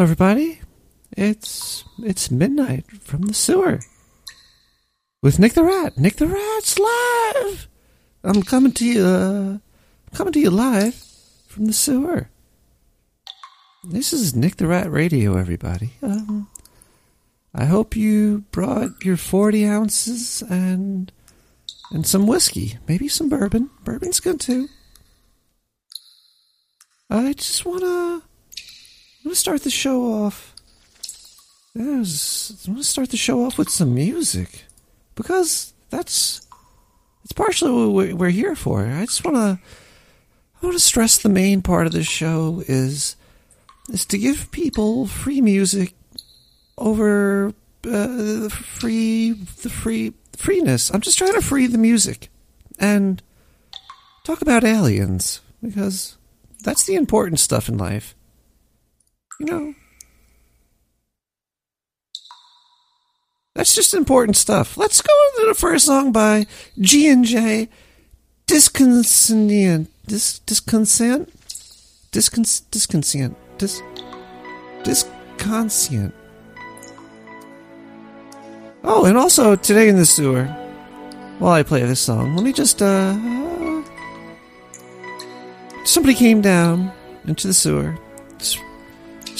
Hello, 0.00 0.10
everybody. 0.10 0.60
It's 1.14 1.84
it's 1.98 2.30
midnight 2.30 2.86
from 3.02 3.20
the 3.20 3.34
sewer 3.34 3.80
with 5.22 5.38
Nick 5.38 5.52
the 5.52 5.62
Rat. 5.62 5.98
Nick 5.98 6.16
the 6.16 6.26
Rat's 6.26 6.78
live. 6.78 7.68
I'm 8.24 8.42
coming 8.42 8.72
to 8.72 8.86
you. 8.86 9.04
Uh, 9.04 9.58
coming 10.16 10.32
to 10.32 10.40
you 10.40 10.48
live 10.48 10.94
from 11.48 11.66
the 11.66 11.74
sewer. 11.74 12.30
This 13.84 14.14
is 14.14 14.34
Nick 14.34 14.56
the 14.56 14.66
Rat 14.66 14.90
Radio, 14.90 15.36
everybody. 15.36 15.90
Um, 16.02 16.48
I 17.54 17.66
hope 17.66 17.94
you 17.94 18.44
brought 18.52 19.04
your 19.04 19.18
forty 19.18 19.66
ounces 19.66 20.40
and 20.48 21.12
and 21.90 22.06
some 22.06 22.26
whiskey, 22.26 22.78
maybe 22.88 23.06
some 23.06 23.28
bourbon. 23.28 23.68
Bourbon's 23.84 24.20
good 24.20 24.40
too. 24.40 24.70
I 27.10 27.34
just 27.34 27.66
wanna 27.66 28.22
I'm 29.20 29.28
gonna 29.28 29.34
start 29.34 29.62
the 29.64 29.70
show 29.70 30.02
off. 30.14 30.54
Yeah, 31.74 31.84
I, 31.84 31.98
was, 31.98 32.64
I 32.66 32.70
want 32.70 32.82
to 32.82 32.88
start 32.88 33.10
the 33.10 33.18
show 33.18 33.44
off 33.44 33.58
with 33.58 33.68
some 33.68 33.94
music 33.94 34.64
because 35.14 35.74
that's 35.90 36.46
it's 37.22 37.32
partially 37.32 37.70
what 37.86 38.14
we're, 38.14 38.30
here 38.30 38.56
for. 38.56 38.86
I 38.86 39.04
just 39.04 39.22
want 39.22 39.36
to 39.36 39.60
I 40.62 40.66
want 40.66 40.74
to 40.74 40.82
stress 40.82 41.18
the 41.18 41.28
main 41.28 41.60
part 41.60 41.86
of 41.86 41.92
the 41.92 42.02
show 42.02 42.62
is 42.66 43.16
is 43.90 44.06
to 44.06 44.16
give 44.16 44.50
people 44.52 45.06
free 45.06 45.42
music 45.42 45.92
over 46.78 47.48
uh, 47.48 48.06
the 48.06 48.50
free 48.50 49.32
the 49.32 49.68
free 49.68 50.14
freeness. 50.34 50.90
I'm 50.94 51.02
just 51.02 51.18
trying 51.18 51.34
to 51.34 51.42
free 51.42 51.66
the 51.66 51.76
music 51.76 52.30
and 52.78 53.22
talk 54.24 54.40
about 54.40 54.64
aliens 54.64 55.42
because 55.62 56.16
that's 56.62 56.86
the 56.86 56.94
important 56.94 57.38
stuff 57.38 57.68
in 57.68 57.76
life 57.76 58.14
know, 59.46 59.74
that's 63.54 63.74
just 63.74 63.94
important 63.94 64.36
stuff. 64.36 64.76
Let's 64.76 65.02
go 65.02 65.12
into 65.34 65.48
the 65.48 65.54
first 65.54 65.86
song 65.86 66.12
by 66.12 66.46
G 66.78 67.08
and 67.08 67.24
J. 67.24 67.68
Disconscient, 68.46 69.88
dis 70.06 70.40
disconscient, 70.40 71.28
discon 72.10 72.62
disconscient, 72.70 73.36
dis 73.58 73.82
disconscient. 74.82 76.12
Oh, 78.82 79.04
and 79.04 79.16
also 79.18 79.56
today 79.56 79.88
in 79.88 79.96
the 79.96 80.06
sewer, 80.06 80.46
while 81.38 81.52
I 81.52 81.62
play 81.62 81.82
this 81.82 82.00
song, 82.00 82.34
let 82.34 82.44
me 82.44 82.52
just 82.52 82.80
uh, 82.82 83.14
somebody 85.84 86.14
came 86.14 86.40
down 86.40 86.90
into 87.26 87.46
the 87.46 87.54
sewer. 87.54 87.96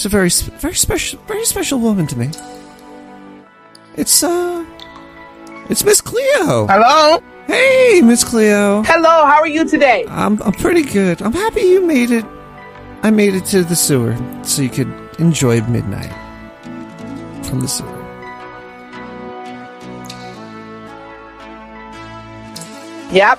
She's 0.00 0.06
a 0.06 0.08
very, 0.08 0.30
very 0.30 0.74
special, 0.74 1.20
very 1.26 1.44
special 1.44 1.78
woman 1.78 2.06
to 2.06 2.16
me. 2.16 2.30
It's 3.96 4.22
uh, 4.22 4.64
it's 5.68 5.84
Miss 5.84 6.00
Cleo. 6.00 6.66
Hello. 6.66 7.22
Hey, 7.46 8.00
Miss 8.02 8.24
Cleo. 8.24 8.82
Hello. 8.84 9.26
How 9.26 9.40
are 9.40 9.46
you 9.46 9.68
today? 9.68 10.06
I'm 10.08 10.42
I'm 10.42 10.54
pretty 10.54 10.84
good. 10.84 11.20
I'm 11.20 11.34
happy 11.34 11.60
you 11.60 11.82
made 11.82 12.10
it. 12.10 12.24
I 13.02 13.10
made 13.10 13.34
it 13.34 13.44
to 13.52 13.62
the 13.62 13.76
sewer 13.76 14.16
so 14.42 14.62
you 14.62 14.70
could 14.70 14.90
enjoy 15.18 15.60
midnight 15.64 16.14
from 17.44 17.60
the 17.60 17.68
sewer. 17.68 17.98
Yep. 23.12 23.38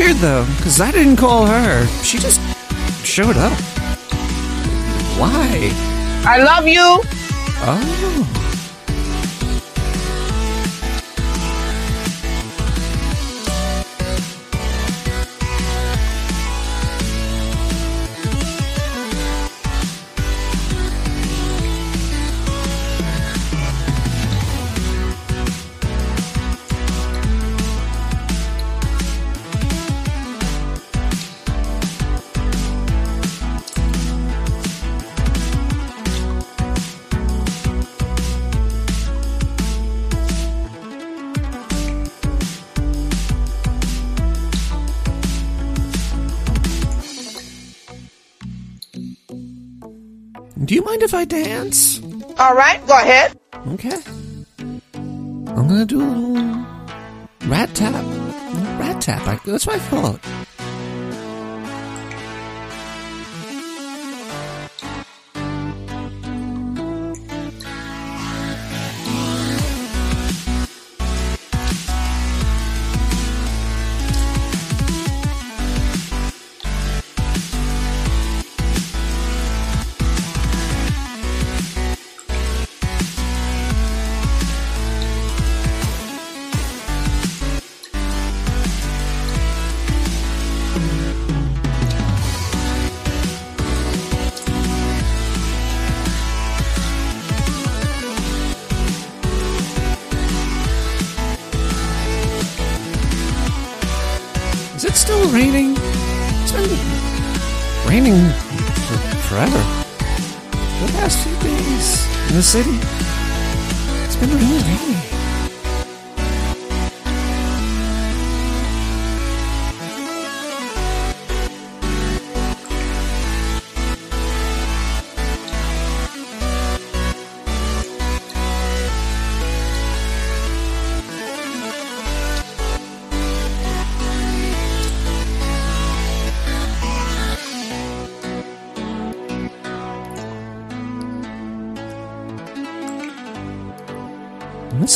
Weird 0.00 0.16
though, 0.16 0.46
because 0.56 0.80
I 0.80 0.90
didn't 0.90 1.16
call 1.16 1.46
her. 1.46 1.86
She 2.02 2.16
just 2.16 2.40
showed 3.04 3.36
up. 3.36 3.52
Why? 5.20 5.70
I 6.24 6.42
love 6.42 6.66
you. 6.66 7.02
Oh. 7.62 8.39
If 51.10 51.14
I 51.14 51.24
dance? 51.24 52.00
All 52.38 52.54
right. 52.54 52.86
Go 52.86 52.96
ahead. 52.96 53.36
Okay. 53.68 53.98
I'm 54.94 55.66
gonna 55.66 55.84
do 55.84 56.00
a 56.00 56.06
little 56.06 56.66
rat 57.46 57.74
tap. 57.74 57.94
Rat 58.78 59.02
tap. 59.02 59.26
I, 59.26 59.40
that's 59.44 59.66
what 59.66 59.80
I 59.80 59.88
call 59.88 60.14
it. 60.14 60.20
City. 112.50 112.99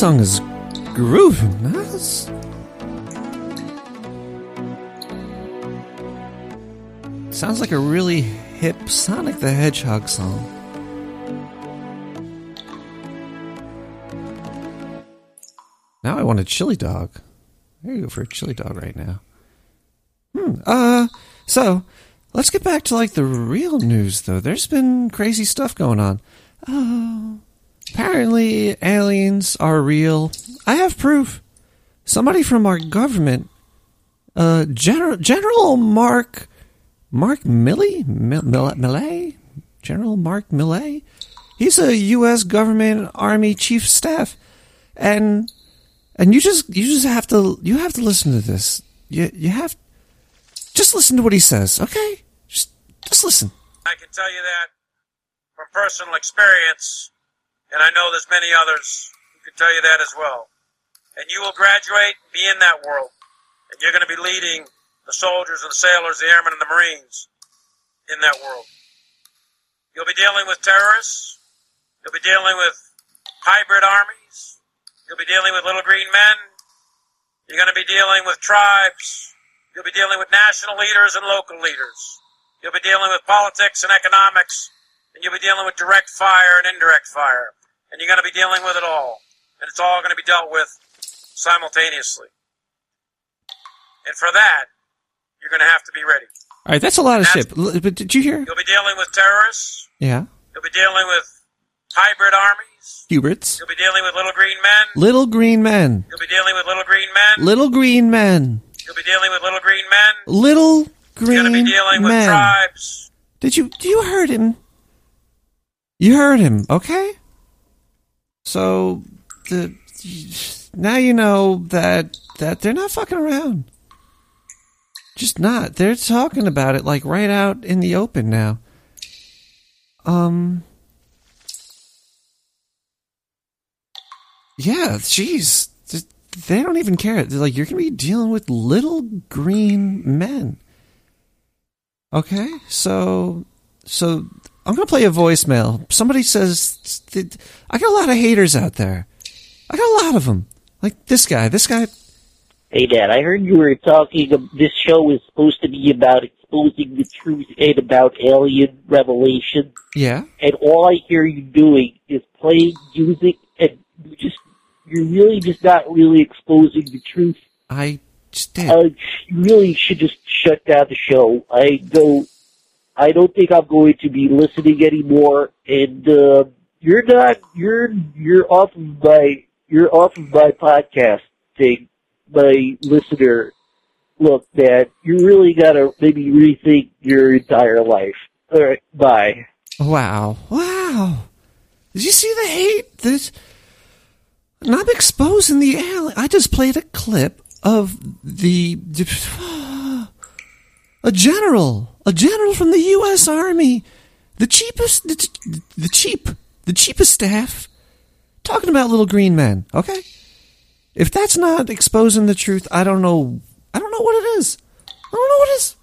Song 0.04 0.20
is 0.20 0.40
grooving. 0.92 1.72
That's... 1.72 2.30
Sounds 7.30 7.58
like 7.58 7.72
a 7.72 7.78
really 7.78 8.20
hip 8.20 8.76
Sonic 8.86 9.36
the 9.36 9.50
Hedgehog 9.50 10.10
song. 10.10 10.44
Now 16.02 16.18
I 16.18 16.22
want 16.22 16.38
a 16.38 16.44
chili 16.44 16.76
dog. 16.76 17.18
I'm 17.82 18.02
go 18.02 18.08
for 18.10 18.20
a 18.20 18.26
chili 18.26 18.52
dog 18.52 18.76
right 18.76 18.94
now. 18.94 19.22
Hmm. 20.36 20.56
Uh. 20.66 21.08
So 21.46 21.82
let's 22.34 22.50
get 22.50 22.62
back 22.62 22.82
to 22.84 22.94
like 22.94 23.12
the 23.12 23.24
real 23.24 23.78
news, 23.78 24.20
though. 24.20 24.40
There's 24.40 24.66
been 24.66 25.08
crazy 25.08 25.46
stuff 25.46 25.74
going 25.74 25.98
on. 25.98 26.20
Oh. 26.68 27.40
Apparently, 27.94 28.76
aliens 28.82 29.54
are 29.60 29.80
real. 29.80 30.32
I 30.66 30.74
have 30.74 30.98
proof. 30.98 31.40
Somebody 32.04 32.42
from 32.42 32.66
our 32.66 32.78
government, 32.78 33.48
uh, 34.34 34.64
General 34.64 35.16
General 35.16 35.76
Mark 35.76 36.48
Mark 37.12 37.42
Milley 37.42 38.04
Milley 38.04 39.36
General 39.80 40.16
Mark 40.16 40.48
Milley. 40.48 41.02
He's 41.56 41.78
a 41.78 41.94
U.S. 42.18 42.42
government 42.42 43.12
Army 43.14 43.54
chief 43.54 43.88
staff, 43.88 44.36
and 44.96 45.52
and 46.16 46.34
you 46.34 46.40
just 46.40 46.74
you 46.74 46.84
just 46.86 47.06
have 47.06 47.28
to 47.28 47.60
you 47.62 47.78
have 47.78 47.92
to 47.92 48.02
listen 48.02 48.32
to 48.32 48.40
this. 48.40 48.82
You 49.08 49.30
you 49.32 49.50
have 49.50 49.76
just 50.74 50.96
listen 50.96 51.16
to 51.18 51.22
what 51.22 51.32
he 51.32 51.38
says, 51.38 51.80
okay? 51.80 52.22
Just 52.48 52.70
just 53.06 53.22
listen. 53.22 53.52
I 53.86 53.94
can 53.94 54.08
tell 54.12 54.30
you 54.32 54.42
that 54.42 54.74
from 55.54 55.66
personal 55.72 56.16
experience, 56.16 57.12
and 57.74 57.82
I 57.82 57.90
know 57.90 58.14
there's 58.14 58.30
many 58.30 58.54
others 58.54 59.10
who 59.34 59.50
can 59.50 59.58
tell 59.58 59.74
you 59.74 59.82
that 59.82 60.00
as 60.00 60.14
well. 60.14 60.46
And 61.18 61.26
you 61.26 61.42
will 61.42 61.54
graduate, 61.54 62.14
be 62.30 62.46
in 62.46 62.62
that 62.62 62.86
world, 62.86 63.10
and 63.70 63.82
you're 63.82 63.90
going 63.90 64.06
to 64.06 64.10
be 64.10 64.18
leading 64.18 64.66
the 65.06 65.12
soldiers 65.12 65.62
and 65.66 65.70
the 65.70 65.78
sailors, 65.78 66.22
the 66.22 66.30
airmen 66.30 66.54
and 66.54 66.62
the 66.62 66.70
marines 66.70 67.26
in 68.08 68.22
that 68.22 68.38
world. 68.38 68.66
You'll 69.94 70.08
be 70.08 70.14
dealing 70.14 70.46
with 70.46 70.62
terrorists. 70.62 71.38
You'll 72.02 72.14
be 72.14 72.22
dealing 72.22 72.56
with 72.58 72.74
hybrid 73.42 73.82
armies. 73.82 74.58
You'll 75.06 75.20
be 75.20 75.28
dealing 75.28 75.52
with 75.54 75.66
little 75.66 75.82
green 75.82 76.06
men. 76.14 76.36
You're 77.48 77.60
going 77.60 77.70
to 77.70 77.76
be 77.76 77.86
dealing 77.86 78.22
with 78.24 78.40
tribes. 78.40 79.34
You'll 79.74 79.86
be 79.86 79.94
dealing 79.94 80.18
with 80.18 80.30
national 80.30 80.78
leaders 80.78 81.14
and 81.14 81.26
local 81.26 81.60
leaders. 81.60 81.98
You'll 82.62 82.74
be 82.74 82.82
dealing 82.82 83.10
with 83.10 83.26
politics 83.26 83.82
and 83.84 83.92
economics. 83.92 84.70
And 85.14 85.22
you'll 85.22 85.36
be 85.36 85.44
dealing 85.44 85.66
with 85.66 85.76
direct 85.76 86.10
fire 86.10 86.58
and 86.58 86.66
indirect 86.66 87.06
fire. 87.06 87.54
And 87.94 88.00
you're 88.02 88.10
going 88.10 88.18
to 88.18 88.26
be 88.26 88.34
dealing 88.34 88.58
with 88.64 88.74
it 88.76 88.82
all. 88.82 89.22
And 89.60 89.68
it's 89.70 89.78
all 89.78 90.02
going 90.02 90.10
to 90.10 90.16
be 90.16 90.26
dealt 90.26 90.50
with 90.50 90.66
simultaneously. 90.98 92.26
And 94.04 94.16
for 94.16 94.26
that, 94.34 94.64
you're 95.40 95.48
going 95.48 95.62
to 95.62 95.70
have 95.70 95.84
to 95.84 95.92
be 95.94 96.02
ready. 96.02 96.26
All 96.66 96.72
right, 96.74 96.82
that's 96.82 96.98
a 96.98 97.02
lot 97.02 97.20
of 97.20 97.28
shit. 97.28 97.54
But 97.54 97.94
did 97.94 98.12
you 98.12 98.20
hear? 98.20 98.38
You'll 98.42 98.56
be 98.56 98.64
dealing 98.64 98.96
with 98.98 99.12
terrorists. 99.12 99.86
Yeah, 100.00 100.26
You'll 100.52 100.62
be 100.64 100.70
dealing 100.70 101.06
with 101.06 101.40
hybrid 101.94 102.34
armies. 102.34 103.06
Huberts. 103.08 103.60
You'll 103.60 103.68
be 103.68 103.76
dealing 103.76 104.02
with 104.02 104.16
little 104.16 104.32
green 104.32 104.56
men. 104.60 104.86
Little 104.96 105.26
green 105.26 105.62
men. 105.62 106.04
You'll 106.10 106.18
be 106.18 106.26
dealing 106.26 106.54
with 106.56 106.66
little 106.66 106.82
green 106.82 107.08
men. 107.14 107.46
Little 107.46 107.68
green 107.70 108.10
men. 108.10 108.60
You'll 108.84 108.96
be 108.96 109.02
dealing 109.04 109.30
with 109.30 109.42
little 109.42 109.60
green 109.60 109.84
men. 109.88 110.14
Little 110.26 110.78
You're 111.20 111.42
going 111.42 111.44
to 111.44 111.50
be 111.50 111.62
green 111.62 111.66
dealing 111.66 112.02
with 112.02 112.10
men. 112.10 112.28
tribes. 112.28 113.12
Did 113.38 113.56
you? 113.56 113.68
Do 113.68 113.88
you 113.88 114.02
heard 114.02 114.30
him. 114.30 114.56
You 116.00 116.16
heard 116.16 116.40
him. 116.40 116.66
Okay. 116.68 117.12
So 118.44 119.02
the 119.48 119.74
now 120.74 120.96
you 120.96 121.14
know 121.14 121.64
that 121.68 122.18
that 122.38 122.60
they're 122.60 122.72
not 122.72 122.90
fucking 122.90 123.18
around. 123.18 123.64
Just 125.16 125.38
not. 125.38 125.76
They're 125.76 125.94
talking 125.94 126.46
about 126.46 126.74
it 126.74 126.84
like 126.84 127.04
right 127.04 127.30
out 127.30 127.64
in 127.64 127.80
the 127.80 127.94
open 127.94 128.28
now. 128.28 128.58
Um. 130.04 130.64
Yeah, 134.58 134.98
jeez. 134.98 135.68
They 136.46 136.62
don't 136.62 136.78
even 136.78 136.96
care. 136.96 137.22
They're 137.22 137.38
like, 137.38 137.56
you're 137.56 137.66
going 137.66 137.84
to 137.84 137.90
be 137.90 137.96
dealing 137.96 138.30
with 138.30 138.50
little 138.50 139.02
green 139.28 140.18
men. 140.18 140.58
Okay, 142.12 142.48
so 142.68 143.44
so 143.84 144.26
I'm 144.66 144.74
gonna 144.74 144.86
play 144.86 145.04
a 145.04 145.10
voicemail. 145.10 145.90
Somebody 145.92 146.22
says 146.22 147.02
I 147.70 147.78
got 147.78 147.90
a 147.90 147.94
lot 147.94 148.08
of 148.08 148.16
haters 148.16 148.56
out 148.56 148.74
there. 148.74 149.06
I 149.70 149.76
got 149.76 150.02
a 150.02 150.06
lot 150.06 150.16
of 150.16 150.24
them. 150.26 150.46
Like 150.82 151.06
this 151.06 151.26
guy. 151.26 151.48
This 151.48 151.66
guy. 151.66 151.86
Hey, 152.70 152.86
Dad, 152.86 153.10
I 153.10 153.22
heard 153.22 153.42
you 153.44 153.56
were 153.56 153.74
talking. 153.76 154.48
This 154.58 154.72
show 154.72 155.10
is 155.12 155.20
supposed 155.26 155.62
to 155.62 155.68
be 155.68 155.90
about 155.92 156.24
exposing 156.24 156.96
the 156.96 157.04
truth 157.04 157.46
and 157.56 157.78
about 157.78 158.16
alien 158.20 158.80
revelation, 158.88 159.72
Yeah. 159.94 160.24
and 160.40 160.54
all 160.56 160.88
I 160.88 160.94
hear 160.94 161.24
you 161.24 161.42
doing 161.42 161.98
is 162.08 162.22
playing 162.40 162.74
music, 162.96 163.36
and 163.60 163.78
you 164.04 164.16
just 164.16 164.36
you're 164.88 165.04
really 165.04 165.38
just 165.40 165.62
not 165.62 165.90
really 165.92 166.20
exposing 166.20 166.86
the 166.86 167.00
truth. 167.00 167.36
I 167.70 168.00
just 168.32 168.54
did. 168.54 168.68
Uh, 168.68 168.82
you 169.28 169.40
really 169.42 169.74
should 169.74 169.98
just 170.00 170.16
shut 170.26 170.64
down 170.64 170.86
the 170.88 170.96
show. 170.96 171.46
I 171.50 171.76
don't. 171.76 172.28
I 172.96 173.10
don't 173.10 173.34
think 173.34 173.50
I'm 173.50 173.66
going 173.66 173.94
to 174.02 174.08
be 174.08 174.28
listening 174.28 174.84
anymore, 174.84 175.50
and 175.66 176.08
uh, 176.08 176.44
you're 176.80 177.02
not. 177.02 177.38
You're 177.54 177.92
you're 178.14 178.46
off 178.52 178.74
of 178.76 179.02
my. 179.02 179.44
You're 179.66 179.92
off 179.94 180.16
of 180.16 180.30
my 180.30 180.50
podcast 180.52 181.22
thing, 181.56 181.88
my 182.30 182.76
listener. 182.82 183.52
Look, 184.20 184.46
Dad, 184.54 184.90
you 185.02 185.26
really 185.26 185.54
gotta 185.54 185.92
maybe 186.00 186.26
rethink 186.26 186.90
your 187.00 187.34
entire 187.34 187.82
life. 187.82 188.14
All 188.52 188.62
right, 188.62 188.82
bye. 188.92 189.46
Wow. 189.80 190.36
Wow. 190.48 191.24
Did 191.92 192.04
you 192.04 192.12
see 192.12 192.32
the 192.42 192.48
hate? 192.48 192.98
This. 192.98 193.32
And 194.60 194.74
I'm 194.74 194.88
exposing 194.88 195.58
the 195.58 195.76
alien. 195.76 196.14
I 196.16 196.28
just 196.28 196.52
played 196.52 196.76
a 196.76 196.82
clip 196.82 197.42
of 197.62 197.98
the. 198.22 198.78
A 201.06 201.12
general. 201.12 201.93
A 202.06 202.12
general 202.12 202.54
from 202.54 202.70
the 202.70 202.78
U.S. 202.78 203.28
Army. 203.28 203.84
The 204.36 204.46
cheapest. 204.46 205.04
The, 205.04 205.60
the 205.76 205.88
cheap. 205.88 206.28
The 206.64 206.72
cheapest 206.72 207.12
staff. 207.12 207.68
Talking 208.42 208.70
about 208.70 208.90
little 208.90 209.06
green 209.06 209.36
men. 209.36 209.64
Okay? 209.72 210.02
If 210.94 211.10
that's 211.10 211.36
not 211.36 211.70
exposing 211.70 212.26
the 212.26 212.34
truth, 212.34 212.68
I 212.70 212.84
don't 212.84 213.02
know. 213.02 213.40
I 213.72 213.78
don't 213.78 213.90
know 213.90 214.00
what 214.02 214.16
it 214.16 214.38
is. 214.38 214.58
I 214.88 215.10
don't 215.10 215.28
know 215.28 215.38
what 215.38 215.48
it 215.48 215.56
is. 215.56 215.76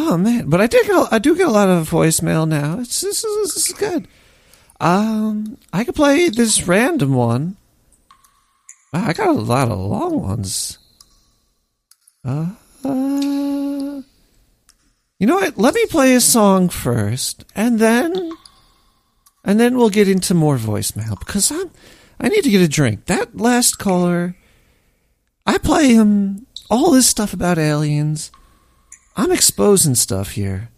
Oh 0.00 0.16
man, 0.16 0.48
but 0.48 0.60
I 0.60 0.68
did 0.68 0.86
get, 0.86 1.12
I 1.12 1.18
do 1.18 1.34
get 1.36 1.48
a 1.48 1.50
lot 1.50 1.68
of 1.68 1.90
voicemail 1.90 2.46
now. 2.46 2.78
It's 2.78 3.00
this 3.00 3.24
is 3.24 3.54
this 3.54 3.68
is 3.68 3.76
good. 3.76 4.06
Um, 4.80 5.58
I 5.72 5.82
could 5.82 5.96
play 5.96 6.28
this 6.28 6.68
random 6.68 7.14
one. 7.14 7.56
Wow, 8.92 9.06
I 9.08 9.12
got 9.12 9.28
a 9.28 9.32
lot 9.32 9.70
of 9.70 9.78
long 9.78 10.22
ones. 10.22 10.78
Uh, 12.24 12.50
uh, 12.84 13.67
you 15.18 15.26
know 15.26 15.36
what? 15.36 15.58
Let 15.58 15.74
me 15.74 15.84
play 15.86 16.14
a 16.14 16.20
song 16.20 16.68
first, 16.68 17.44
and 17.56 17.78
then, 17.78 18.32
and 19.44 19.58
then 19.58 19.76
we'll 19.76 19.90
get 19.90 20.08
into 20.08 20.34
more 20.34 20.56
voicemail 20.56 21.18
because 21.18 21.50
I'm, 21.50 21.70
I 22.20 22.28
need 22.28 22.44
to 22.44 22.50
get 22.50 22.62
a 22.62 22.68
drink. 22.68 23.06
That 23.06 23.36
last 23.36 23.78
caller, 23.78 24.36
I 25.44 25.58
play 25.58 25.94
him 25.94 26.46
all 26.70 26.92
this 26.92 27.08
stuff 27.08 27.32
about 27.32 27.58
aliens. 27.58 28.30
I'm 29.16 29.32
exposing 29.32 29.96
stuff 29.96 30.32
here. 30.32 30.70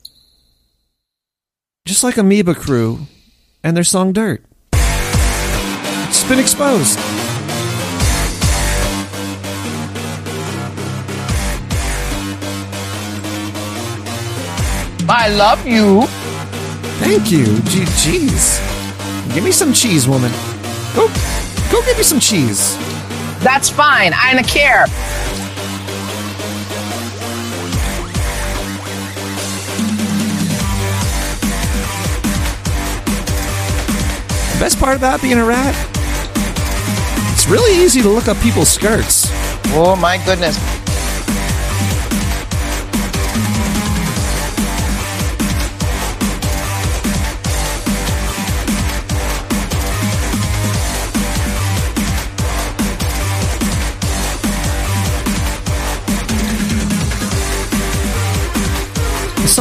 Just 1.84 2.04
like 2.04 2.16
Amoeba 2.16 2.54
Crew 2.54 3.00
and 3.62 3.76
their 3.76 3.84
song 3.84 4.12
Dirt. 4.12 4.44
It's 4.72 6.24
been 6.24 6.38
exposed. 6.38 6.98
I 15.12 15.28
love 15.28 15.66
you. 15.66 16.02
Thank 17.00 17.32
you. 17.32 17.44
Gee, 17.62 17.84
jeez. 17.98 18.60
Give 19.34 19.42
me 19.42 19.50
some 19.50 19.72
cheese, 19.72 20.06
woman. 20.06 20.30
Go, 20.94 21.08
go 21.72 21.84
give 21.84 21.96
me 21.96 22.04
some 22.04 22.20
cheese. 22.20 22.76
That's 23.42 23.68
fine. 23.68 24.12
I 24.14 24.34
don't 24.34 24.46
care. 24.46 24.86
The 34.54 34.60
best 34.60 34.78
part 34.78 34.96
about 34.96 35.20
being 35.20 35.38
a 35.38 35.44
rat, 35.44 35.74
it's 37.32 37.48
really 37.48 37.82
easy 37.82 38.00
to 38.00 38.08
look 38.08 38.28
up 38.28 38.36
people's 38.38 38.70
skirts. 38.70 39.26
Oh 39.72 39.96
my 40.00 40.24
goodness. 40.24 40.79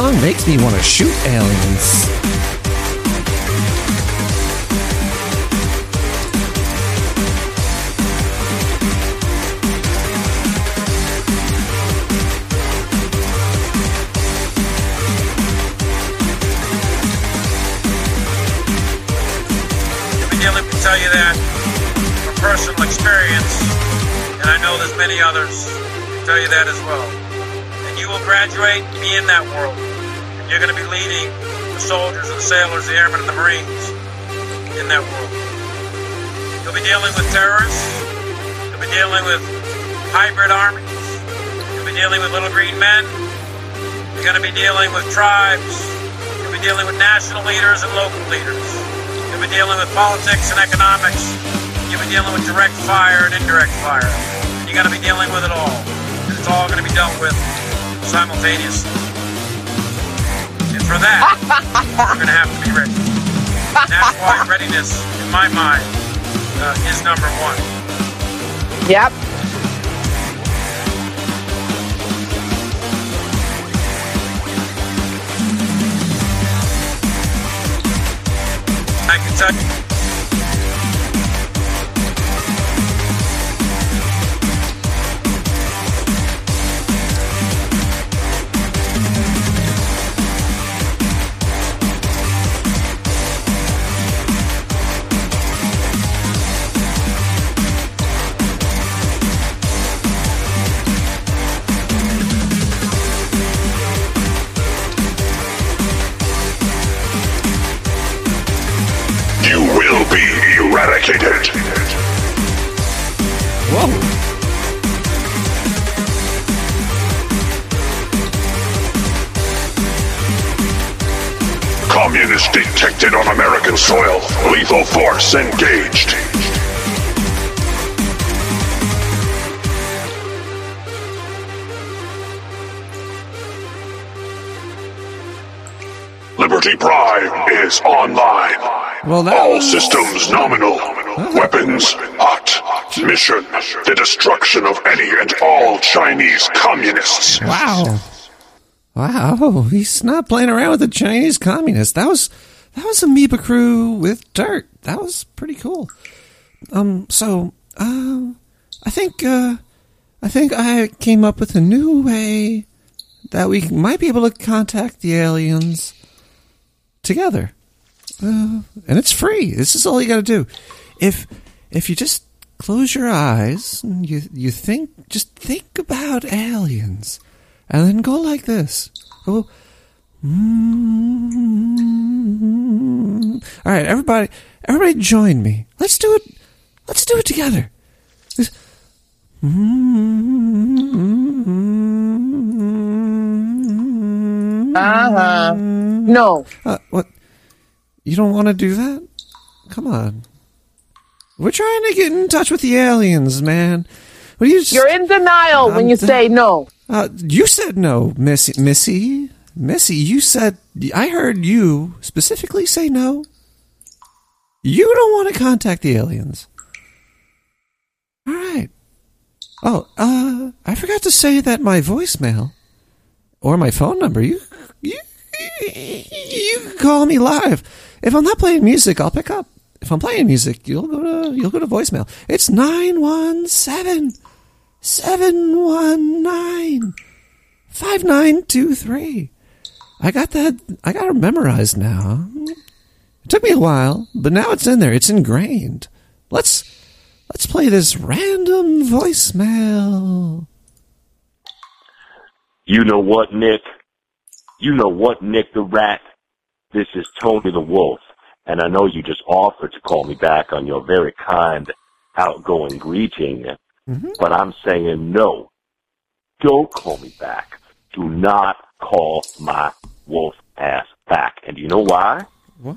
song 0.00 0.18
makes 0.22 0.46
me 0.46 0.56
want 0.56 0.74
to 0.74 0.82
shoot 0.82 1.12
aliens. 1.26 2.08
Tell 20.82 20.98
you 20.98 21.10
that 21.12 21.36
from 22.24 22.34
personal 22.36 22.82
experience, 22.82 23.54
and 24.40 24.48
I 24.50 24.58
know 24.62 24.76
there's 24.78 24.96
many 24.96 25.20
others, 25.20 25.66
tell 26.26 26.40
you 26.40 26.48
that 26.48 26.66
as 26.66 26.80
well. 26.88 27.06
And 27.86 27.98
you 27.98 28.08
will 28.08 28.18
graduate, 28.24 28.82
be 29.00 29.14
in 29.14 29.26
that 29.26 29.44
world. 29.54 29.89
You're 30.50 30.58
going 30.58 30.74
to 30.74 30.82
be 30.82 30.90
leading 30.90 31.30
the 31.78 31.78
soldiers 31.78 32.26
and 32.26 32.34
the 32.34 32.42
sailors, 32.42 32.90
the 32.90 32.98
airmen 32.98 33.22
and 33.22 33.28
the 33.30 33.38
marines 33.38 33.86
in 34.82 34.90
that 34.90 34.98
world. 34.98 35.30
You'll 36.66 36.74
be 36.74 36.82
dealing 36.82 37.14
with 37.14 37.30
terrorists. 37.30 37.86
You'll 38.66 38.82
be 38.82 38.90
dealing 38.90 39.22
with 39.30 39.38
hybrid 40.10 40.50
armies. 40.50 40.90
You'll 41.78 41.86
be 41.86 41.94
dealing 41.94 42.18
with 42.18 42.34
little 42.34 42.50
green 42.50 42.74
men. 42.82 43.06
You're 44.18 44.26
going 44.26 44.34
to 44.34 44.42
be 44.42 44.50
dealing 44.50 44.90
with 44.90 45.06
tribes. 45.14 45.86
You'll 46.42 46.50
be 46.50 46.58
dealing 46.58 46.82
with 46.90 46.98
national 46.98 47.46
leaders 47.46 47.86
and 47.86 47.94
local 47.94 48.18
leaders. 48.26 48.66
You'll 49.30 49.46
be 49.46 49.54
dealing 49.54 49.78
with 49.78 49.86
politics 49.94 50.50
and 50.50 50.58
economics. 50.58 51.30
You'll 51.94 52.02
be 52.02 52.10
dealing 52.10 52.34
with 52.34 52.42
direct 52.42 52.74
fire 52.90 53.22
and 53.22 53.38
indirect 53.38 53.70
fire. 53.86 54.10
You're 54.66 54.74
going 54.74 54.90
to 54.90 54.94
be 54.98 54.98
dealing 54.98 55.30
with 55.30 55.46
it 55.46 55.54
all. 55.54 55.78
And 56.26 56.34
it's 56.34 56.50
all 56.50 56.66
going 56.66 56.82
to 56.82 56.86
be 56.86 56.90
dealt 56.90 57.14
with 57.22 57.38
simultaneously. 58.02 59.09
For 60.90 60.98
that, 60.98 61.38
you're 61.86 62.16
going 62.16 62.26
to 62.26 62.32
have 62.32 62.50
to 62.50 62.58
be 62.66 62.74
ready. 62.74 62.90
That's 63.86 64.18
why 64.18 64.44
readiness, 64.50 64.90
in 65.22 65.30
my 65.30 65.46
mind, 65.46 65.84
uh, 66.58 66.74
is 66.90 67.04
number 67.04 67.28
one. 67.38 67.54
Yep. 68.90 69.12
I 79.06 79.18
can 79.22 79.36
tell 79.38 79.54
you. 79.54 79.89
Force 125.30 125.34
engaged. 125.34 126.16
Liberty 136.38 136.74
Prime 136.76 137.48
is 137.66 137.80
online. 137.82 138.60
Well, 139.06 139.22
that 139.24 139.36
All 139.36 139.54
was- 139.54 139.70
systems 139.70 140.30
nominal. 140.30 140.76
Weapons 141.34 141.92
hot. 142.18 142.96
Mission 143.04 143.44
the 143.84 143.94
destruction 143.94 144.64
of 144.66 144.78
any 144.86 145.08
and 145.20 145.32
all 145.42 145.78
Chinese 145.78 146.48
communists. 146.54 147.40
Wow. 147.40 147.98
Wow. 148.94 149.62
He's 149.70 150.02
not 150.02 150.28
playing 150.28 150.48
around 150.48 150.70
with 150.72 150.80
the 150.80 150.88
Chinese 150.88 151.38
communists. 151.38 151.92
That 151.94 152.08
was 152.08 152.30
that 152.74 152.84
was 152.84 153.02
Amoeba 153.02 153.38
Crew 153.38 153.90
with 153.92 154.30
dirt. 154.32 154.66
That 154.82 155.00
was 155.00 155.24
pretty 155.24 155.54
cool. 155.54 155.90
Um 156.72 157.06
so 157.08 157.52
uh, 157.76 158.32
I 158.84 158.90
think 158.90 159.24
uh 159.24 159.56
I 160.22 160.28
think 160.28 160.52
I 160.52 160.88
came 160.88 161.24
up 161.24 161.40
with 161.40 161.54
a 161.54 161.60
new 161.60 162.02
way 162.02 162.66
that 163.30 163.48
we 163.48 163.68
might 163.68 164.00
be 164.00 164.08
able 164.08 164.28
to 164.28 164.44
contact 164.44 165.00
the 165.00 165.14
aliens 165.14 165.94
together. 167.02 167.52
Uh, 168.22 168.60
and 168.86 168.98
it's 168.98 169.12
free. 169.12 169.54
This 169.54 169.74
is 169.74 169.86
all 169.86 170.02
you 170.02 170.08
got 170.08 170.16
to 170.16 170.22
do. 170.22 170.46
If 171.00 171.26
if 171.70 171.88
you 171.88 171.96
just 171.96 172.24
close 172.58 172.94
your 172.94 173.08
eyes 173.08 173.82
and 173.82 174.08
you 174.08 174.20
you 174.34 174.50
think 174.50 174.90
just 175.08 175.34
think 175.36 175.78
about 175.78 176.30
aliens 176.30 177.18
and 177.70 177.86
then 177.86 178.02
go 178.02 178.20
like 178.20 178.44
this. 178.44 178.90
Go 179.24 179.46
mm 180.22 181.00
All 183.64 183.72
right, 183.72 183.86
everybody 183.86 184.28
everybody 184.70 184.94
join 185.00 185.42
me. 185.42 185.66
Let's 185.80 185.98
do 185.98 186.14
it. 186.14 186.22
Let's 186.86 187.04
do 187.04 187.16
it 187.18 187.26
together. 187.26 187.70
Just- 188.36 188.52
Uh-huh. 194.74 195.54
No. 195.56 196.46
Uh, 196.64 196.78
what? 196.90 197.06
You 198.04 198.16
don't 198.16 198.32
want 198.32 198.48
to 198.48 198.54
do 198.54 198.74
that? 198.74 199.06
Come 199.70 199.86
on. 199.86 200.22
We're 201.38 201.50
trying 201.50 201.82
to 201.88 201.94
get 201.94 202.12
in 202.12 202.28
touch 202.28 202.50
with 202.50 202.60
the 202.60 202.76
aliens, 202.76 203.42
man. 203.42 203.86
What 204.38 204.46
do 204.46 204.52
you? 204.52 204.62
You're 204.68 204.88
in 204.88 205.06
denial 205.06 205.70
when 205.72 205.88
you 205.88 205.96
say 205.96 206.28
no. 206.28 206.68
Uh, 206.88 207.08
you 207.16 207.46
said 207.46 207.76
no, 207.76 208.12
Missy. 208.16 208.60
Missy. 208.60 209.30
Missy. 209.56 209.96
You 209.96 210.20
said. 210.20 210.58
I 210.94 211.08
heard 211.08 211.44
you 211.44 211.94
specifically 212.00 212.66
say 212.66 212.88
no. 212.88 213.24
You 214.62 214.92
don't 214.94 215.12
want 215.12 215.32
to 215.32 215.38
contact 215.38 215.82
the 215.82 215.96
aliens. 215.96 216.46
All 218.26 218.34
right. 218.34 218.68
Oh, 219.62 219.88
uh, 219.96 220.52
I 220.66 220.74
forgot 220.74 221.02
to 221.02 221.10
say 221.10 221.40
that 221.40 221.60
my 221.60 221.80
voicemail 221.80 222.52
or 223.40 223.56
my 223.56 223.70
phone 223.70 223.98
number. 223.98 224.20
You, 224.20 224.40
you, 224.82 225.00
you 225.62 226.60
can 226.60 226.78
call 226.78 227.06
me 227.06 227.18
live. 227.18 227.62
If 228.02 228.14
I'm 228.14 228.24
not 228.24 228.38
playing 228.38 228.64
music, 228.64 229.00
I'll 229.00 229.10
pick 229.10 229.30
up. 229.30 229.46
If 229.80 229.90
I'm 229.90 229.98
playing 229.98 230.26
music, 230.26 230.68
you'll 230.68 230.86
go 230.86 231.02
to 231.02 231.34
you'll 231.34 231.50
go 231.50 231.58
to 231.58 231.66
voicemail. 231.66 232.08
It's 232.28 232.50
nine 232.50 233.00
one 233.00 233.46
seven 233.46 234.12
seven 234.80 235.58
one 235.58 236.22
nine 236.22 236.92
five 237.68 238.04
nine 238.04 238.44
two 238.44 238.74
three. 238.74 239.30
I 240.00 240.10
got 240.10 240.32
that. 240.32 240.60
I 240.84 240.92
got 240.92 241.08
it 241.08 241.14
memorized 241.14 241.78
now. 241.78 242.28
It 243.24 243.28
took 243.28 243.42
me 243.42 243.50
a 243.50 243.58
while, 243.58 244.08
but 244.14 244.32
now 244.32 244.50
it's 244.52 244.66
in 244.66 244.80
there. 244.80 244.92
It's 244.92 245.10
ingrained. 245.10 245.88
Let's 246.30 246.64
let's 247.32 247.46
play 247.46 247.68
this 247.68 247.96
random 247.96 248.82
voicemail. 248.82 250.46
You 252.64 252.84
know 252.84 253.00
what, 253.00 253.32
Nick? 253.32 253.62
You 254.60 254.74
know 254.74 254.88
what, 254.88 255.22
Nick 255.22 255.52
the 255.54 255.62
Rat? 255.62 256.00
This 256.72 256.86
is 256.94 257.08
Tony 257.20 257.50
the 257.50 257.60
Wolf, 257.60 257.98
and 258.46 258.60
I 258.60 258.68
know 258.68 258.86
you 258.86 259.02
just 259.02 259.22
offered 259.26 259.72
to 259.72 259.80
call 259.80 260.04
me 260.04 260.14
back 260.14 260.52
on 260.52 260.66
your 260.66 260.84
very 260.84 261.12
kind, 261.12 261.70
outgoing 262.16 262.78
greeting, 262.78 263.44
mm-hmm. 263.88 264.10
but 264.20 264.32
I'm 264.32 264.54
saying 264.64 265.10
no. 265.10 265.50
Don't 266.40 266.70
call 266.70 266.98
me 266.98 267.12
back. 267.18 267.60
Do 267.92 268.08
not 268.08 268.56
call 268.80 269.24
my 269.40 269.72
wolf 270.06 270.34
ass 270.56 270.86
back. 271.08 271.38
And 271.46 271.56
do 271.56 271.62
you 271.62 271.68
know 271.68 271.82
why? 271.82 272.24
What? 272.62 272.76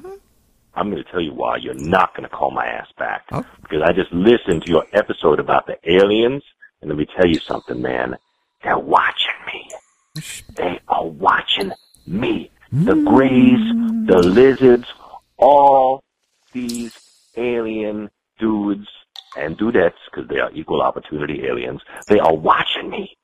I'm 0.76 0.90
going 0.90 1.04
to 1.04 1.12
tell 1.12 1.22
you 1.22 1.34
why 1.34 1.58
you're 1.58 1.74
not 1.74 2.16
going 2.16 2.28
to 2.28 2.36
call 2.36 2.52
my 2.52 2.66
ass 2.66 2.88
back. 2.98 3.26
Oh. 3.32 3.46
Because 3.62 3.82
I 3.84 3.94
just 3.94 4.12
listened 4.12 4.64
to 4.64 4.72
your 4.72 4.86
episode 4.94 5.40
about 5.40 5.68
the 5.68 5.78
aliens, 5.90 6.44
and 6.82 6.90
let 6.90 6.98
me 6.98 7.06
tell 7.16 7.28
you 7.28 7.40
something, 7.40 7.82
man. 7.82 8.18
They're 8.64 8.78
watching 8.80 9.34
me. 9.46 9.70
They 10.56 10.80
are 10.88 11.06
watching 11.06 11.72
me. 12.08 12.50
The 12.72 12.96
greys, 12.96 13.60
the 14.08 14.18
lizards, 14.18 14.88
all 15.38 16.04
these 16.54 16.98
alien 17.36 18.10
dudes 18.40 18.88
and 19.38 19.58
dudettes, 19.58 19.94
because 20.10 20.28
they 20.30 20.40
are 20.40 20.52
equal 20.54 20.82
opportunity 20.82 21.46
aliens, 21.46 21.82
they 22.08 22.20
are 22.20 22.36
watching 22.36 22.90
me. 22.90 23.16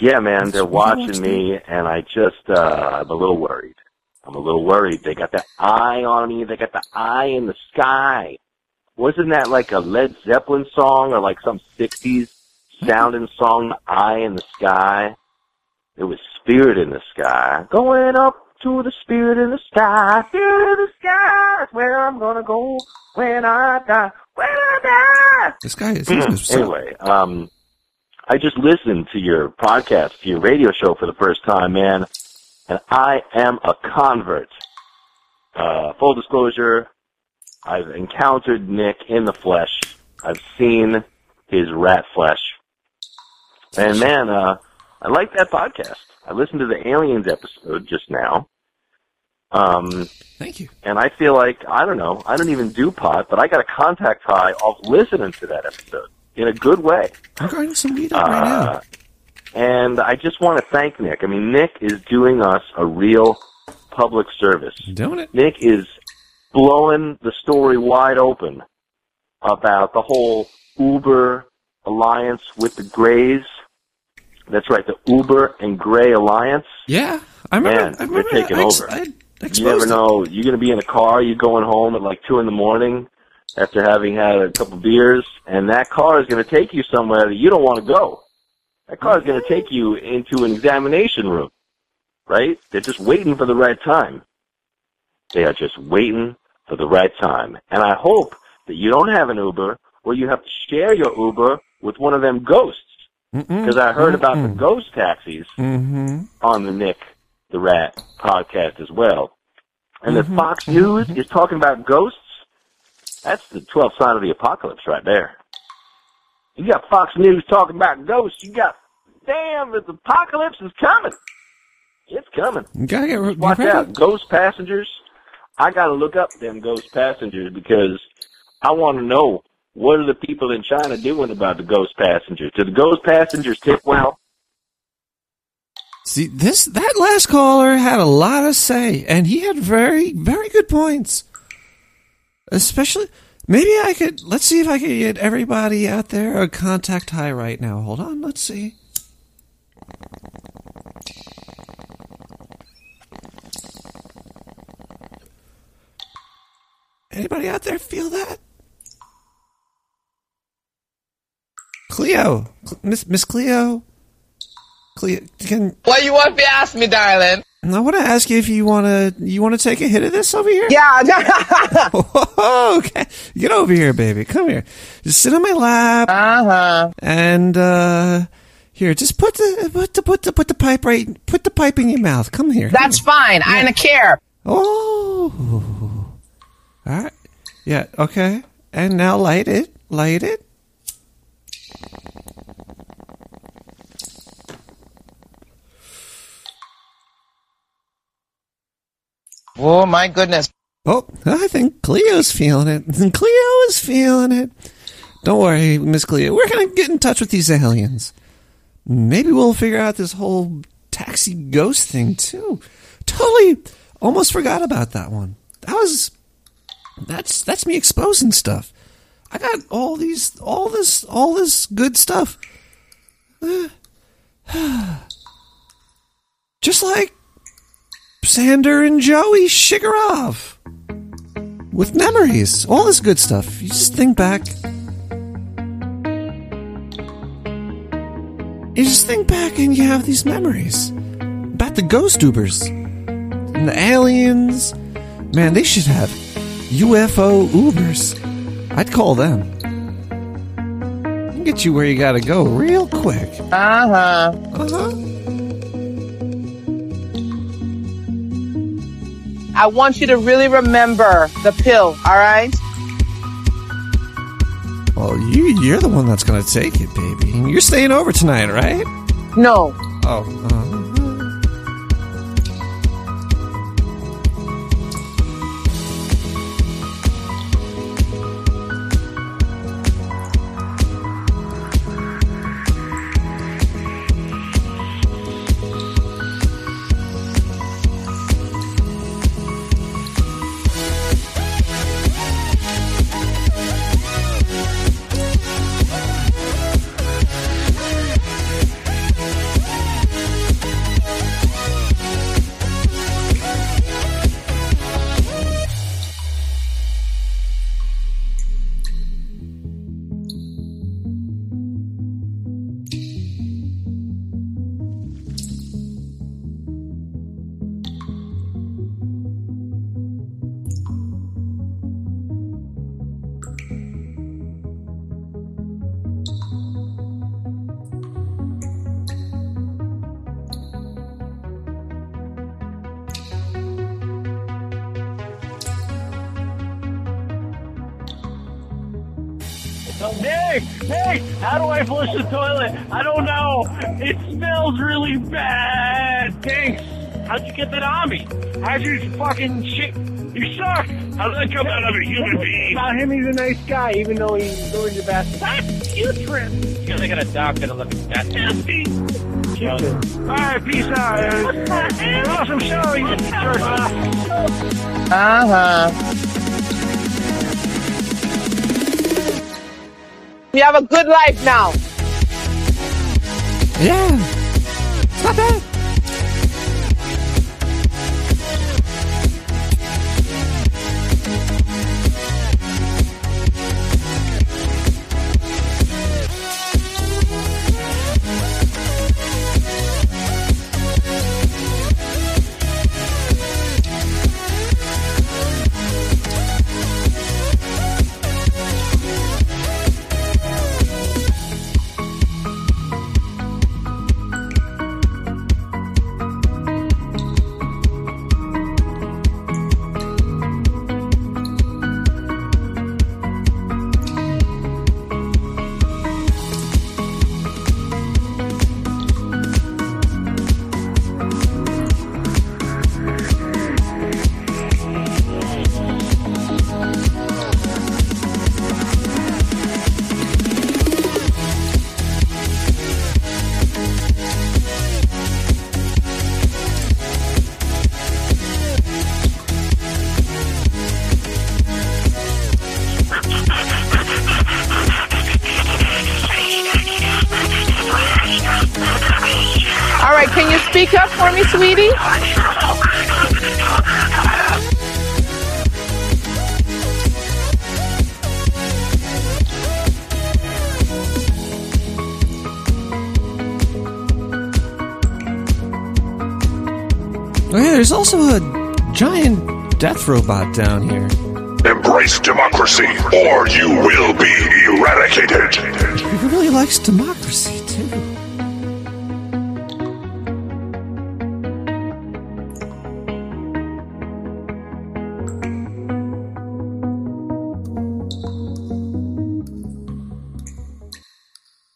Yeah, 0.00 0.20
man, 0.20 0.50
they're 0.50 0.64
watching 0.64 1.22
me, 1.22 1.58
and 1.66 1.86
I 1.86 2.00
just, 2.00 2.48
uh, 2.48 3.00
I'm 3.00 3.10
a 3.10 3.14
little 3.14 3.38
worried. 3.38 3.76
I'm 4.24 4.34
a 4.34 4.38
little 4.38 4.64
worried. 4.64 5.02
They 5.02 5.14
got 5.14 5.32
the 5.32 5.44
eye 5.58 6.04
on 6.04 6.28
me. 6.28 6.44
They 6.44 6.56
got 6.56 6.72
the 6.72 6.82
eye 6.92 7.26
in 7.26 7.46
the 7.46 7.54
sky. 7.72 8.38
Wasn't 8.96 9.30
that 9.30 9.48
like 9.48 9.72
a 9.72 9.78
Led 9.78 10.14
Zeppelin 10.24 10.66
song 10.74 11.12
or 11.12 11.18
like 11.20 11.40
some 11.40 11.60
60s 11.78 12.28
sounding 12.86 13.28
song, 13.38 13.74
Eye 13.86 14.18
in 14.18 14.36
the 14.36 14.42
Sky? 14.54 15.16
It 15.96 16.04
was 16.04 16.18
Spirit 16.40 16.78
in 16.78 16.90
the 16.90 17.00
Sky. 17.14 17.64
Going 17.70 18.16
up 18.16 18.36
to 18.62 18.82
the 18.82 18.92
Spirit 19.02 19.38
in 19.42 19.50
the 19.50 19.58
Sky. 19.72 20.22
Spirit 20.28 20.72
in 20.72 20.78
the 20.86 20.92
Sky 21.00 21.62
is 21.64 21.68
where 21.72 21.98
I'm 21.98 22.18
gonna 22.18 22.42
go 22.42 22.78
when 23.14 23.44
I 23.44 23.80
die. 23.86 24.10
When 24.34 24.46
I 24.48 24.78
die. 24.82 25.54
This 25.62 25.74
guy 25.74 25.92
is. 25.94 26.06
So- 26.46 26.60
anyway, 26.60 26.94
um, 27.00 27.50
I 28.28 28.38
just 28.38 28.56
listened 28.58 29.08
to 29.12 29.18
your 29.18 29.48
podcast, 29.50 30.20
to 30.20 30.28
your 30.28 30.40
radio 30.40 30.70
show 30.70 30.94
for 30.94 31.06
the 31.06 31.14
first 31.14 31.44
time, 31.44 31.72
man, 31.72 32.04
and 32.72 32.80
I 32.90 33.22
am 33.34 33.58
a 33.64 33.74
convert. 33.74 34.48
Uh, 35.54 35.92
full 35.98 36.14
disclosure, 36.14 36.88
I've 37.64 37.90
encountered 37.90 38.68
Nick 38.68 38.96
in 39.08 39.24
the 39.26 39.32
flesh. 39.34 39.80
I've 40.24 40.40
seen 40.56 41.04
his 41.48 41.70
rat 41.72 42.04
flesh. 42.14 42.38
And 43.76 44.00
man, 44.00 44.28
uh, 44.30 44.56
I 45.02 45.08
like 45.08 45.32
that 45.34 45.50
podcast. 45.50 45.96
I 46.26 46.32
listened 46.32 46.60
to 46.60 46.66
the 46.66 46.86
aliens 46.88 47.26
episode 47.26 47.86
just 47.86 48.10
now. 48.10 48.48
Um, 49.50 50.08
Thank 50.38 50.60
you. 50.60 50.68
and 50.82 50.98
I 50.98 51.10
feel 51.10 51.34
like 51.34 51.58
I 51.68 51.84
don't 51.84 51.98
know. 51.98 52.22
I 52.24 52.38
don't 52.38 52.48
even 52.48 52.70
do 52.70 52.90
pot, 52.90 53.26
but 53.28 53.38
I 53.38 53.48
got 53.48 53.60
a 53.60 53.64
contact 53.64 54.22
high 54.24 54.52
off 54.52 54.78
listening 54.88 55.32
to 55.32 55.46
that 55.48 55.66
episode 55.66 56.08
in 56.36 56.48
a 56.48 56.52
good 56.54 56.78
way. 56.78 57.10
I'm 57.38 57.50
grinding 57.50 57.74
some 57.74 57.94
weed 57.94 58.14
up 58.14 58.28
right 58.28 58.42
Uh, 58.42 58.72
now. 58.72 58.80
And 59.54 60.00
I 60.00 60.14
just 60.14 60.40
want 60.40 60.58
to 60.58 60.66
thank 60.70 60.98
Nick. 61.00 61.22
I 61.22 61.26
mean, 61.26 61.52
Nick 61.52 61.78
is 61.80 62.00
doing 62.02 62.42
us 62.42 62.62
a 62.76 62.84
real 62.84 63.36
public 63.90 64.26
service. 64.38 64.74
Doing 64.94 65.20
it. 65.20 65.34
Nick 65.34 65.56
is 65.60 65.86
blowing 66.52 67.18
the 67.22 67.32
story 67.42 67.78
wide 67.78 68.18
open 68.18 68.62
about 69.42 69.92
the 69.92 70.02
whole 70.02 70.48
Uber 70.78 71.46
alliance 71.84 72.42
with 72.56 72.76
the 72.76 72.84
Greys. 72.84 73.42
That's 74.48 74.68
right, 74.70 74.84
the 74.86 74.96
Uber 75.06 75.56
and 75.60 75.78
Gray 75.78 76.12
alliance. 76.12 76.66
Yeah, 76.86 77.20
I 77.50 77.56
remember. 77.56 77.80
Man, 77.80 77.96
I 77.98 78.04
remember 78.04 78.28
they're 78.30 78.42
taking 78.42 78.58
I 78.58 78.62
over. 78.62 78.90
I 78.90 79.02
You 79.02 79.14
exposed 79.40 79.60
never 79.64 79.86
know. 79.86 80.24
You're 80.24 80.44
going 80.44 80.54
to 80.54 80.58
be 80.58 80.70
in 80.70 80.78
a 80.78 80.84
car. 80.84 81.22
You're 81.22 81.36
going 81.36 81.64
home 81.64 81.94
at 81.94 82.02
like 82.02 82.20
two 82.28 82.38
in 82.38 82.46
the 82.46 82.52
morning 82.52 83.08
after 83.56 83.82
having 83.82 84.16
had 84.16 84.36
a 84.36 84.50
couple 84.50 84.78
beers, 84.78 85.26
and 85.46 85.68
that 85.70 85.90
car 85.90 86.20
is 86.20 86.26
going 86.26 86.42
to 86.42 86.48
take 86.48 86.72
you 86.72 86.82
somewhere 86.94 87.28
that 87.28 87.34
you 87.34 87.50
don't 87.50 87.62
want 87.62 87.78
to 87.78 87.92
go. 87.92 88.22
That 88.88 89.00
car 89.00 89.18
is 89.18 89.24
going 89.24 89.40
to 89.40 89.48
take 89.48 89.70
you 89.70 89.94
into 89.94 90.44
an 90.44 90.52
examination 90.52 91.28
room, 91.28 91.50
right? 92.28 92.58
They're 92.70 92.80
just 92.80 93.00
waiting 93.00 93.36
for 93.36 93.46
the 93.46 93.54
right 93.54 93.80
time. 93.82 94.22
They 95.32 95.44
are 95.44 95.52
just 95.52 95.78
waiting 95.78 96.36
for 96.68 96.76
the 96.76 96.86
right 96.86 97.12
time. 97.20 97.58
And 97.70 97.82
I 97.82 97.94
hope 97.94 98.34
that 98.66 98.74
you 98.74 98.90
don't 98.90 99.08
have 99.08 99.30
an 99.30 99.36
Uber 99.38 99.78
or 100.04 100.14
you 100.14 100.28
have 100.28 100.42
to 100.42 100.50
share 100.68 100.92
your 100.94 101.16
Uber 101.16 101.58
with 101.80 101.98
one 101.98 102.12
of 102.14 102.20
them 102.22 102.42
ghosts. 102.44 102.80
Because 103.32 103.78
I 103.78 103.92
heard 103.92 104.14
about 104.14 104.36
the 104.42 104.48
ghost 104.54 104.92
taxis 104.94 105.46
Mm-hmm. 105.56 106.24
on 106.42 106.64
the 106.64 106.72
Nick 106.72 106.98
the 107.50 107.58
Rat 107.58 107.96
podcast 108.18 108.80
as 108.80 108.90
well. 108.90 109.36
And 110.02 110.16
Mm-hmm. 110.16 110.36
Fox 110.36 110.68
News 110.68 111.08
is 111.10 111.26
talking 111.28 111.56
about 111.56 111.86
ghosts, 111.86 112.18
that's 113.22 113.46
the 113.48 113.60
12th 113.60 113.96
sign 113.98 114.16
of 114.16 114.22
the 114.22 114.30
apocalypse 114.30 114.86
right 114.86 115.04
there. 115.04 115.36
You 116.56 116.70
got 116.70 116.88
Fox 116.88 117.12
News 117.16 117.44
talking 117.48 117.76
about 117.76 118.06
ghosts. 118.06 118.42
You 118.42 118.52
got, 118.52 118.76
damn, 119.26 119.70
the 119.70 119.78
apocalypse 119.78 120.58
is 120.60 120.72
coming. 120.80 121.12
It's 122.08 122.28
coming. 122.34 122.64
You 122.74 122.86
gotta 122.86 123.06
get. 123.06 123.14
You 123.14 123.34
Watch 123.38 123.60
out, 123.60 123.94
ghost 123.94 124.28
passengers. 124.28 124.88
I 125.58 125.70
gotta 125.70 125.94
look 125.94 126.16
up 126.16 126.30
them 126.40 126.60
ghost 126.60 126.92
passengers 126.92 127.52
because 127.54 127.98
I 128.60 128.72
want 128.72 128.98
to 128.98 129.04
know 129.04 129.42
what 129.74 130.00
are 130.00 130.06
the 130.06 130.14
people 130.14 130.52
in 130.52 130.62
China 130.62 130.96
doing 130.96 131.30
about 131.30 131.56
the 131.56 131.62
ghost 131.62 131.96
passengers. 131.96 132.52
Do 132.54 132.64
the 132.64 132.70
ghost 132.70 133.02
passengers 133.04 133.58
tip 133.60 133.80
well? 133.84 134.18
See, 136.04 136.26
this 136.26 136.66
that 136.66 136.94
last 136.98 137.26
caller 137.26 137.76
had 137.76 138.00
a 138.00 138.04
lot 138.04 138.42
to 138.42 138.54
say, 138.54 139.04
and 139.06 139.26
he 139.26 139.40
had 139.40 139.56
very, 139.56 140.12
very 140.12 140.48
good 140.50 140.68
points. 140.68 141.24
Especially, 142.50 143.06
maybe 143.46 143.70
I 143.70 143.94
could. 143.96 144.22
Let's 144.22 144.44
see 144.44 144.60
if 144.60 144.68
I 144.68 144.78
can 144.78 144.88
get 144.88 145.18
everybody 145.18 145.88
out 145.88 146.08
there 146.08 146.40
a 146.40 146.48
contact 146.48 147.10
high 147.10 147.32
right 147.32 147.60
now. 147.60 147.80
Hold 147.80 148.00
on, 148.00 148.20
let's 148.20 148.40
see. 148.40 148.76
Anybody 157.12 157.48
out 157.48 157.62
there 157.62 157.78
feel 157.78 158.08
that? 158.10 158.38
Cleo, 161.90 162.48
Miss 162.82 163.06
Miss 163.06 163.26
Cleo, 163.26 163.82
Cleo, 164.96 165.20
can 165.38 165.76
What 165.84 166.02
you 166.02 166.14
want 166.14 166.38
to 166.38 166.44
ask 166.50 166.74
me, 166.74 166.86
darling? 166.86 167.44
I 167.64 167.78
want 167.78 167.94
to 167.94 168.02
ask 168.02 168.28
you 168.28 168.38
if 168.38 168.48
you 168.48 168.64
want 168.64 168.86
to 168.86 169.24
you 169.24 169.40
want 169.40 169.54
to 169.54 169.62
take 169.62 169.80
a 169.80 169.86
hit 169.86 170.02
of 170.02 170.10
this 170.10 170.34
over 170.34 170.48
here. 170.48 170.66
Yeah. 170.68 171.02
okay, 172.76 173.06
get 173.36 173.52
over 173.52 173.72
here, 173.72 173.92
baby. 173.92 174.24
Come 174.24 174.48
here. 174.48 174.64
Just 175.04 175.22
sit 175.22 175.32
on 175.32 175.42
my 175.42 175.52
lap 175.52 176.08
uh 176.08 176.44
huh. 176.44 176.92
and 176.98 177.56
uh 177.56 178.22
here. 178.72 178.94
Just 178.94 179.16
put 179.16 179.34
the 179.34 179.70
put 179.72 179.94
the 179.94 180.02
put 180.02 180.22
the 180.22 180.32
put 180.32 180.48
the 180.48 180.54
pipe 180.54 180.84
right. 180.84 181.24
Put 181.26 181.44
the 181.44 181.52
pipe 181.52 181.78
in 181.78 181.88
your 181.88 182.00
mouth. 182.00 182.32
Come 182.32 182.50
here. 182.50 182.68
come 182.68 182.78
That's 182.82 182.98
here. 182.98 183.04
fine. 183.04 183.42
I 183.46 183.62
don't 183.62 183.76
care. 183.76 184.18
Oh. 184.44 185.32
All 186.84 187.02
right. 187.02 187.12
Yeah. 187.64 187.86
Okay. 187.96 188.42
And 188.72 188.96
now 188.96 189.16
light 189.18 189.46
it. 189.46 189.72
Light 189.88 190.24
it. 190.24 190.44
Oh 199.64 199.86
my 199.86 200.08
goodness. 200.08 200.50
Oh, 200.84 201.06
I 201.24 201.46
think 201.46 201.82
Cleo's 201.82 202.32
feeling 202.32 202.66
it. 202.66 202.84
Cleo 203.14 203.68
is 203.68 203.78
feeling 203.78 204.32
it. 204.32 204.50
Don't 205.22 205.38
worry, 205.38 205.78
Miss 205.78 206.04
Cleo. 206.04 206.34
We're 206.34 206.48
gonna 206.48 206.74
get 206.74 206.90
in 206.90 206.98
touch 206.98 207.20
with 207.20 207.30
these 207.30 207.48
aliens. 207.48 208.12
Maybe 208.84 209.30
we'll 209.30 209.54
figure 209.54 209.78
out 209.78 209.94
this 209.94 210.14
whole 210.14 210.62
taxi 210.90 211.34
ghost 211.34 211.88
thing 211.88 212.16
too. 212.16 212.60
Totally, 213.06 213.58
almost 214.00 214.32
forgot 214.32 214.62
about 214.62 214.90
that 214.90 215.12
one. 215.12 215.36
That 215.60 215.74
was 215.74 216.10
that's 217.06 217.42
that's 217.42 217.64
me 217.64 217.76
exposing 217.76 218.32
stuff. 218.32 218.72
I 219.30 219.38
got 219.38 219.60
all 219.70 219.96
these, 219.96 220.38
all 220.40 220.70
this, 220.70 221.04
all 221.04 221.34
this 221.34 221.66
good 221.66 221.96
stuff. 221.96 222.36
Just 226.60 226.82
like 226.82 227.14
Sander 228.24 228.82
and 228.82 229.00
Joey 229.00 229.46
Shigarov 229.46 230.56
with 231.72 231.94
memories, 231.94 232.64
all 232.66 232.84
this 232.84 233.00
good 233.00 233.18
stuff. 233.18 233.60
You 233.60 233.68
just 233.68 233.94
think 233.94 234.16
back. 234.16 234.42
You 238.76 238.84
just 238.84 239.06
think 239.06 239.26
back 239.26 239.58
and 239.58 239.76
you 239.76 239.84
have 239.84 240.06
these 240.06 240.24
memories 240.24 240.90
about 241.20 241.74
the 241.74 241.82
ghost 241.82 242.20
Ubers 242.20 242.68
and 242.68 243.68
the 243.68 243.76
aliens. 243.76 244.72
Man, 245.34 245.52
they 245.52 245.64
should 245.64 245.86
have 245.86 246.08
UFO 246.70 247.48
Ubers. 247.48 248.16
I'd 248.76 248.92
call 248.92 249.14
them. 249.16 249.50
Get 251.44 251.64
you 251.64 251.72
where 251.72 251.84
you 251.84 251.98
gotta 251.98 252.20
go 252.20 252.44
real 252.44 252.86
quick. 252.86 253.28
Uh 253.50 253.88
huh. 253.88 254.32
Uh 254.54 254.68
huh. 254.70 255.11
I 259.54 259.66
want 259.66 259.98
you 260.00 260.06
to 260.08 260.16
really 260.16 260.48
remember 260.48 261.28
the 261.42 261.52
pill, 261.52 261.96
all 262.06 262.16
right? 262.16 262.54
Well, 264.96 265.18
you 265.18 265.60
you're 265.60 265.80
the 265.80 265.88
one 265.88 266.06
that's 266.06 266.24
gonna 266.24 266.42
take 266.42 266.80
it, 266.80 266.94
baby. 266.94 267.30
You're 267.50 267.60
staying 267.60 267.92
over 267.92 268.12
tonight, 268.12 268.50
right? 268.50 268.86
No. 269.36 269.74
Oh. 270.04 270.24
Uh, 270.52 270.81
I 341.82 341.84
flush 341.84 342.12
the 342.12 342.22
toilet? 342.30 342.78
I 342.92 343.02
don't 343.02 343.24
know. 343.24 343.64
It 343.98 344.16
smells 344.30 344.78
really 344.78 345.16
bad. 345.16 346.40
Thanks. 346.40 346.80
How'd 347.26 347.44
you 347.44 347.52
get 347.54 347.72
that 347.72 347.82
on 347.82 348.08
me? 348.08 348.24
How'd 348.62 348.82
you 348.82 349.10
fucking 349.18 349.64
shit? 349.64 349.96
You 349.96 350.54
suck. 350.54 350.86
How 351.16 351.28
did 351.28 351.38
that 351.38 351.52
come 351.52 351.66
out 351.66 351.82
of 351.82 351.96
a 351.96 352.04
human 352.04 352.38
being? 352.40 352.74
About 352.74 352.96
him, 353.00 353.10
he's 353.10 353.26
a 353.26 353.32
nice 353.32 353.60
guy, 353.66 353.94
even 353.96 354.14
though 354.14 354.34
he's 354.34 354.70
doing 354.70 354.94
your 354.94 355.04
best. 355.06 355.40
That's 355.40 355.92
putrid. 355.92 356.52
Because 356.82 357.00
I 357.00 357.08
got 357.08 357.18
a 357.18 357.24
dog 357.32 357.56
that'll 357.56 357.74
let 357.74 357.92
me 357.92 358.00
that 358.14 358.28
Nasty. 358.28 358.86
All 359.66 360.26
right, 360.28 360.64
peace 360.64 360.86
out. 360.86 361.68
Awesome 362.28 362.60
show. 362.60 362.94
You 362.94 363.16
jerk 363.16 363.60
off. 363.60 363.92
Uh 365.10 365.46
huh. 365.46 366.21
You 370.54 370.62
have 370.62 370.74
a 370.74 370.82
good 370.82 371.06
life 371.06 371.42
now. 371.46 371.72
Yeah. 373.80 374.18
It's 375.02 375.24
not 375.24 375.34
bad. 375.34 375.71
Also 468.12 468.36
a 468.36 468.92
giant 468.92 469.78
death 469.78 470.06
robot 470.06 470.54
down 470.54 470.88
here. 470.88 471.08
Embrace 471.70 472.18
democracy, 472.20 472.84
or 472.84 473.48
you 473.48 473.68
will 473.68 474.12
be 474.14 474.34
eradicated. 474.66 475.54
He 475.54 476.26
really 476.26 476.50
likes 476.50 476.78
democracy, 476.78 477.64
too. 477.66 477.88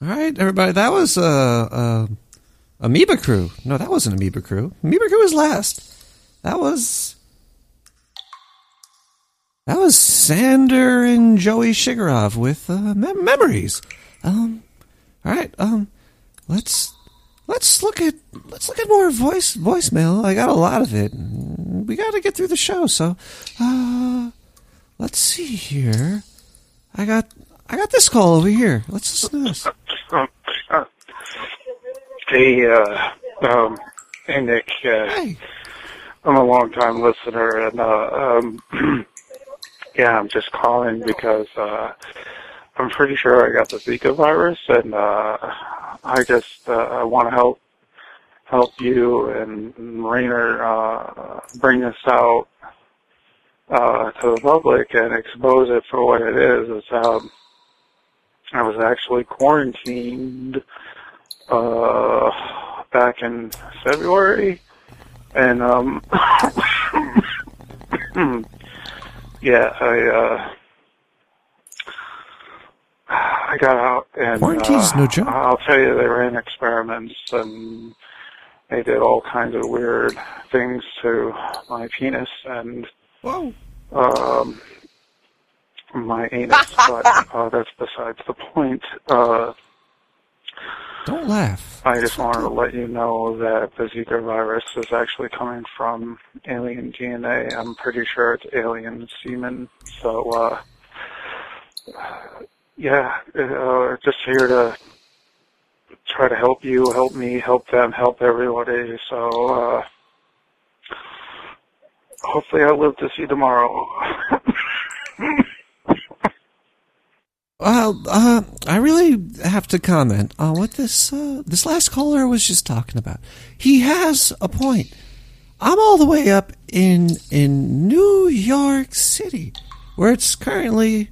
All 0.02 0.08
right, 0.08 0.38
everybody. 0.38 0.72
That 0.72 0.92
was 0.92 1.16
uh, 1.16 1.22
uh, 1.22 2.06
Amoeba 2.80 3.16
Crew. 3.16 3.50
No, 3.64 3.78
that 3.78 3.88
wasn't 3.90 4.16
Amoeba 4.16 4.42
Crew. 4.42 4.74
Amoeba 4.82 5.08
Crew 5.08 5.20
was 5.20 5.32
last. 5.32 5.85
That 6.46 6.60
was 6.60 7.16
that 9.66 9.76
was 9.76 9.98
Sander 9.98 11.02
and 11.02 11.36
Joey 11.36 11.72
Shigarov 11.72 12.36
with 12.36 12.70
uh, 12.70 12.94
mem- 12.94 13.24
memories. 13.24 13.82
Um, 14.22 14.62
all 15.24 15.32
right. 15.32 15.52
Um, 15.58 15.88
let's 16.46 16.94
let's 17.48 17.82
look 17.82 18.00
at 18.00 18.14
let's 18.48 18.68
look 18.68 18.78
at 18.78 18.86
more 18.86 19.10
voice 19.10 19.56
voicemail. 19.56 20.24
I 20.24 20.34
got 20.34 20.48
a 20.48 20.52
lot 20.54 20.82
of 20.82 20.94
it. 20.94 21.10
We 21.16 21.96
got 21.96 22.12
to 22.12 22.20
get 22.20 22.36
through 22.36 22.46
the 22.46 22.56
show. 22.56 22.86
So, 22.86 23.16
uh, 23.60 24.30
let's 25.00 25.18
see 25.18 25.56
here. 25.56 26.22
I 26.94 27.06
got 27.06 27.26
I 27.68 27.76
got 27.76 27.90
this 27.90 28.08
call 28.08 28.36
over 28.36 28.48
here. 28.48 28.84
Let's 28.88 29.24
listen 29.24 29.42
to 29.42 29.48
this. 29.48 29.66
Um, 30.12 30.28
uh, 30.70 30.84
hey, 32.28 32.64
um, 33.42 33.76
hey 34.28 34.40
Nick, 34.42 34.70
uh, 34.84 35.06
Hey. 35.08 35.36
I'm 36.26 36.36
a 36.36 36.44
long 36.44 36.72
time 36.72 37.00
listener 37.00 37.68
and, 37.68 37.78
uh, 37.78 38.08
um, 38.12 38.60
yeah, 39.94 40.18
I'm 40.18 40.28
just 40.28 40.50
calling 40.50 41.00
because, 41.06 41.46
uh, 41.56 41.92
I'm 42.76 42.90
pretty 42.90 43.14
sure 43.14 43.48
I 43.48 43.56
got 43.56 43.70
the 43.70 43.78
Zika 43.78 44.16
virus 44.16 44.58
and, 44.68 44.92
uh, 44.92 45.36
I 46.02 46.24
just, 46.26 46.46
uh, 46.66 46.72
I 46.72 47.04
want 47.04 47.28
to 47.28 47.30
help, 47.30 47.60
help 48.44 48.72
you 48.80 49.30
and 49.30 50.04
Rainer, 50.04 50.64
uh, 50.64 51.40
bring 51.60 51.78
this 51.78 51.94
out, 52.08 52.48
uh, 53.68 54.10
to 54.10 54.34
the 54.34 54.40
public 54.42 54.94
and 54.94 55.14
expose 55.14 55.70
it 55.70 55.84
for 55.88 56.04
what 56.04 56.22
it 56.22 56.36
is. 56.36 56.68
It's, 56.68 56.86
um, 56.90 57.30
I 58.52 58.62
was 58.62 58.78
actually 58.82 59.22
quarantined 59.22 60.60
uh 61.48 62.30
back 62.90 63.22
in 63.22 63.52
February 63.84 64.60
and 65.36 65.62
um 65.62 66.02
yeah, 69.42 69.76
I 69.80 70.08
uh 70.08 70.52
I 73.08 73.56
got 73.60 73.76
out 73.76 74.08
and 74.18 74.40
Quarantine's 74.40 74.92
uh, 74.92 74.98
no 74.98 75.06
joke. 75.06 75.28
I'll 75.28 75.58
tell 75.58 75.78
you 75.78 75.94
they 75.96 76.06
ran 76.06 76.34
experiments 76.36 77.14
and 77.32 77.94
they 78.70 78.82
did 78.82 78.98
all 78.98 79.20
kinds 79.20 79.54
of 79.54 79.68
weird 79.68 80.18
things 80.50 80.82
to 81.02 81.32
my 81.68 81.88
penis 81.98 82.28
and 82.46 82.86
Whoa. 83.22 83.52
um 83.92 84.60
my 85.94 86.28
anus, 86.32 86.74
but 86.76 87.06
uh, 87.32 87.48
that's 87.48 87.70
besides 87.78 88.18
the 88.26 88.34
point. 88.34 88.82
Uh, 89.08 89.52
Don't 91.06 91.28
laugh. 91.28 91.82
I 91.84 92.00
just 92.00 92.18
wanted 92.18 92.48
to 92.48 92.48
let 92.48 92.74
you 92.74 92.88
know 92.88 93.38
that 93.38 93.70
the 93.78 93.84
Zika 93.84 94.20
virus 94.20 94.64
is 94.76 94.86
actually 94.92 95.28
coming 95.28 95.64
from 95.76 96.18
alien 96.48 96.92
DNA. 96.92 97.56
I'm 97.56 97.76
pretty 97.76 98.04
sure 98.12 98.34
it's 98.34 98.46
alien 98.52 99.08
semen. 99.22 99.68
So, 100.02 100.32
uh, 100.32 100.60
yeah, 102.76 103.18
uh, 103.38 103.96
just 104.04 104.18
here 104.26 104.48
to 104.48 104.76
try 106.08 106.28
to 106.28 106.34
help 106.34 106.64
you, 106.64 106.90
help 106.90 107.14
me, 107.14 107.38
help 107.38 107.68
them, 107.70 107.92
help 107.92 108.20
everybody. 108.20 108.98
So, 109.08 109.46
uh, 109.54 109.82
hopefully 112.22 112.64
I 112.64 112.72
live 112.72 112.96
to 112.96 113.08
see 113.16 113.26
tomorrow. 113.26 113.86
Well, 117.58 118.02
uh, 118.06 118.42
I 118.66 118.76
really 118.76 119.18
have 119.42 119.66
to 119.68 119.78
comment 119.78 120.34
on 120.38 120.58
what 120.58 120.72
this 120.72 121.10
uh, 121.10 121.42
this 121.46 121.64
last 121.64 121.88
caller 121.88 122.28
was 122.28 122.46
just 122.46 122.66
talking 122.66 122.98
about. 122.98 123.20
He 123.56 123.80
has 123.80 124.32
a 124.42 124.48
point. 124.48 124.92
I'm 125.58 125.78
all 125.78 125.96
the 125.96 126.04
way 126.04 126.30
up 126.30 126.52
in 126.70 127.16
in 127.30 127.88
New 127.88 128.28
York 128.28 128.94
City, 128.94 129.54
where 129.96 130.12
it's 130.12 130.34
currently 130.34 131.10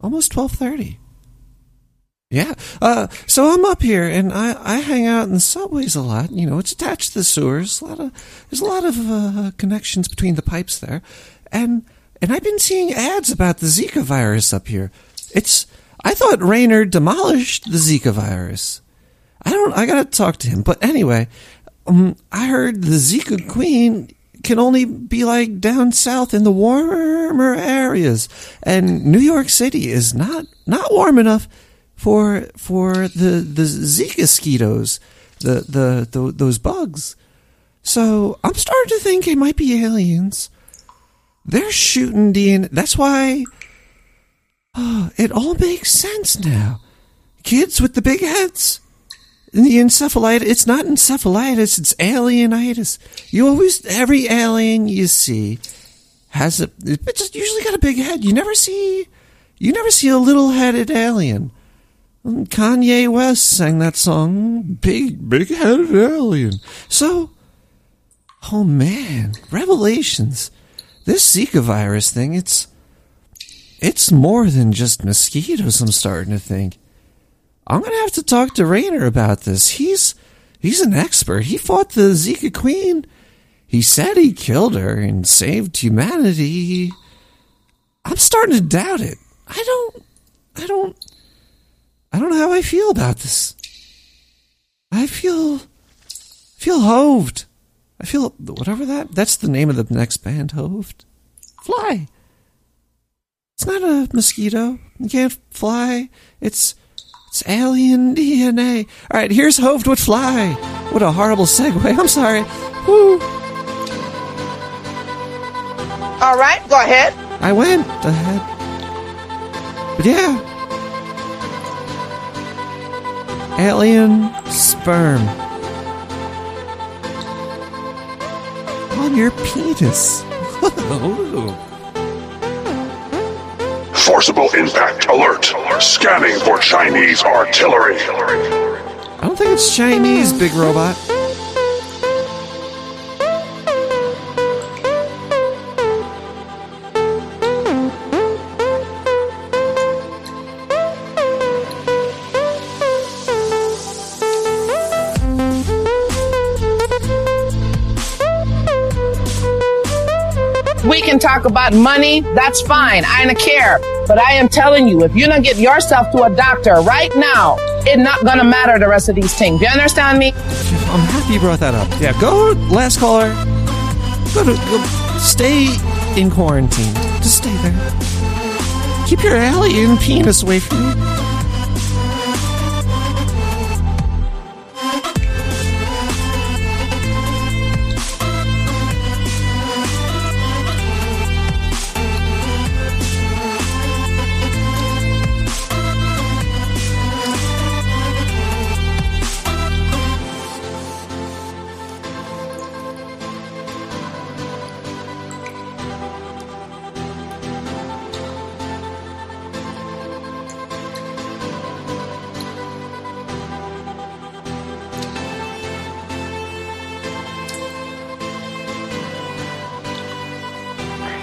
almost 0.00 0.30
twelve 0.30 0.52
thirty. 0.52 1.00
Yeah, 2.30 2.54
uh, 2.80 3.08
so 3.26 3.52
I'm 3.52 3.64
up 3.64 3.82
here 3.82 4.04
and 4.04 4.32
I, 4.32 4.56
I 4.58 4.76
hang 4.78 5.06
out 5.06 5.26
in 5.26 5.34
the 5.34 5.40
subways 5.40 5.94
a 5.94 6.00
lot. 6.00 6.30
You 6.30 6.46
know, 6.46 6.58
it's 6.58 6.72
attached 6.72 7.12
to 7.12 7.18
the 7.18 7.24
sewers. 7.24 7.80
A 7.80 7.84
lot 7.84 8.00
of 8.00 8.46
there's 8.48 8.62
a 8.62 8.64
lot 8.64 8.84
of 8.84 8.96
uh, 8.96 9.50
connections 9.58 10.06
between 10.06 10.36
the 10.36 10.42
pipes 10.42 10.78
there, 10.78 11.02
and 11.50 11.84
and 12.22 12.32
I've 12.32 12.44
been 12.44 12.60
seeing 12.60 12.92
ads 12.92 13.32
about 13.32 13.58
the 13.58 13.66
Zika 13.66 14.02
virus 14.02 14.52
up 14.52 14.68
here. 14.68 14.92
It's 15.34 15.66
I 16.04 16.14
thought 16.14 16.42
Rayner 16.42 16.84
demolished 16.84 17.64
the 17.70 17.78
Zika 17.78 18.12
virus. 18.12 18.80
I 19.44 19.50
don't. 19.50 19.72
I 19.76 19.86
gotta 19.86 20.08
talk 20.08 20.36
to 20.38 20.48
him. 20.48 20.62
But 20.62 20.82
anyway, 20.82 21.28
um, 21.86 22.16
I 22.30 22.46
heard 22.46 22.82
the 22.82 22.96
Zika 22.96 23.48
queen 23.48 24.14
can 24.42 24.58
only 24.58 24.84
be 24.84 25.24
like 25.24 25.60
down 25.60 25.92
south 25.92 26.34
in 26.34 26.44
the 26.44 26.52
warmer 26.52 27.54
areas, 27.54 28.28
and 28.62 29.04
New 29.04 29.18
York 29.20 29.48
City 29.48 29.90
is 29.90 30.14
not 30.14 30.46
not 30.66 30.92
warm 30.92 31.18
enough 31.18 31.48
for 31.94 32.48
for 32.56 33.08
the 33.08 33.40
the 33.40 33.62
Zika 33.62 34.20
mosquitoes, 34.20 35.00
the, 35.40 35.64
the 35.68 36.08
the 36.10 36.32
those 36.32 36.58
bugs. 36.58 37.16
So 37.82 38.38
I'm 38.44 38.54
starting 38.54 38.98
to 38.98 39.02
think 39.02 39.26
it 39.26 39.36
might 39.36 39.56
be 39.56 39.84
aliens. 39.84 40.50
They're 41.44 41.72
shooting 41.72 42.32
DNA. 42.32 42.70
That's 42.70 42.96
why 42.96 43.44
oh, 44.74 45.10
it 45.16 45.32
all 45.32 45.54
makes 45.54 45.90
sense 45.90 46.38
now. 46.38 46.80
Kids 47.42 47.80
with 47.80 47.94
the 47.94 48.02
big 48.02 48.20
heads. 48.20 48.80
And 49.52 49.66
the 49.66 49.76
encephalitis, 49.76 50.42
it's 50.46 50.66
not 50.66 50.86
encephalitis, 50.86 51.78
it's 51.78 51.94
alienitis. 51.94 52.98
You 53.30 53.48
always, 53.48 53.84
every 53.84 54.26
alien 54.28 54.88
you 54.88 55.06
see 55.06 55.58
has 56.30 56.60
a, 56.60 56.70
it's 56.84 57.18
just 57.18 57.34
usually 57.34 57.62
got 57.62 57.74
a 57.74 57.78
big 57.78 57.98
head. 57.98 58.24
You 58.24 58.32
never 58.32 58.54
see, 58.54 59.08
you 59.58 59.72
never 59.72 59.90
see 59.90 60.08
a 60.08 60.16
little 60.16 60.50
headed 60.50 60.90
alien. 60.90 61.50
Kanye 62.24 63.08
West 63.08 63.44
sang 63.44 63.78
that 63.80 63.96
song, 63.96 64.62
Big, 64.62 65.28
Big 65.28 65.48
Headed 65.48 65.94
Alien. 65.94 66.60
So, 66.88 67.30
oh 68.52 68.62
man, 68.64 69.34
revelations. 69.50 70.52
This 71.04 71.34
Zika 71.34 71.60
virus 71.60 72.12
thing, 72.12 72.34
it's, 72.34 72.68
it's 73.82 74.12
more 74.12 74.46
than 74.48 74.72
just 74.72 75.04
mosquitoes, 75.04 75.80
I'm 75.80 75.88
starting 75.88 76.32
to 76.32 76.38
think. 76.38 76.78
I'm 77.66 77.80
going 77.80 77.92
to 77.92 77.98
have 77.98 78.12
to 78.12 78.22
talk 78.22 78.54
to 78.54 78.64
Rayner 78.64 79.04
about 79.04 79.40
this. 79.40 79.70
He's 79.70 80.14
he's 80.60 80.80
an 80.80 80.94
expert. 80.94 81.44
He 81.44 81.58
fought 81.58 81.90
the 81.90 82.12
Zika 82.12 82.54
Queen. 82.54 83.04
He 83.66 83.82
said 83.82 84.16
he 84.16 84.32
killed 84.32 84.76
her 84.76 84.98
and 84.98 85.26
saved 85.26 85.76
humanity. 85.76 86.92
I'm 88.04 88.16
starting 88.16 88.54
to 88.54 88.60
doubt 88.60 89.00
it. 89.00 89.18
I 89.48 89.62
don't 89.64 90.04
I 90.56 90.66
don't 90.66 90.96
I 92.12 92.18
don't 92.20 92.30
know 92.30 92.38
how 92.38 92.52
I 92.52 92.62
feel 92.62 92.90
about 92.90 93.18
this. 93.18 93.56
I 94.92 95.06
feel 95.08 95.58
feel 96.56 96.80
hoved. 96.80 97.46
I 98.00 98.06
feel 98.06 98.30
whatever 98.38 98.86
that 98.86 99.12
that's 99.12 99.36
the 99.36 99.50
name 99.50 99.70
of 99.70 99.76
the 99.76 99.94
next 99.94 100.18
band, 100.18 100.52
hoved. 100.52 101.04
Fly. 101.62 102.06
It's 103.62 103.70
not 103.70 103.84
a 103.84 104.08
mosquito. 104.12 104.80
You 104.98 105.08
can't 105.08 105.38
fly. 105.52 106.10
It's 106.40 106.74
it's 107.28 107.48
alien 107.48 108.12
DNA. 108.12 108.88
All 109.08 109.20
right, 109.20 109.30
here's 109.30 109.56
Hoved 109.56 109.86
would 109.86 110.00
fly. 110.00 110.54
What 110.90 111.00
a 111.00 111.12
horrible 111.12 111.44
segue. 111.44 111.80
I'm 111.96 112.08
sorry. 112.08 112.42
Woo. 112.88 113.20
All 116.20 116.36
right, 116.36 116.60
go 116.68 116.74
ahead. 116.74 117.14
I 117.40 117.52
went 117.52 117.86
ahead. 118.04 118.42
But 119.96 120.06
yeah. 120.06 120.40
Alien 123.60 124.34
sperm. 124.50 125.22
On 128.98 129.16
your 129.16 129.30
penis. 129.30 130.24
Oh. 130.94 131.71
Forcible 134.02 134.50
impact 134.54 135.06
alert. 135.06 135.54
Scanning 135.80 136.36
for 136.40 136.58
Chinese 136.58 137.22
artillery. 137.22 137.96
I 138.00 139.18
don't 139.20 139.38
think 139.38 139.50
it's 139.50 139.76
Chinese, 139.76 140.32
big 140.32 140.52
robot. 140.54 140.96
We 160.84 161.00
can 161.00 161.20
talk 161.20 161.44
about 161.44 161.72
money. 161.72 162.20
That's 162.20 162.60
fine. 162.62 163.04
I 163.06 163.24
don't 163.24 163.38
care. 163.38 163.91
But 164.06 164.18
I 164.18 164.32
am 164.32 164.48
telling 164.48 164.88
you, 164.88 165.04
if 165.04 165.14
you 165.14 165.26
don't 165.26 165.42
get 165.42 165.58
yourself 165.58 166.10
to 166.12 166.24
a 166.24 166.34
doctor 166.34 166.74
right 166.82 167.10
now, 167.16 167.56
it's 167.84 168.02
not 168.02 168.24
gonna 168.24 168.44
matter 168.44 168.78
the 168.78 168.88
rest 168.88 169.08
of 169.08 169.14
these 169.14 169.34
things. 169.34 169.60
Do 169.60 169.66
you 169.66 169.72
understand 169.72 170.18
me? 170.18 170.32
I'm 170.32 171.00
happy 171.00 171.34
you 171.34 171.40
brought 171.40 171.60
that 171.60 171.74
up. 171.74 171.88
Yeah, 172.00 172.18
go 172.20 172.52
last 172.70 172.98
caller. 172.98 173.30
Go 174.34 174.44
to 174.44 174.54
go 174.54 174.84
stay 175.18 175.68
in 176.20 176.30
quarantine. 176.30 176.94
Just 177.22 177.38
stay 177.38 177.54
there. 177.58 179.06
Keep 179.06 179.22
your 179.24 179.36
alien 179.36 179.96
penis 179.98 180.42
away 180.42 180.58
from 180.60 180.78
me. 180.88 181.21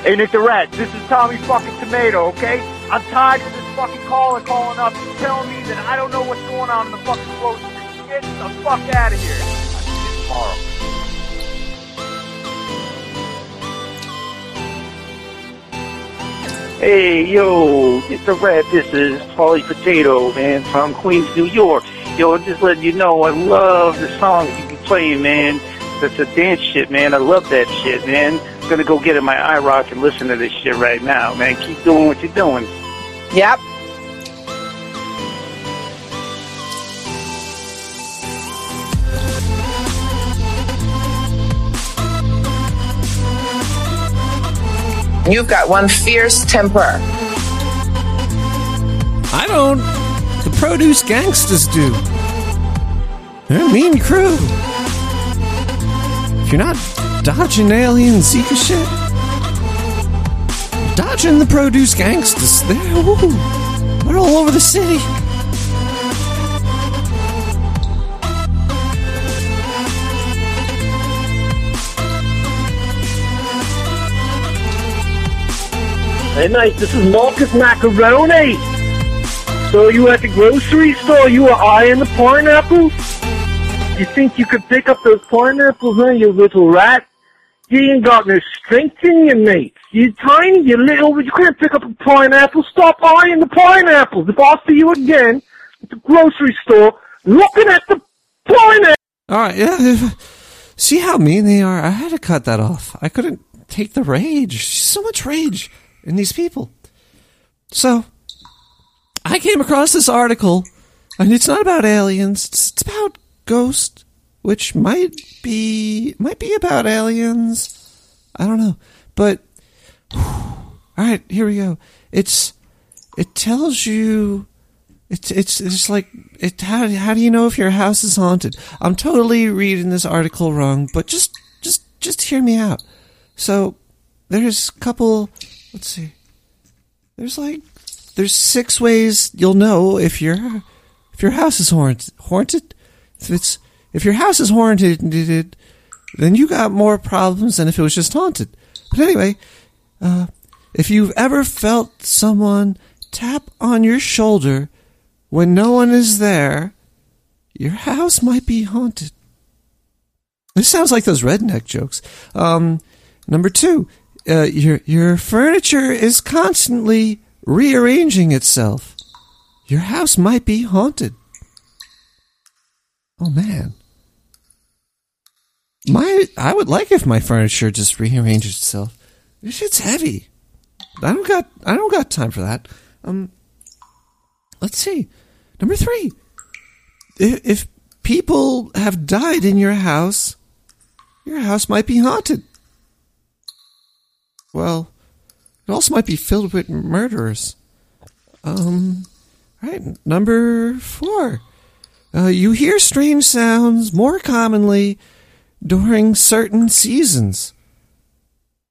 Hey, 0.09 0.15
Nick 0.15 0.31
the 0.31 0.39
Rat, 0.39 0.71
this 0.71 0.91
is 0.91 1.01
Tommy 1.07 1.37
fucking 1.37 1.77
Tomato, 1.79 2.29
okay? 2.29 2.59
I'm 2.89 3.03
tired 3.11 3.41
of 3.41 3.53
this 3.53 3.75
fucking 3.75 4.01
caller 4.07 4.41
calling 4.41 4.79
up 4.79 4.91
telling 5.19 5.47
me 5.49 5.61
that 5.69 5.85
I 5.85 5.95
don't 5.95 6.09
know 6.09 6.23
what's 6.23 6.41
going 6.49 6.71
on 6.71 6.87
in 6.87 6.93
the 6.93 6.97
fucking 6.97 7.23
grocery. 7.37 7.69
Get 8.07 8.23
the 8.23 8.49
fuck 8.63 8.81
out 8.95 9.13
of 9.13 9.19
here. 9.19 9.37
I'll 9.39 9.85
see 9.85 10.01
you 10.01 10.09
tomorrow. 10.23 10.55
Hey, 16.79 17.31
yo, 17.31 18.01
it's 18.05 18.25
the 18.25 18.33
rat. 18.33 18.65
This 18.71 18.91
is 18.91 19.21
Polly 19.35 19.61
Potato, 19.61 20.33
man, 20.33 20.63
from 20.71 20.95
Queens, 20.95 21.29
New 21.35 21.45
York. 21.45 21.83
Yo, 22.17 22.33
I'm 22.33 22.43
just 22.45 22.63
letting 22.63 22.81
you 22.81 22.93
know 22.93 23.21
I 23.25 23.29
love 23.29 23.99
the 23.99 24.09
songs 24.17 24.49
you 24.57 24.69
be 24.69 24.75
playing, 24.77 25.21
man. 25.21 25.59
That's 26.01 26.17
the 26.17 26.25
dance 26.35 26.61
shit, 26.61 26.89
man. 26.89 27.13
I 27.13 27.17
love 27.17 27.47
that 27.51 27.67
shit, 27.83 28.07
man. 28.07 28.39
I'm 28.69 28.77
gonna 28.77 28.87
go 28.87 28.99
get 28.99 29.15
in 29.15 29.23
my 29.23 29.35
iRock 29.35 29.91
and 29.91 29.99
listen 29.99 30.27
to 30.27 30.35
this 30.35 30.51
shit 30.51 30.75
right 30.75 31.01
now, 31.01 31.33
man. 31.33 31.55
Keep 31.55 31.83
doing 31.83 32.05
what 32.05 32.21
you're 32.21 32.31
doing. 32.33 32.67
Yep. 33.33 33.59
You've 45.27 45.47
got 45.47 45.67
one 45.67 45.87
fierce 45.87 46.45
temper. 46.45 46.99
I 49.33 49.45
don't. 49.47 49.79
The 50.43 50.55
produce 50.59 51.01
gangsters 51.01 51.67
do. 51.69 51.89
They're 53.47 53.67
a 53.67 53.73
mean 53.73 53.97
crew. 53.97 54.37
If 56.43 56.51
you're 56.51 56.59
not 56.59 56.77
dodging 57.23 57.71
alien 57.71 58.15
Zika 58.15 58.55
shit, 58.55 58.87
dodging 60.95 61.39
the 61.39 61.45
produce 61.45 61.93
gangsters. 61.93 62.61
They're, 62.63 62.77
ooh, 62.97 63.31
they're 64.03 64.17
all 64.17 64.37
over 64.37 64.51
the 64.51 64.59
city. 64.59 64.99
Hey, 76.35 76.47
mate, 76.47 76.77
this 76.77 76.93
is 76.93 77.11
Marcus 77.11 77.53
Macaroni. 77.53 78.55
So 79.71 79.89
you 79.89 80.07
at 80.07 80.21
the 80.21 80.29
grocery 80.29 80.93
store, 80.93 81.27
you 81.27 81.43
were 81.43 81.51
eyeing 81.51 81.99
the 81.99 82.05
pineapples? 82.05 82.93
You 83.99 84.05
think 84.05 84.39
you 84.39 84.45
could 84.45 84.65
pick 84.69 84.87
up 84.87 85.03
those 85.03 85.19
pineapples, 85.23 85.97
huh, 85.97 86.11
you 86.11 86.31
little 86.31 86.69
rat? 86.69 87.08
You 87.69 87.93
ain't 87.93 88.03
got 88.03 88.27
no 88.27 88.39
strength 88.57 88.97
in 89.03 89.27
you, 89.27 89.35
mate. 89.35 89.75
You 89.91 90.11
tiny, 90.13 90.61
you 90.61 90.77
little, 90.77 91.21
you 91.21 91.31
can't 91.31 91.57
pick 91.57 91.73
up 91.73 91.83
a 91.83 91.93
pineapple. 92.03 92.63
Stop 92.63 92.97
eyeing 93.01 93.39
the 93.39 93.47
pineapples. 93.47 94.27
If 94.27 94.39
I 94.39 94.55
see 94.67 94.75
you 94.75 94.91
again 94.91 95.41
at 95.83 95.89
the 95.89 95.97
grocery 95.97 96.57
store 96.63 96.99
looking 97.25 97.67
at 97.67 97.83
the 97.87 98.01
pineapple. 98.45 98.95
All 99.29 99.37
right, 99.37 99.55
yeah. 99.55 100.09
See 100.75 100.99
how 100.99 101.17
mean 101.17 101.45
they 101.45 101.61
are? 101.61 101.81
I 101.81 101.89
had 101.89 102.11
to 102.11 102.17
cut 102.17 102.45
that 102.45 102.59
off. 102.59 102.95
I 103.01 103.09
couldn't 103.09 103.41
take 103.67 103.93
the 103.93 104.03
rage. 104.03 104.65
So 104.65 105.01
much 105.01 105.25
rage 105.25 105.69
in 106.03 106.15
these 106.15 106.31
people. 106.31 106.71
So, 107.71 108.05
I 109.25 109.39
came 109.39 109.61
across 109.61 109.91
this 109.91 110.09
article, 110.09 110.63
and 111.19 111.31
it's 111.31 111.47
not 111.47 111.61
about 111.61 111.85
aliens. 111.85 112.45
It's 112.45 112.81
about 112.81 113.17
ghosts, 113.45 114.05
which 114.41 114.75
might 114.75 115.21
be 115.43 116.15
might 116.19 116.39
be 116.39 116.53
about 116.53 116.85
aliens. 116.85 117.75
I 118.35 118.45
don't 118.45 118.59
know, 118.59 118.77
but 119.15 119.43
all 120.15 120.73
right, 120.97 121.23
here 121.29 121.45
we 121.45 121.57
go. 121.57 121.77
It's 122.11 122.53
it 123.17 123.35
tells 123.35 123.85
you 123.85 124.47
it's 125.09 125.31
it's 125.31 125.59
it's 125.59 125.89
like 125.89 126.07
it. 126.39 126.61
How 126.61 126.87
how 126.87 127.13
do 127.13 127.19
you 127.19 127.31
know 127.31 127.47
if 127.47 127.57
your 127.57 127.71
house 127.71 128.03
is 128.03 128.15
haunted? 128.15 128.55
I'm 128.79 128.95
totally 128.95 129.49
reading 129.49 129.89
this 129.89 130.05
article 130.05 130.53
wrong, 130.53 130.87
but 130.93 131.07
just 131.07 131.35
just 131.61 131.83
just 131.99 132.21
hear 132.21 132.41
me 132.41 132.57
out. 132.57 132.83
So 133.35 133.75
there's 134.29 134.69
a 134.69 134.79
couple. 134.79 135.29
Let's 135.73 135.87
see. 135.87 136.13
There's 137.15 137.37
like 137.37 137.61
there's 138.15 138.35
six 138.35 138.79
ways 138.79 139.31
you'll 139.33 139.55
know 139.55 139.97
if 139.97 140.21
your 140.21 140.63
if 141.13 141.21
your 141.21 141.31
house 141.31 141.59
is 141.59 141.71
haunted. 141.71 142.13
Haunted. 142.19 142.75
If 143.19 143.31
it's 143.31 143.57
if 143.93 144.05
your 144.05 144.15
house 144.15 144.39
is 144.39 144.49
haunted, 144.49 145.55
then 146.17 146.35
you 146.35 146.47
got 146.47 146.71
more 146.71 146.97
problems 146.97 147.57
than 147.57 147.67
if 147.67 147.77
it 147.77 147.81
was 147.81 147.95
just 147.95 148.13
haunted. 148.13 148.55
But 148.91 148.99
anyway, 148.99 149.35
uh, 150.01 150.27
if 150.73 150.89
you've 150.89 151.13
ever 151.15 151.43
felt 151.43 152.03
someone 152.03 152.77
tap 153.11 153.49
on 153.59 153.83
your 153.83 153.99
shoulder 153.99 154.69
when 155.29 155.53
no 155.53 155.71
one 155.71 155.91
is 155.91 156.19
there, 156.19 156.73
your 157.53 157.71
house 157.71 158.21
might 158.21 158.45
be 158.45 158.63
haunted. 158.63 159.11
This 160.55 160.67
sounds 160.67 160.91
like 160.91 161.03
those 161.03 161.23
redneck 161.23 161.65
jokes. 161.65 162.01
Um, 162.33 162.79
number 163.27 163.49
two, 163.49 163.87
uh, 164.27 164.43
your 164.43 164.81
your 164.85 165.17
furniture 165.17 165.91
is 165.91 166.21
constantly 166.21 167.21
rearranging 167.45 168.31
itself. 168.31 168.95
Your 169.67 169.81
house 169.81 170.17
might 170.17 170.45
be 170.45 170.63
haunted. 170.63 171.13
Oh 173.19 173.29
man. 173.29 173.73
My 175.89 176.25
I 176.37 176.53
would 176.53 176.69
like 176.69 176.91
if 176.91 177.05
my 177.05 177.19
furniture 177.19 177.71
just 177.71 177.99
rearranged 177.99 178.47
itself. 178.47 178.97
This 179.41 179.55
shit's 179.55 179.79
heavy. 179.79 180.27
I 181.01 181.13
don't 181.13 181.27
got 181.27 181.49
I 181.65 181.75
don't 181.75 181.91
got 181.91 182.09
time 182.09 182.31
for 182.31 182.41
that. 182.41 182.67
Um 183.03 183.31
let's 184.61 184.77
see. 184.77 185.07
Number 185.61 185.75
3. 185.75 186.11
If, 187.19 187.45
if 187.45 187.67
people 188.03 188.71
have 188.75 189.05
died 189.05 189.43
in 189.43 189.57
your 189.57 189.73
house, 189.73 190.35
your 191.25 191.39
house 191.39 191.67
might 191.67 191.85
be 191.85 191.97
haunted. 191.97 192.43
Well, 194.53 194.91
it 195.67 195.71
also 195.71 195.93
might 195.93 196.05
be 196.05 196.15
filled 196.15 196.53
with 196.53 196.69
murderers. 196.69 197.55
Um, 198.43 199.03
right, 199.61 199.81
number 200.05 200.73
four. 200.75 201.41
Uh, 202.15 202.27
you 202.27 202.51
hear 202.51 202.79
strange 202.79 203.25
sounds 203.25 203.93
more 203.93 204.17
commonly 204.17 204.97
during 205.65 206.15
certain 206.15 206.69
seasons. 206.69 207.53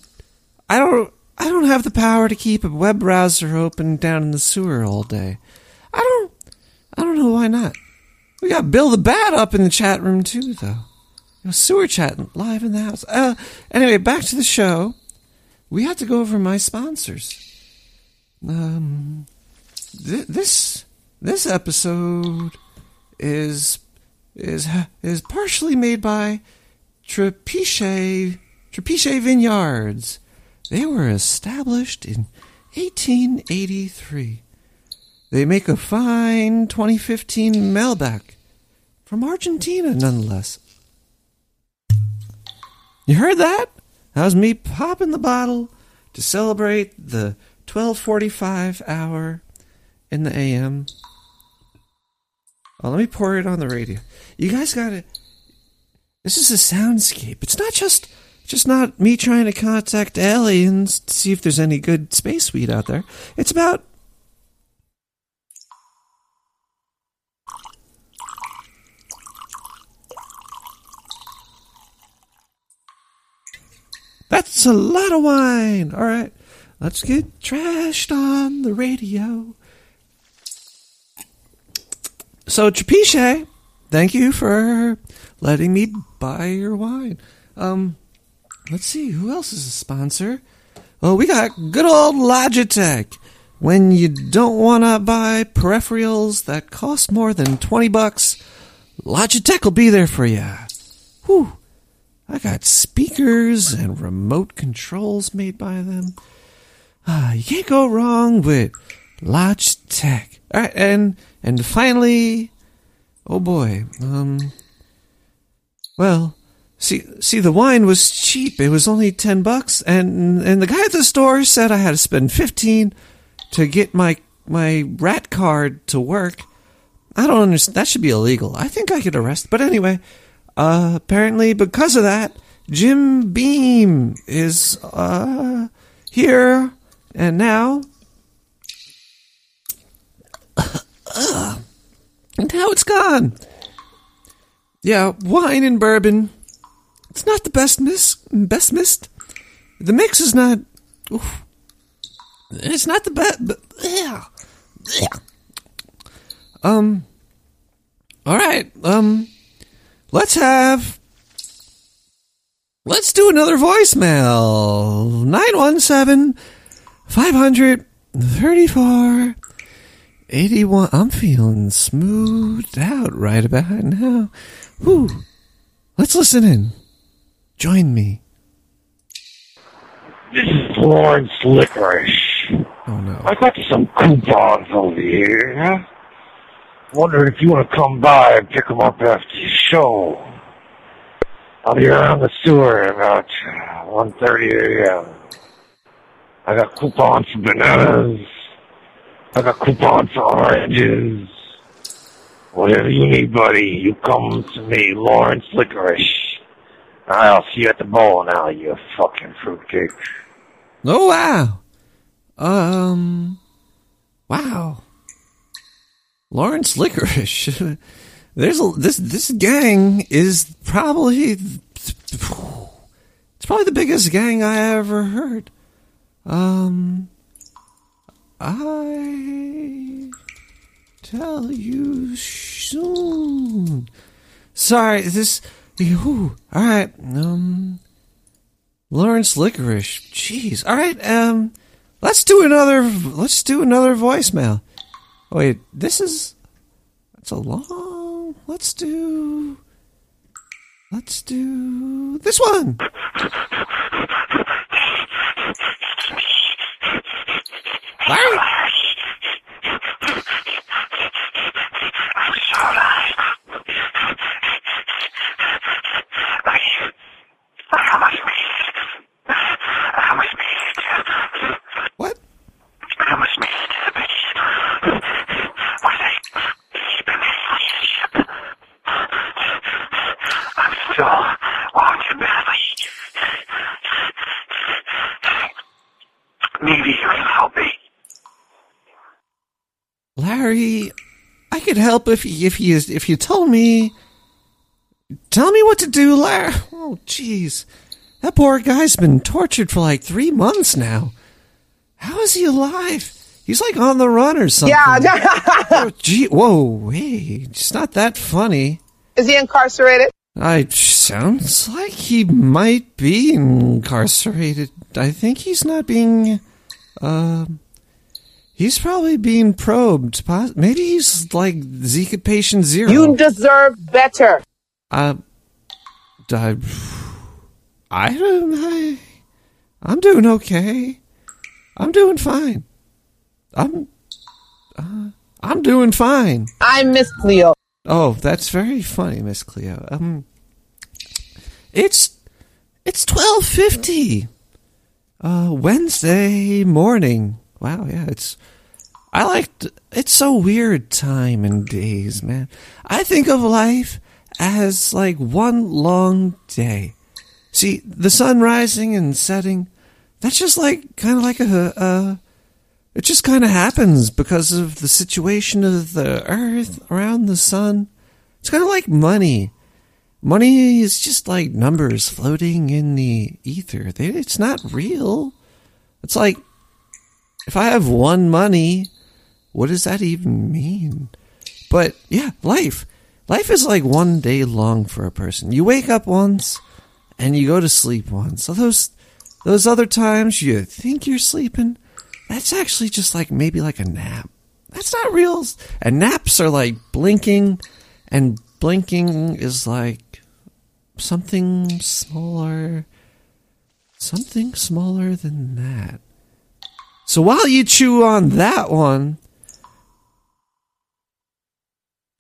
I 0.68 0.78
don't. 0.78 1.12
I 1.38 1.49
don't 1.49 1.64
have 1.64 1.84
the 1.84 1.91
power 1.91 2.28
to 2.28 2.34
keep 2.34 2.64
a 2.64 2.68
web 2.68 2.99
browser 2.99 3.57
open 3.57 3.97
down 3.97 4.22
in 4.22 4.30
the 4.30 4.38
sewer 4.38 4.84
all 4.84 5.03
day. 5.03 5.38
I 5.93 6.01
don't. 6.01 6.32
I 6.97 7.03
don't 7.03 7.18
know 7.18 7.30
why 7.30 7.49
not. 7.49 7.76
We 8.43 8.49
got 8.49 8.70
Bill 8.70 8.91
the 8.91 8.99
Bat 8.99 9.34
up 9.34 9.55
in 9.55 9.64
the 9.64 9.70
chat 9.70 10.03
room 10.03 10.22
too, 10.22 10.55
though. 10.55 10.68
You 10.68 11.47
know, 11.47 11.51
sewer 11.51 11.86
chatting 11.86 12.30
live 12.34 12.62
in 12.62 12.72
the 12.72 12.80
house. 12.80 13.05
Uh, 13.09 13.34
anyway, 13.70 13.97
back 13.97 14.22
to 14.24 14.36
the 14.36 14.43
show. 14.43 14.95
We 15.70 15.84
had 15.84 15.99
to 15.99 16.07
go 16.07 16.20
over 16.20 16.38
my 16.38 16.57
sponsors. 16.57 17.47
Um, 18.47 19.26
th- 20.05 20.26
this 20.26 20.84
this 21.21 21.47
episode 21.47 22.53
is 23.18 23.79
is 24.35 24.66
is 25.03 25.21
partially 25.23 25.77
made 25.77 26.01
by 26.01 26.41
Trapiche 27.07 28.39
Trapiche 28.73 29.21
Vineyards. 29.21 30.18
They 30.71 30.87
were 30.87 31.09
established 31.09 32.07
in 32.07 32.27
1883. 32.75 34.43
They 35.31 35.45
make 35.45 35.68
a 35.68 35.77
fine 35.77 36.66
2015 36.68 37.55
Malbec 37.55 38.37
from 39.05 39.25
Argentina, 39.25 39.95
nonetheless. 39.95 40.59
You 43.07 43.16
heard 43.16 43.39
that? 43.39 43.66
That 44.14 44.25
was 44.25 44.37
me 44.37 44.55
popping 44.55 45.11
the 45.11 45.18
bottle 45.18 45.68
to 46.12 46.23
celebrate 46.23 46.95
the 46.97 47.37
12:45 47.66 48.83
hour 48.87 49.43
in 50.11 50.23
the 50.25 50.37
AM. 50.37 50.87
Oh, 52.83 52.91
let 52.91 52.99
me 52.99 53.07
pour 53.07 53.37
it 53.37 53.47
on 53.47 53.59
the 53.61 53.68
radio. 53.68 53.99
You 54.39 54.51
guys 54.51 54.74
got 54.74 54.93
it. 54.93 55.07
This 56.24 56.37
is 56.37 56.51
a 56.51 56.74
soundscape. 56.74 57.43
It's 57.43 57.59
not 57.59 57.72
just 57.72 58.11
just 58.47 58.66
not 58.66 58.99
me 58.99 59.16
trying 59.16 59.45
to 59.45 59.53
contact 59.53 60.18
aliens 60.18 60.99
to 61.01 61.14
see 61.14 61.31
if 61.31 61.41
there's 61.41 61.61
any 61.61 61.78
good 61.78 62.12
space 62.12 62.53
weed 62.53 62.68
out 62.68 62.87
there. 62.87 63.05
It's 63.37 63.51
about 63.51 63.85
That's 74.28 74.64
a 74.64 74.72
lot 74.72 75.12
of 75.12 75.22
wine. 75.24 75.93
All 75.93 76.05
right. 76.05 76.33
Let's 76.78 77.03
get 77.03 77.41
trashed 77.41 78.12
on 78.12 78.62
the 78.62 78.72
radio. 78.72 79.57
So, 82.51 82.68
Trapiche, 82.68 83.46
thank 83.90 84.12
you 84.12 84.32
for 84.32 84.98
letting 85.40 85.72
me 85.72 85.94
buy 86.18 86.46
your 86.46 86.74
wine. 86.74 87.20
Um, 87.57 87.94
let's 88.72 88.86
see, 88.86 89.11
who 89.11 89.30
else 89.30 89.53
is 89.53 89.68
a 89.68 89.70
sponsor? 89.70 90.42
Well, 91.01 91.16
we 91.16 91.28
got 91.28 91.53
good 91.70 91.84
old 91.84 92.16
Logitech. 92.16 93.16
When 93.61 93.92
you 93.92 94.09
don't 94.09 94.59
want 94.59 94.82
to 94.82 94.98
buy 94.98 95.44
peripherals 95.44 96.46
that 96.46 96.72
cost 96.72 97.12
more 97.12 97.32
than 97.32 97.57
20 97.59 97.86
bucks, 97.86 98.42
Logitech 99.05 99.62
will 99.62 99.70
be 99.70 99.88
there 99.88 100.09
for 100.09 100.26
you. 100.26 100.44
Whew. 101.26 101.57
I 102.28 102.40
got 102.40 102.64
speakers 102.64 103.72
and 103.72 104.01
remote 104.01 104.57
controls 104.57 105.32
made 105.32 105.57
by 105.57 105.82
them. 105.82 106.16
Uh, 107.07 107.30
you 107.36 107.44
can't 107.44 107.66
go 107.68 107.86
wrong 107.86 108.42
with 108.42 108.72
Logitech. 109.22 110.40
All 110.53 110.62
right, 110.62 110.72
and 110.74 111.16
and 111.43 111.64
finally, 111.64 112.51
oh 113.26 113.41
boy, 113.41 113.84
um, 114.03 114.53
well, 115.99 116.36
see, 116.78 117.03
see, 117.20 117.41
the 117.41 117.53
wine 117.53 117.86
was 117.86 118.11
cheap. 118.11 118.61
It 118.61 118.68
was 118.68 118.88
only 118.88 119.12
ten 119.12 119.43
bucks, 119.43 119.82
and 119.82 120.43
and 120.43 120.61
the 120.61 120.66
guy 120.66 120.84
at 120.84 120.93
the 120.93 121.05
store 121.05 121.45
said 121.45 121.70
I 121.70 121.78
had 121.78 121.93
to 121.93 121.97
spend 121.97 122.32
fifteen 122.32 122.93
to 123.53 123.66
get 123.66 123.95
my 123.95 124.16
my 124.47 124.84
rat 124.97 125.30
card 125.30 125.86
to 125.88 126.01
work. 126.01 126.43
I 127.16 127.26
don't 127.26 127.43
understand. 127.43 127.76
That 127.76 127.88
should 127.88 128.03
be 128.03 128.11
illegal. 128.11 128.55
I 128.57 128.68
think 128.68 128.91
I 128.91 129.01
could 129.01 129.16
arrest. 129.16 129.51
But 129.51 129.61
anyway, 129.61 129.99
uh, 130.57 130.93
apparently 130.97 131.53
because 131.55 131.97
of 131.97 132.03
that, 132.05 132.36
Jim 132.70 133.32
Beam 133.32 134.14
is 134.26 134.78
uh 134.84 135.68
here 136.11 136.72
and 137.14 137.38
now. 137.38 137.82
And 141.16 142.52
now 142.52 142.68
it's 142.68 142.84
gone. 142.84 143.34
Yeah, 144.82 145.12
wine 145.20 145.64
and 145.64 145.78
bourbon. 145.78 146.30
It's 147.11 147.26
not 147.26 147.44
the 147.44 147.50
best 147.50 147.80
miss, 147.80 148.16
best 148.30 148.72
missed. 148.72 149.08
The 149.80 149.92
mix 149.92 150.20
is 150.20 150.34
not. 150.34 150.58
Oof. 151.12 151.44
It's 152.52 152.86
not 152.86 153.04
the 153.04 153.11
best. 153.11 153.46
But, 153.46 153.58
yeah, 153.82 154.24
yeah. 155.00 155.08
Um. 156.62 157.04
All 158.26 158.36
right. 158.36 158.70
Um. 158.84 159.28
Let's 160.12 160.34
have. 160.34 160.98
Let's 162.84 163.12
do 163.12 163.28
another 163.28 163.56
voicemail. 163.56 165.24
917 165.24 166.34
500 167.06 167.86
34 168.16 169.36
81. 170.31 170.89
I'm 170.93 171.11
feeling 171.11 171.70
smoothed 171.70 172.78
out 172.78 173.14
right 173.14 173.45
about 173.45 173.70
now. 173.70 174.31
Whew. 174.83 175.09
Let's 175.99 176.14
listen 176.14 176.45
in. 176.45 176.70
Join 177.57 177.93
me. 177.93 178.22
This 180.33 180.45
is 180.45 180.76
Lawrence 180.78 181.31
Licorice. 181.45 182.66
Oh 182.87 183.01
no. 183.01 183.20
I 183.24 183.35
got 183.35 183.59
some 183.68 183.87
coupons 183.99 184.66
over 184.72 185.01
here. 185.01 185.87
Wondering 186.95 187.33
if 187.33 187.41
you 187.41 187.51
want 187.51 187.70
to 187.70 187.76
come 187.76 188.01
by 188.01 188.39
and 188.39 188.49
pick 188.49 188.66
them 188.66 188.81
up 188.81 189.01
after 189.01 189.28
the 189.35 189.49
show. 189.49 190.26
I'll 191.64 191.74
be 191.74 191.89
around 191.89 192.20
the 192.20 192.31
sewer 192.43 192.83
about 192.83 193.26
uh, 193.47 193.85
1.30 193.85 194.87
a.m. 194.87 195.14
I 196.47 196.57
got 196.57 196.74
coupons 196.76 197.26
for 197.33 197.41
bananas. 197.41 198.26
I 199.35 199.43
got 199.43 199.61
coupons 199.61 200.11
for 200.12 200.22
oranges. 200.22 201.28
Whatever 202.53 202.91
you 202.91 203.07
need, 203.07 203.33
buddy, 203.33 203.68
you 203.68 203.95
come 203.95 204.45
to 204.55 204.62
me, 204.62 204.93
Lawrence 204.95 205.45
Licorice. 205.53 206.39
I'll 207.07 207.45
see 207.55 207.62
you 207.62 207.68
at 207.68 207.78
the 207.78 207.85
bowling 207.85 208.28
now, 208.33 208.49
you 208.49 208.76
fucking 208.97 209.35
fruitcake. 209.43 209.91
Oh 210.85 211.07
wow. 211.07 211.61
Um 212.39 213.39
wow. 214.28 214.83
Lawrence 216.31 216.76
Licorice. 216.76 217.78
There's 218.35 218.61
a, 218.61 218.72
this 218.76 218.97
this 218.97 219.31
gang 219.33 220.07
is 220.11 220.55
probably 220.64 221.33
it's 221.33 221.95
probably 223.47 223.64
the 223.64 223.72
biggest 223.72 224.11
gang 224.11 224.43
I 224.43 224.74
ever 224.74 225.05
heard. 225.05 225.51
Um 226.24 227.09
I 228.41 230.11
tell 231.03 231.53
you 231.53 232.16
soon. 232.16 233.88
Sorry, 234.55 235.03
this 235.03 235.43
all 235.80 236.30
right. 236.53 236.93
Um, 236.99 237.80
Lawrence 238.91 239.36
Licorice. 239.36 240.01
Jeez. 240.12 240.66
All 240.66 240.76
right. 240.76 240.99
Um, 241.07 241.53
let's 242.03 242.22
do 242.22 242.45
another. 242.45 242.82
Let's 242.82 243.43
do 243.43 243.62
another 243.62 243.97
voicemail. 243.97 244.61
Wait, 245.30 245.61
this 245.72 246.01
is. 246.01 246.34
That's 247.16 247.30
a 247.30 247.36
long. 247.36 248.34
Let's 248.47 248.74
do. 248.74 249.57
Let's 250.93 251.22
do 251.22 252.18
this 252.18 252.38
one. 252.38 252.78
right. 258.16 258.72
I'm 262.16 262.34
sorry. 262.52 262.76
Like, 266.46 266.62
I 267.72 267.98
must 268.00 268.22
be 268.26 268.39
Larry, 290.21 290.91
I 291.51 291.61
could 291.61 291.77
help 291.77 292.09
if 292.09 292.25
if 292.25 292.61
you 292.61 292.77
if 292.77 293.09
you 293.09 293.16
told 293.16 293.49
me. 293.49 293.93
Tell 295.31 295.51
me 295.51 295.62
what 295.64 295.79
to 295.79 295.89
do, 295.89 296.14
Larry. 296.14 296.55
Oh, 296.73 296.99
jeez, 297.05 297.64
that 298.21 298.37
poor 298.37 298.61
guy's 298.61 298.97
been 298.97 299.21
tortured 299.21 299.71
for 299.71 299.81
like 299.81 300.03
three 300.03 300.31
months 300.31 300.77
now. 300.77 301.12
How 301.97 302.21
is 302.21 302.35
he 302.35 302.45
alive? 302.45 303.16
He's 303.45 303.61
like 303.61 303.77
on 303.77 303.99
the 303.99 304.09
run 304.09 304.37
or 304.37 304.49
something. 304.49 304.77
Yeah. 304.77 304.99
oh, 305.73 305.91
gee, 305.99 306.27
whoa, 306.27 306.91
hey, 306.91 307.47
it's 307.51 307.75
not 307.75 307.93
that 307.93 308.16
funny. 308.16 308.81
Is 309.16 309.27
he 309.27 309.37
incarcerated? 309.37 310.11
I 310.37 310.66
sounds 310.66 311.68
like 311.68 311.91
he 311.91 312.25
might 312.25 312.97
be 312.97 313.35
incarcerated. 313.35 314.71
I 314.97 315.11
think 315.11 315.39
he's 315.39 315.64
not 315.64 315.87
being. 315.87 316.41
Uh, 317.03 317.47
he's 318.61 318.78
probably 318.78 319.16
being 319.16 319.54
probed. 319.54 320.22
Maybe 320.54 320.80
he's 320.80 321.32
like 321.32 321.56
Zika 321.56 322.22
patient 322.22 322.66
zero. 322.66 322.90
You 322.90 323.16
deserve 323.16 323.74
better. 323.90 324.42
Uh, 324.90 325.14
I, 326.30 326.56
I 327.90 328.12
don't. 328.18 328.54
I, 328.54 328.98
I'm 329.82 329.98
doing 330.00 330.26
okay. 330.26 331.00
I'm 331.78 331.90
doing 331.90 332.18
fine. 332.18 332.64
I'm. 333.54 333.88
Uh, 334.76 335.11
I'm 335.42 335.62
doing 335.62 335.90
fine. 335.90 336.46
I'm 336.61 336.92
Miss 336.92 337.11
Cleo. 337.12 337.54
Oh, 337.86 338.12
that's 338.12 338.50
very 338.50 338.82
funny, 338.82 339.22
Miss 339.22 339.42
Cleo. 339.42 339.88
Um, 339.90 340.26
it's 341.72 342.18
it's 342.84 343.06
twelve 343.06 343.46
fifty. 343.46 344.28
Uh, 345.22 345.48
Wednesday 345.50 346.64
morning. 346.64 347.39
Wow, 347.61 347.86
yeah, 347.86 348.06
it's. 348.08 348.36
I 349.12 349.24
like. 349.24 349.48
It's 349.92 350.12
so 350.12 350.36
weird 350.36 350.90
time 350.90 351.44
and 351.44 351.66
days, 351.66 352.22
man. 352.22 352.48
I 352.86 353.04
think 353.04 353.28
of 353.28 353.40
life 353.40 354.00
as 354.38 354.94
like 354.94 355.18
one 355.18 355.70
long 355.70 356.36
day. 356.48 356.94
See, 357.52 357.82
the 357.84 358.11
sun 358.11 358.40
rising 358.40 358.96
and 358.96 359.16
setting. 359.16 359.68
That's 360.20 360.38
just 360.38 360.58
like 360.58 360.96
kind 360.96 361.18
of 361.18 361.22
like 361.22 361.40
a. 361.40 361.72
Uh, 361.76 362.16
it 362.94 363.04
just 363.04 363.24
kind 363.24 363.44
of 363.44 363.50
happens 363.50 364.11
because 364.11 364.52
of 364.52 364.80
the 364.80 364.88
situation 364.88 365.62
of 365.62 365.92
the 365.92 366.24
earth 366.30 366.90
around 366.90 367.26
the 367.26 367.36
sun. 367.36 367.88
It's 368.40 368.50
kind 368.50 368.62
of 368.62 368.68
like 368.68 368.88
money. 368.88 369.52
Money 370.22 370.80
is 370.80 371.00
just 371.00 371.28
like 371.28 371.52
numbers 371.52 372.08
floating 372.08 372.68
in 372.68 372.94
the 372.94 373.38
ether. 373.44 373.92
They, 373.92 374.06
it's 374.06 374.38
not 374.38 374.61
real. 374.72 375.32
It's 376.02 376.16
like 376.16 376.36
if 377.51 377.57
I 377.57 377.64
have 377.64 377.88
one 377.88 378.30
money, 378.30 378.86
what 379.51 379.70
does 379.70 379.82
that 379.82 380.03
even 380.03 380.53
mean? 380.53 381.09
But 381.68 381.96
yeah, 382.09 382.30
life. 382.44 382.86
Life 383.26 383.51
is 383.51 383.66
like 383.66 383.82
one 383.82 384.20
day 384.20 384.44
long 384.44 384.84
for 384.84 385.05
a 385.05 385.11
person. 385.11 385.51
You 385.51 385.64
wake 385.64 385.88
up 385.88 386.07
once 386.07 386.61
and 387.18 387.36
you 387.36 387.48
go 387.48 387.59
to 387.59 387.68
sleep 387.68 388.09
once. 388.09 388.44
So 388.44 388.55
those 388.55 388.90
those 389.44 389.66
other 389.66 389.84
times 389.84 390.40
you 390.40 390.62
think 390.62 391.09
you're 391.09 391.18
sleeping, 391.18 391.76
that's 392.28 392.53
actually 392.53 392.88
just 392.88 393.16
like 393.16 393.32
maybe 393.32 393.61
like 393.61 393.80
a 393.80 393.84
nap. 393.84 394.30
That's 394.68 394.92
not 394.92 395.12
real. 395.12 395.44
And 395.82 395.98
naps 395.98 396.38
are 396.38 396.51
like 396.51 396.76
blinking, 396.92 397.59
and 398.07 398.38
blinking 398.61 399.34
is 399.34 399.66
like 399.66 400.22
something 400.98 401.80
smaller, 401.80 402.86
something 403.98 404.55
smaller 404.55 405.16
than 405.16 405.57
that. 405.57 406.01
So 407.11 407.22
while 407.22 407.48
you 407.48 407.64
chew 407.64 408.04
on 408.04 408.28
that 408.38 408.70
one, 408.70 409.18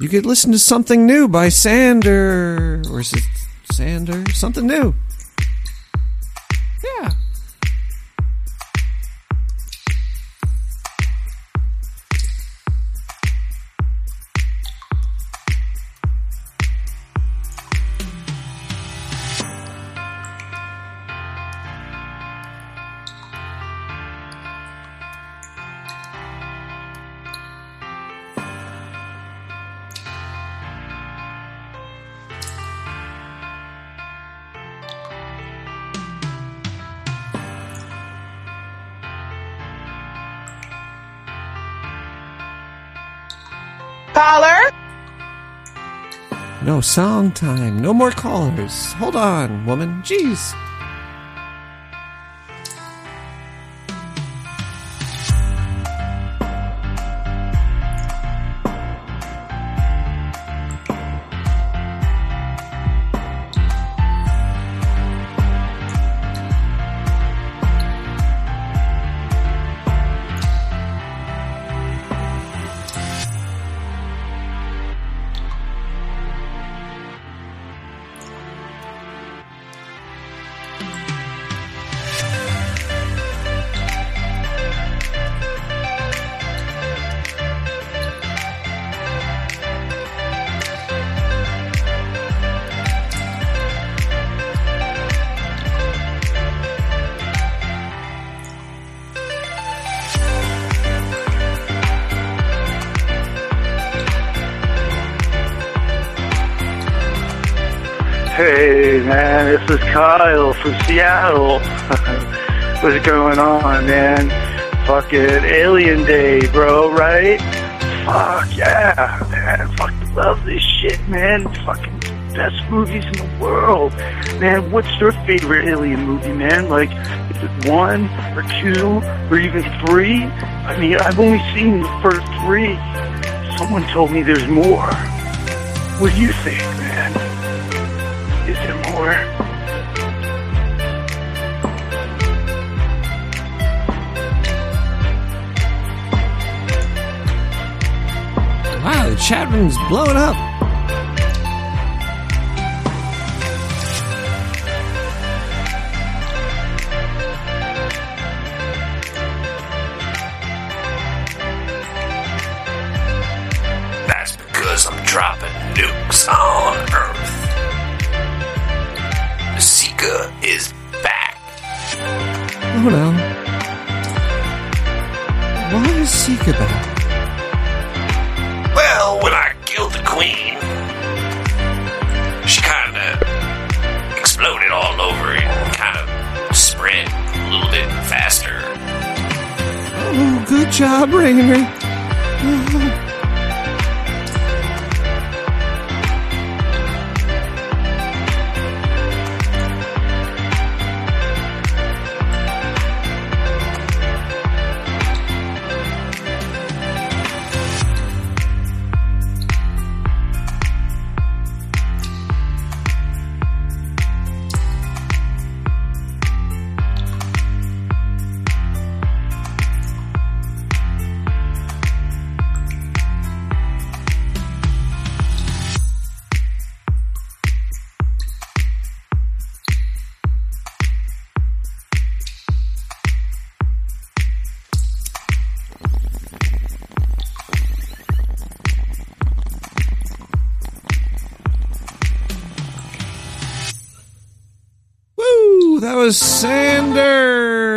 you 0.00 0.08
could 0.08 0.26
listen 0.26 0.50
to 0.50 0.58
something 0.58 1.06
new 1.06 1.28
by 1.28 1.48
Sander, 1.48 2.82
or 2.90 2.98
is 2.98 3.12
it 3.12 3.22
Sander? 3.70 4.28
Something 4.32 4.66
new. 4.66 4.96
Song 46.82 47.32
time. 47.32 47.78
No 47.78 47.92
more 47.92 48.10
callers. 48.10 48.92
Hold 48.94 49.16
on, 49.16 49.66
woman. 49.66 50.02
Jeez. 50.02 50.54
Is 109.70 109.78
Kyle 109.92 110.52
from 110.54 110.74
Seattle. 110.80 111.60
What's 112.82 113.06
going 113.06 113.38
on, 113.38 113.86
man? 113.86 114.28
Fucking 114.86 115.44
Alien 115.44 116.04
Day, 116.04 116.40
bro, 116.50 116.90
right? 116.92 117.40
Fuck 118.04 118.56
yeah, 118.56 119.26
man. 119.30 119.76
Fucking 119.76 120.14
love 120.16 120.44
this 120.44 120.62
shit, 120.62 120.98
man. 121.08 121.44
Fucking 121.64 122.00
best 122.34 122.68
movies 122.68 123.04
in 123.04 123.12
the 123.12 123.38
world. 123.40 123.92
Man, 124.40 124.72
what's 124.72 124.90
your 124.98 125.12
favorite 125.24 125.68
Alien 125.68 126.04
movie, 126.04 126.32
man? 126.32 126.68
Like, 126.68 126.90
is 127.30 127.42
it 127.42 127.70
one 127.70 128.08
or 128.36 128.42
two 128.60 129.00
or 129.30 129.38
even 129.38 129.62
three? 129.86 130.24
I 130.24 130.80
mean, 130.80 130.96
I've 130.96 131.20
only 131.20 131.38
seen 131.54 131.82
the 131.82 132.00
first 132.02 132.26
three. 132.42 132.74
Someone 133.56 133.86
told 133.92 134.10
me 134.10 134.22
there's 134.22 134.48
more. 134.48 134.90
What 136.00 136.12
do 136.14 136.20
you 136.20 136.32
think, 136.32 136.79
chat 149.30 149.48
room's 149.52 149.78
blowing 149.88 150.16
up. 150.16 150.49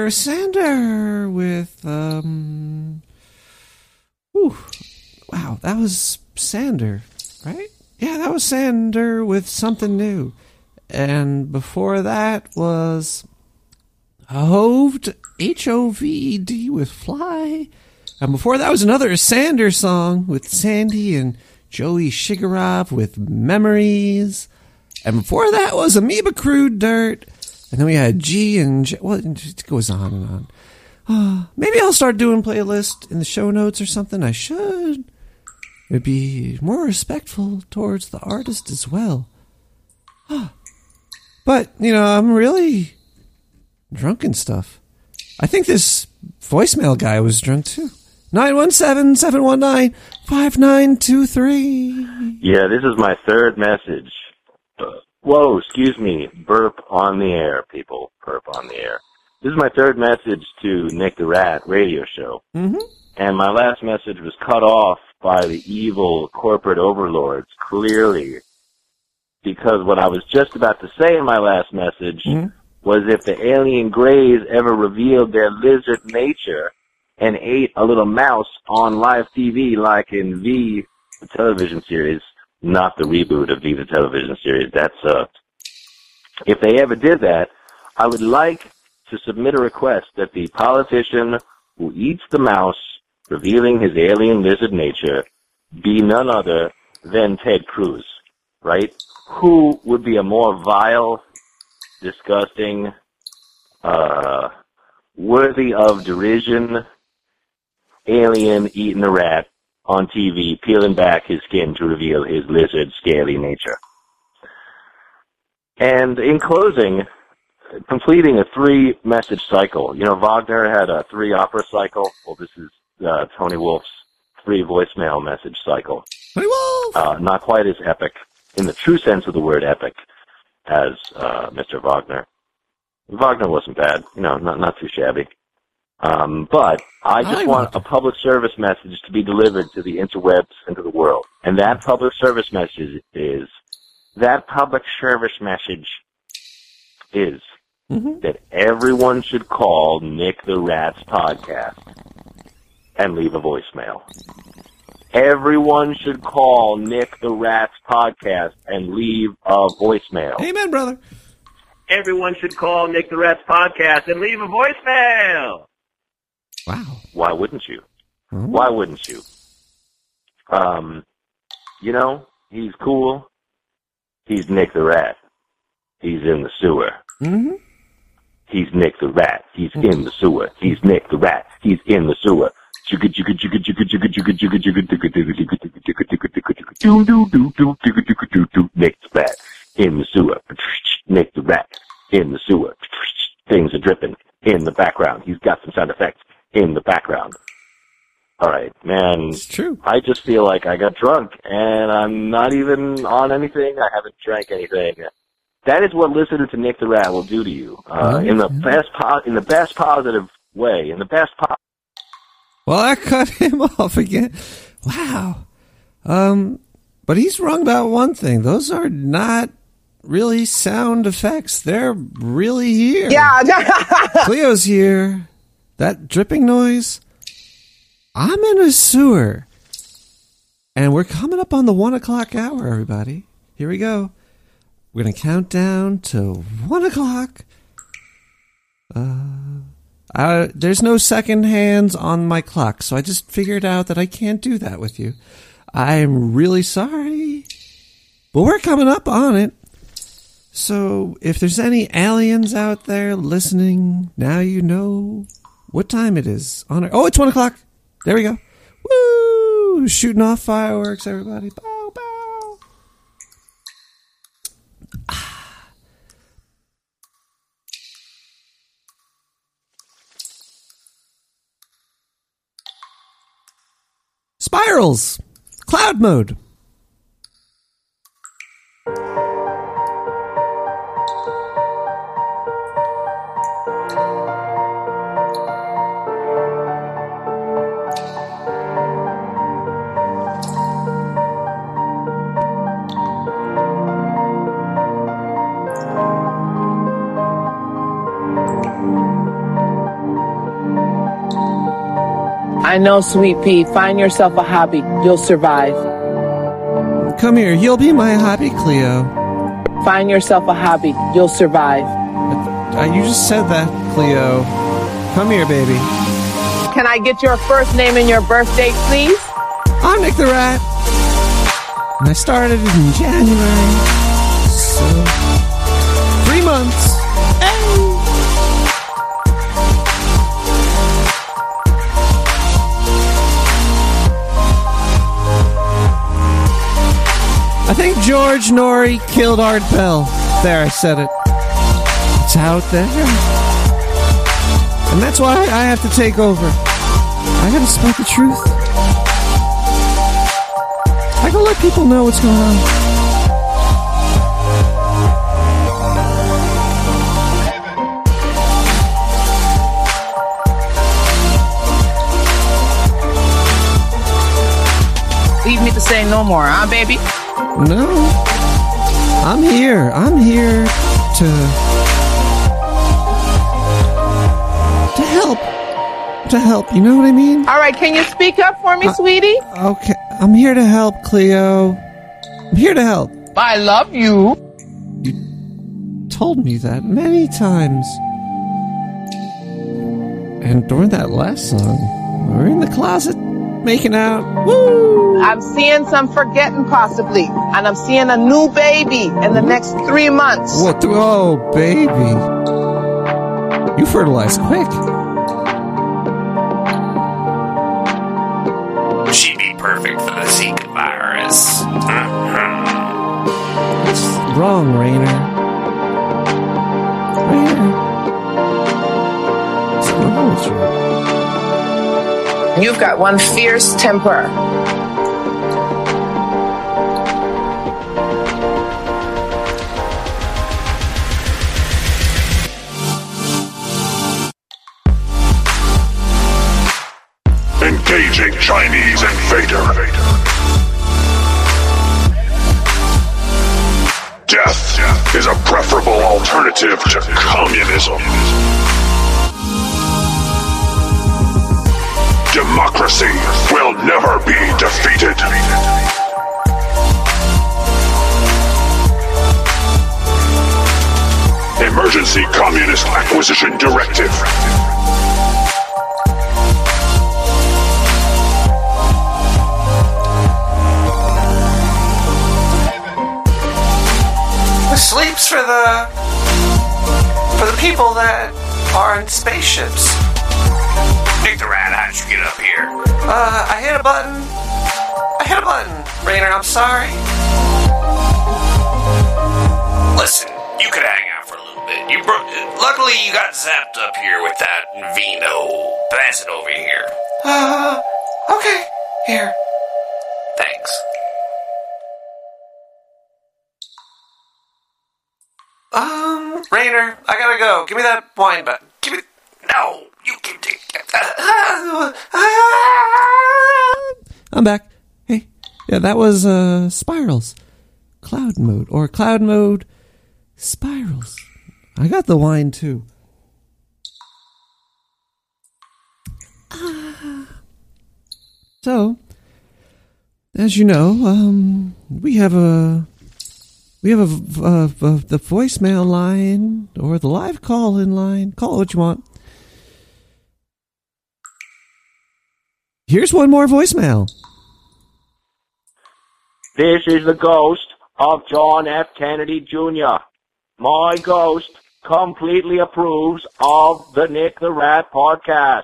Sander. 0.09 1.29
With 1.29 1.85
um. 1.85 3.01
Whew. 4.33 4.57
Wow, 5.31 5.59
that 5.61 5.77
was 5.77 6.19
Sander, 6.35 7.01
right? 7.45 7.69
Yeah, 7.99 8.17
that 8.17 8.31
was 8.31 8.43
Sander 8.43 9.23
with 9.23 9.47
something 9.47 9.97
new. 9.97 10.33
And 10.89 11.51
before 11.51 12.01
that 12.01 12.49
was 12.55 13.25
Hoved, 14.29 15.15
H 15.39 15.67
O 15.67 15.89
V 15.89 16.07
E 16.07 16.37
D 16.37 16.69
with 16.69 16.91
Fly. 16.91 17.69
And 18.21 18.31
before 18.31 18.57
that 18.57 18.71
was 18.71 18.83
another 18.83 19.15
Sander 19.17 19.71
song 19.71 20.27
with 20.27 20.47
Sandy 20.47 21.15
and 21.15 21.37
Joey 21.69 22.09
Shigarov 22.09 22.91
with 22.91 23.17
Memories. 23.17 24.47
And 25.03 25.17
before 25.17 25.51
that 25.51 25.75
was 25.75 25.95
Amoeba 25.95 26.33
Crude 26.33 26.79
Dirt. 26.79 27.25
And 27.73 27.79
then 27.79 27.87
we 27.87 27.95
had 27.95 28.19
G 28.19 28.59
and 28.59 28.85
J. 28.85 28.99
Well, 29.01 29.19
it 29.19 29.63
goes 29.65 29.89
on 29.89 30.13
and 30.13 30.29
on. 30.29 30.47
Uh, 31.07 31.45
maybe 31.57 31.81
I'll 31.81 31.91
start 31.91 32.17
doing 32.17 32.43
playlist 32.43 33.09
in 33.09 33.17
the 33.17 33.25
show 33.25 33.49
notes 33.49 33.81
or 33.81 33.87
something. 33.87 34.21
I 34.21 34.31
should. 34.31 35.05
It'd 35.89 36.03
be 36.03 36.59
more 36.61 36.85
respectful 36.85 37.63
towards 37.71 38.09
the 38.09 38.19
artist 38.19 38.69
as 38.69 38.87
well. 38.87 39.27
But, 41.45 41.71
you 41.79 41.91
know, 41.91 42.05
I'm 42.05 42.33
really 42.33 42.93
drunk 43.91 44.23
and 44.23 44.37
stuff. 44.37 44.79
I 45.39 45.47
think 45.47 45.65
this 45.65 46.05
voicemail 46.41 46.95
guy 46.95 47.19
was 47.21 47.41
drunk 47.41 47.65
too. 47.65 47.89
917 48.31 49.15
719 49.15 49.95
5923. 50.27 52.37
Yeah, 52.39 52.67
this 52.67 52.83
is 52.83 52.93
my 52.97 53.15
third 53.27 53.57
message. 53.57 54.11
Whoa, 55.23 55.57
excuse 55.57 55.97
me. 55.97 56.27
Burp 56.45 56.83
on 56.89 57.17
the 57.17 57.31
air, 57.31 57.63
people. 57.69 58.11
Burp 58.25 58.43
on 58.55 58.67
the 58.67 58.75
air. 58.75 58.99
This 59.41 59.51
is 59.51 59.57
my 59.57 59.69
third 59.69 59.97
message 59.97 60.45
to 60.61 60.87
Nick 60.89 61.15
the 61.15 61.25
Rat 61.25 61.63
radio 61.65 62.03
show. 62.15 62.43
Mm-hmm. 62.55 62.77
And 63.17 63.37
my 63.37 63.49
last 63.49 63.83
message 63.83 64.19
was 64.19 64.33
cut 64.45 64.63
off 64.63 64.99
by 65.21 65.45
the 65.45 65.61
evil 65.71 66.27
corporate 66.29 66.77
overlords, 66.77 67.47
clearly. 67.57 68.39
Because 69.43 69.85
what 69.85 69.99
I 69.99 70.07
was 70.07 70.23
just 70.25 70.55
about 70.55 70.81
to 70.81 70.91
say 70.99 71.15
in 71.17 71.23
my 71.23 71.37
last 71.37 71.73
message 71.73 72.25
was 72.83 73.03
if 73.07 73.23
the 73.23 73.41
alien 73.45 73.89
greys 73.89 74.41
ever 74.49 74.73
revealed 74.75 75.31
their 75.31 75.51
lizard 75.51 76.01
nature 76.05 76.71
and 77.17 77.37
ate 77.37 77.71
a 77.77 77.85
little 77.85 78.05
mouse 78.05 78.47
on 78.67 78.99
live 78.99 79.27
TV 79.35 79.77
like 79.77 80.11
in 80.11 80.41
V, 80.41 80.83
the 81.21 81.27
television 81.27 81.81
series, 81.83 82.21
not 82.63 82.95
the 82.97 83.03
reboot 83.03 83.51
of 83.51 83.61
V, 83.61 83.73
the 83.73 83.85
television 83.85 84.35
series, 84.41 84.71
that 84.71 84.91
sucked. 85.03 85.37
If 86.47 86.59
they 86.61 86.81
ever 86.81 86.95
did 86.95 87.19
that, 87.21 87.49
I 87.97 88.07
would 88.07 88.21
like 88.21 88.71
to 89.09 89.17
submit 89.19 89.53
a 89.53 89.61
request 89.61 90.07
that 90.15 90.33
the 90.33 90.47
politician 90.47 91.37
who 91.77 91.91
eats 91.93 92.23
the 92.31 92.39
mouse, 92.39 92.79
revealing 93.29 93.79
his 93.79 93.95
alien 93.97 94.41
lizard 94.41 94.73
nature, 94.73 95.23
be 95.83 96.01
none 96.01 96.29
other 96.29 96.71
than 97.03 97.37
Ted 97.37 97.67
Cruz, 97.67 98.05
right? 98.63 98.93
Who 99.27 99.79
would 99.83 100.03
be 100.03 100.17
a 100.17 100.23
more 100.23 100.63
vile, 100.63 101.23
disgusting, 102.01 102.93
uh, 103.83 104.49
worthy 105.15 105.73
of 105.73 106.03
derision 106.03 106.85
alien 108.07 108.69
eating 108.73 109.03
a 109.03 109.09
rat 109.09 109.47
on 109.85 110.07
TV, 110.07 110.59
peeling 110.61 110.93
back 110.93 111.25
his 111.25 111.41
skin 111.43 111.75
to 111.75 111.85
reveal 111.85 112.23
his 112.23 112.45
lizard 112.47 112.91
scaly 112.99 113.37
nature. 113.37 113.77
And 115.77 116.19
in 116.19 116.39
closing, 116.39 117.03
completing 117.87 118.39
a 118.39 118.45
three 118.53 118.97
message 119.03 119.43
cycle. 119.49 119.95
You 119.95 120.05
know, 120.05 120.15
Wagner 120.15 120.69
had 120.69 120.89
a 120.89 121.03
three 121.09 121.33
opera 121.33 121.63
cycle. 121.69 122.09
Well, 122.25 122.35
this 122.35 122.49
is 122.57 122.69
uh, 123.05 123.25
Tony 123.37 123.57
Wolf's 123.57 123.87
three 124.43 124.63
voicemail 124.63 125.23
message 125.23 125.57
cycle. 125.65 126.05
Tony 126.33 126.47
Wolf! 126.47 126.95
Uh, 126.95 127.17
not 127.19 127.41
quite 127.41 127.67
as 127.67 127.75
epic, 127.85 128.13
in 128.55 128.65
the 128.65 128.73
true 128.73 128.97
sense 128.97 129.27
of 129.27 129.33
the 129.33 129.39
word 129.39 129.63
epic, 129.63 129.95
as 130.67 130.93
uh, 131.15 131.49
Mr. 131.49 131.81
Wagner. 131.81 132.27
Wagner 133.09 133.49
wasn't 133.49 133.77
bad, 133.77 134.03
you 134.15 134.21
know, 134.21 134.37
not 134.37 134.59
not 134.59 134.79
too 134.79 134.87
shabby. 134.87 135.27
Um, 135.99 136.47
but 136.51 136.81
I 137.03 137.23
just 137.23 137.43
I 137.43 137.45
want 137.45 137.75
a 137.75 137.79
public 137.79 138.15
service 138.21 138.51
message 138.57 138.99
to 139.05 139.11
be 139.11 139.23
delivered 139.23 139.67
to 139.73 139.81
the 139.81 139.97
interwebs 139.97 140.47
and 140.67 140.75
to 140.75 140.81
the 140.81 140.89
world. 140.89 141.25
And 141.43 141.59
that 141.59 141.81
public 141.81 142.13
service 142.13 142.51
message 142.51 143.01
is, 143.13 143.47
that 144.15 144.47
public 144.47 144.83
service 144.99 145.31
message 145.41 145.87
is 147.13 147.41
that 147.89 148.39
everyone 148.51 149.21
should 149.21 149.47
call 149.47 149.99
Nick 150.01 150.43
the 150.45 150.59
Rat's 150.59 151.01
podcast 151.03 151.77
and 152.95 153.15
leave 153.15 153.33
a 153.33 153.41
voicemail. 153.41 154.01
Everyone 155.13 155.95
should 155.95 156.21
call 156.21 156.77
Nick 156.77 157.19
the 157.21 157.31
Rat's 157.31 157.73
podcast 157.89 158.53
and 158.67 158.93
leave 158.93 159.29
a 159.45 159.67
voicemail. 159.67 160.39
Amen, 160.41 160.71
brother. 160.71 160.99
Everyone 161.89 162.35
should 162.39 162.55
call 162.55 162.87
Nick 162.87 163.09
the 163.09 163.17
Rat's 163.17 163.43
podcast 163.47 164.07
and 164.07 164.19
leave 164.19 164.41
a 164.41 164.47
voicemail. 164.47 165.65
Wow. 166.67 166.97
Why 167.13 167.31
wouldn't 167.31 167.67
you? 167.67 167.81
Mm-hmm. 168.31 168.51
Why 168.51 168.69
wouldn't 168.69 169.07
you? 169.07 169.21
Um, 170.49 171.03
you 171.81 171.91
know, 171.91 172.27
he's 172.49 172.73
cool. 172.79 173.29
He's 174.25 174.49
Nick 174.49 174.73
the 174.73 174.83
Rat. 174.83 175.17
He's 175.99 176.21
in 176.21 176.43
the 176.43 176.49
sewer. 176.59 176.91
Mm-hmm. 177.21 177.55
He's 178.47 178.67
Nick 178.73 178.99
the 178.99 179.09
Rat. 179.09 179.45
He's 179.53 179.71
mm-hmm. 179.71 179.91
in 179.91 180.03
the 180.03 180.11
sewer. 180.11 180.49
He's 180.59 180.77
Nick 180.83 181.09
the 181.09 181.17
Rat. 181.17 181.47
He's 181.61 181.79
in 181.85 182.07
the 182.07 182.15
sewer. 182.21 182.51
Nick 188.75 188.99
the 189.01 189.07
Rat 189.15 189.45
in 189.75 189.99
the 189.99 190.05
sewer. 190.11 190.41
Nick 191.07 191.33
the 191.33 191.41
Rat 191.41 191.69
in 192.11 192.31
the 192.31 192.39
sewer. 192.45 192.75
Things 193.49 193.73
are 193.73 193.79
dripping 193.79 194.15
in 194.43 194.63
the 194.63 194.71
background. 194.71 195.23
He's 195.25 195.37
got 195.39 195.59
some 195.63 195.73
sound 195.73 195.91
effects 195.91 196.21
in 196.53 196.73
the 196.73 196.81
background. 196.81 197.33
All 198.39 198.49
right, 198.49 198.73
man. 198.83 199.29
It's 199.29 199.45
true. 199.45 199.77
I 199.83 199.99
just 199.99 200.21
feel 200.21 200.43
like 200.43 200.65
I 200.65 200.75
got 200.75 200.95
drunk 200.95 201.31
and 201.43 201.91
I'm 201.91 202.29
not 202.29 202.53
even 202.53 203.05
on 203.05 203.31
anything. 203.31 203.77
I 203.79 203.87
haven't 203.93 204.15
drank 204.23 204.51
anything. 204.51 204.95
That 205.65 205.83
is 205.83 205.93
what 205.93 206.09
listening 206.11 206.47
to 206.49 206.57
Nick 206.57 206.79
the 206.79 206.87
Rat 206.87 207.11
will 207.13 207.23
do 207.23 207.43
to 207.43 207.49
you. 207.49 207.81
Uh, 207.87 208.21
in 208.25 208.37
the 208.37 208.49
best 208.49 208.89
po- 208.99 209.21
in 209.25 209.33
the 209.33 209.41
best 209.41 209.75
positive 209.75 210.27
way. 210.53 210.89
In 210.89 210.99
the 210.99 211.05
best 211.05 211.31
po- 211.37 211.55
Well, 212.65 212.79
I 212.79 212.95
cut 212.95 213.29
him 213.41 213.61
off 213.61 213.95
again. 213.97 214.33
Wow. 214.85 215.45
Um, 216.03 216.59
but 217.05 217.15
he's 217.15 217.39
wrong 217.39 217.61
about 217.61 217.87
one 217.87 218.13
thing. 218.13 218.41
Those 218.41 218.71
are 218.71 218.89
not 218.89 219.51
really 220.01 220.43
sound 220.43 221.07
effects. 221.07 221.61
They're 221.61 221.93
really 221.93 222.73
here. 222.73 223.09
Yeah. 223.09 223.43
Cleo's 224.25 224.65
here. 224.65 225.29
That 225.77 226.07
dripping 226.07 226.45
noise. 226.45 227.01
I'm 228.15 228.39
in 228.39 228.61
a 228.61 228.71
sewer. 228.71 229.47
And 230.75 230.93
we're 230.93 231.03
coming 231.03 231.39
up 231.39 231.53
on 231.53 231.65
the 231.65 231.73
one 231.73 231.93
o'clock 231.93 232.35
hour, 232.35 232.67
everybody. 232.67 233.25
Here 233.55 233.69
we 233.69 233.77
go. 233.77 234.11
We're 234.91 235.03
going 235.03 235.13
to 235.13 235.19
count 235.19 235.49
down 235.49 235.99
to 235.99 236.33
one 236.33 236.85
o'clock. 236.85 237.45
Uh, 238.95 239.61
uh, 240.13 240.47
there's 240.53 240.83
no 240.83 240.97
second 240.97 241.43
hands 241.45 241.95
on 241.95 242.27
my 242.27 242.41
clock, 242.41 242.83
so 242.83 242.95
I 242.95 243.01
just 243.01 243.31
figured 243.31 243.65
out 243.65 243.87
that 243.87 243.97
I 243.97 244.05
can't 244.05 244.41
do 244.41 244.57
that 244.59 244.79
with 244.79 244.99
you. 244.99 245.13
I'm 245.73 246.33
really 246.33 246.61
sorry. 246.61 247.45
But 248.31 248.43
we're 248.43 248.59
coming 248.59 248.87
up 248.87 249.07
on 249.07 249.35
it. 249.35 249.53
So 250.51 251.17
if 251.21 251.39
there's 251.39 251.57
any 251.57 251.89
aliens 251.95 252.53
out 252.53 252.83
there 252.83 253.15
listening, 253.15 254.11
now 254.15 254.39
you 254.39 254.61
know 254.61 255.25
what 255.73 255.89
time 255.89 256.17
it 256.17 256.27
is. 256.27 256.63
On 256.69 256.83
our, 256.83 256.89
oh, 256.93 257.07
it's 257.07 257.17
one 257.17 257.27
o'clock. 257.27 257.57
There 258.05 258.13
we 258.13 258.21
go. 258.21 258.37
Woo! 258.87 259.87
Shooting 259.87 260.21
off 260.21 260.39
fireworks, 260.39 261.07
everybody. 261.07 261.49
Bow, 261.49 261.91
bow. 261.95 262.59
Ah. 265.09 265.71
Spirals. 274.37 275.19
Cloud 275.65 275.99
mode. 275.99 276.37
I 302.73 302.79
know, 302.79 303.01
sweet 303.01 303.39
pea. 303.43 303.65
Find 303.65 303.99
yourself 303.99 304.35
a 304.35 304.41
hobby. 304.41 304.79
You'll 305.05 305.19
survive. 305.19 305.75
Come 307.19 307.37
here. 307.37 307.53
You'll 307.53 307.77
be 307.77 307.93
my 307.93 308.15
hobby, 308.15 308.49
Cleo. 308.49 309.03
Find 309.85 310.09
yourself 310.09 310.47
a 310.47 310.55
hobby. 310.55 310.95
You'll 311.13 311.27
survive. 311.27 311.83
Uh, 311.83 312.91
you 312.91 313.03
just 313.03 313.29
said 313.29 313.43
that, 313.43 313.69
Cleo. 313.93 314.41
Come 315.13 315.29
here, 315.29 315.45
baby. 315.45 315.77
Can 316.73 316.87
I 316.87 316.97
get 317.03 317.21
your 317.21 317.37
first 317.45 317.75
name 317.75 317.95
and 317.95 318.09
your 318.09 318.21
birth 318.21 318.49
date, 318.57 318.73
please? 318.89 319.19
I'm 319.85 320.01
Nick 320.01 320.15
the 320.15 320.25
Rat. 320.25 320.59
And 321.99 322.09
I 322.09 322.13
started 322.13 322.59
in 322.59 322.93
January. 322.93 323.82
George 338.33 338.49
Noory 338.49 338.97
killed 339.13 339.39
Art 339.39 339.61
Bell. 339.69 340.05
There, 340.41 340.65
I 340.65 340.67
said 340.67 340.97
it. 340.97 341.07
It's 342.23 342.35
out 342.35 342.63
there. 342.71 342.89
And 344.91 344.99
that's 344.99 345.19
why 345.19 345.35
I 345.37 345.65
have 345.65 345.79
to 345.83 345.89
take 345.89 346.17
over. 346.17 346.41
I 346.43 347.51
gotta 347.51 347.67
speak 347.67 347.95
the 347.95 348.03
truth. 348.03 348.41
I 351.21 351.29
gotta 351.31 351.43
let 351.43 351.57
people 351.59 351.85
know 351.85 352.05
what's 352.05 352.19
going 352.21 352.35
on. 352.35 352.55
Leave 365.45 365.61
me 365.61 365.69
to 365.69 365.79
say 365.79 366.03
no 366.09 366.23
more, 366.23 366.47
huh, 366.47 366.67
baby? 366.67 366.97
No. 367.57 367.87
I'm 369.25 369.41
here. 369.43 369.91
I'm 369.93 370.17
here 370.17 370.65
to 370.65 371.29
to 374.95 375.03
help. 375.03 375.39
To 376.29 376.39
help. 376.39 376.73
You 376.73 376.81
know 376.81 376.95
what 376.97 377.05
I 377.05 377.11
mean? 377.11 377.47
All 377.47 377.59
right, 377.59 377.75
can 377.75 377.93
you 377.95 378.03
speak 378.05 378.39
up 378.39 378.59
for 378.61 378.75
me, 378.77 378.87
Uh, 378.87 378.93
sweetie? 378.93 379.37
Okay. 379.57 379.93
I'm 380.19 380.33
here 380.33 380.53
to 380.53 380.63
help, 380.65 380.95
Cleo. 381.03 381.77
I'm 382.49 382.55
here 382.55 382.73
to 382.73 382.83
help. 382.83 383.11
I 383.37 383.57
love 383.57 383.93
you. 383.93 384.35
you. 385.03 385.13
Told 386.09 386.43
me 386.43 386.57
that 386.57 386.83
many 386.83 387.27
times. 387.27 387.85
And 390.43 390.67
during 390.67 390.89
that 390.89 391.09
last 391.11 391.49
song, 391.49 391.77
we 392.27 392.35
were 392.35 392.47
in 392.47 392.59
the 392.59 392.67
closet 392.67 393.15
making 393.63 393.95
out. 393.95 394.45
Woo! 394.45 395.21
I'm 395.21 395.41
seeing 395.41 395.85
some 395.85 396.11
forgetting 396.11 396.65
possibly, 396.65 397.25
and 397.27 397.67
I'm 397.67 397.75
seeing 397.75 398.09
a 398.09 398.17
new 398.17 398.49
baby 398.49 399.03
in 399.05 399.33
the 399.33 399.41
next 399.41 399.71
three 399.87 400.09
months. 400.09 400.61
What? 400.61 400.83
Oh, 400.85 401.51
baby. 401.53 401.89
You 403.79 403.85
fertilize 403.85 404.37
quick. 404.37 404.92
You've 422.61 422.79
got 422.79 422.99
one 422.99 423.17
fierce 423.17 423.75
temper. 423.75 424.25
Engaging 437.61 438.39
Chinese 438.39 439.01
invader. 439.01 439.63
Death 444.27 445.15
is 445.15 445.25
a 445.25 445.33
preferable 445.43 445.91
alternative 445.91 446.79
to 446.83 447.01
communism. 447.15 448.62
Democracy 452.33 453.05
will 453.51 453.73
never 453.85 454.17
be 454.25 454.33
defeated. 454.57 455.15
Emergency 461.61 462.23
Communist 462.33 462.87
Acquisition 462.87 463.55
Directive. 463.59 464.09
Sleeps 474.75 475.27
for 475.27 475.35
the 475.35 475.87
for 477.37 477.45
the 477.45 477.57
people 477.59 477.93
that 477.93 478.33
are 478.73 478.99
in 478.99 479.07
spaceships. 479.07 480.12
Nick 481.23 481.39
the 481.39 481.47
Rat, 481.47 481.71
how'd 481.73 481.95
you 481.95 482.05
get 482.15 482.25
up 482.25 482.39
here? 482.39 482.67
Uh, 483.07 483.47
I 483.49 483.61
hit 483.63 483.79
a 483.79 483.83
button. 483.83 484.15
I 485.19 485.23
hit 485.25 485.37
a 485.39 485.45
button. 485.45 485.75
Rainer, 486.05 486.27
I'm 486.27 486.43
sorry. 486.43 486.91
Listen, 489.97 490.29
you 490.59 490.69
could 490.71 490.83
hang 490.83 491.07
out 491.15 491.27
for 491.27 491.35
a 491.35 491.43
little 491.43 491.65
bit. 491.65 491.89
You 491.89 492.03
bro- 492.03 492.27
luckily 492.59 492.93
you 493.05 493.13
got 493.13 493.31
zapped 493.33 493.77
up 493.79 493.95
here 493.97 494.21
with 494.21 494.37
that 494.39 494.65
vino. 494.95 495.73
Pass 495.91 496.21
it 496.21 496.29
over 496.29 496.49
here. 496.49 496.85
Uh, 497.23 497.81
okay. 498.29 498.65
Here. 499.07 499.33
Thanks. 500.37 500.71
Um, 505.71 506.43
Rainer, 506.51 506.97
I 507.07 507.17
gotta 507.17 507.39
go. 507.39 507.65
Give 507.67 507.77
me 507.77 507.83
that 507.83 508.11
wine 508.17 508.45
button. 508.45 508.67
Give 508.81 508.93
me. 508.93 508.99
No, 509.55 509.83
you 510.05 510.15
can 510.21 510.39
take 510.41 510.61
it. 510.73 510.83
I'm 514.33 514.43
back. 514.43 514.69
Hey, 515.05 515.27
yeah, 515.69 515.79
that 515.79 515.97
was 515.97 516.25
uh 516.25 516.69
spirals, 516.69 517.35
cloud 518.01 518.39
mode 518.39 518.67
or 518.69 518.87
cloud 518.87 519.21
mode, 519.21 519.65
spirals. 520.35 521.15
I 521.77 521.87
got 521.87 522.05
the 522.05 522.17
wine 522.17 522.51
too. 522.51 522.85
So, 528.63 528.97
as 530.35 530.55
you 530.55 530.63
know, 530.63 530.91
um, 531.05 531.75
we 531.89 532.15
have 532.15 532.33
a 532.33 532.87
we 533.81 533.91
have 533.91 533.99
a, 533.99 534.41
a, 534.41 534.63
a 534.63 534.99
the 534.99 535.19
voicemail 535.19 535.85
line 535.85 536.69
or 536.79 536.97
the 536.97 537.09
live 537.09 537.41
call 537.41 537.77
in 537.77 537.91
line. 537.91 538.31
Call 538.31 538.53
it 538.53 538.57
what 538.57 538.73
you 538.73 538.79
want. 538.79 539.03
Here's 542.93 543.11
one 543.11 543.31
more 543.31 543.47
voicemail. 543.47 544.07
This 546.55 546.83
is 546.85 547.03
the 547.03 547.15
ghost 547.15 547.65
of 547.97 548.21
John 548.27 548.67
F. 548.67 548.89
Kennedy 548.95 549.41
Jr. 549.41 549.97
My 550.59 550.97
ghost 551.01 551.49
completely 551.83 552.59
approves 552.59 553.25
of 553.39 553.91
the 553.95 554.07
Nick 554.07 554.39
the 554.39 554.51
Rat 554.51 554.91
podcast. 554.93 555.63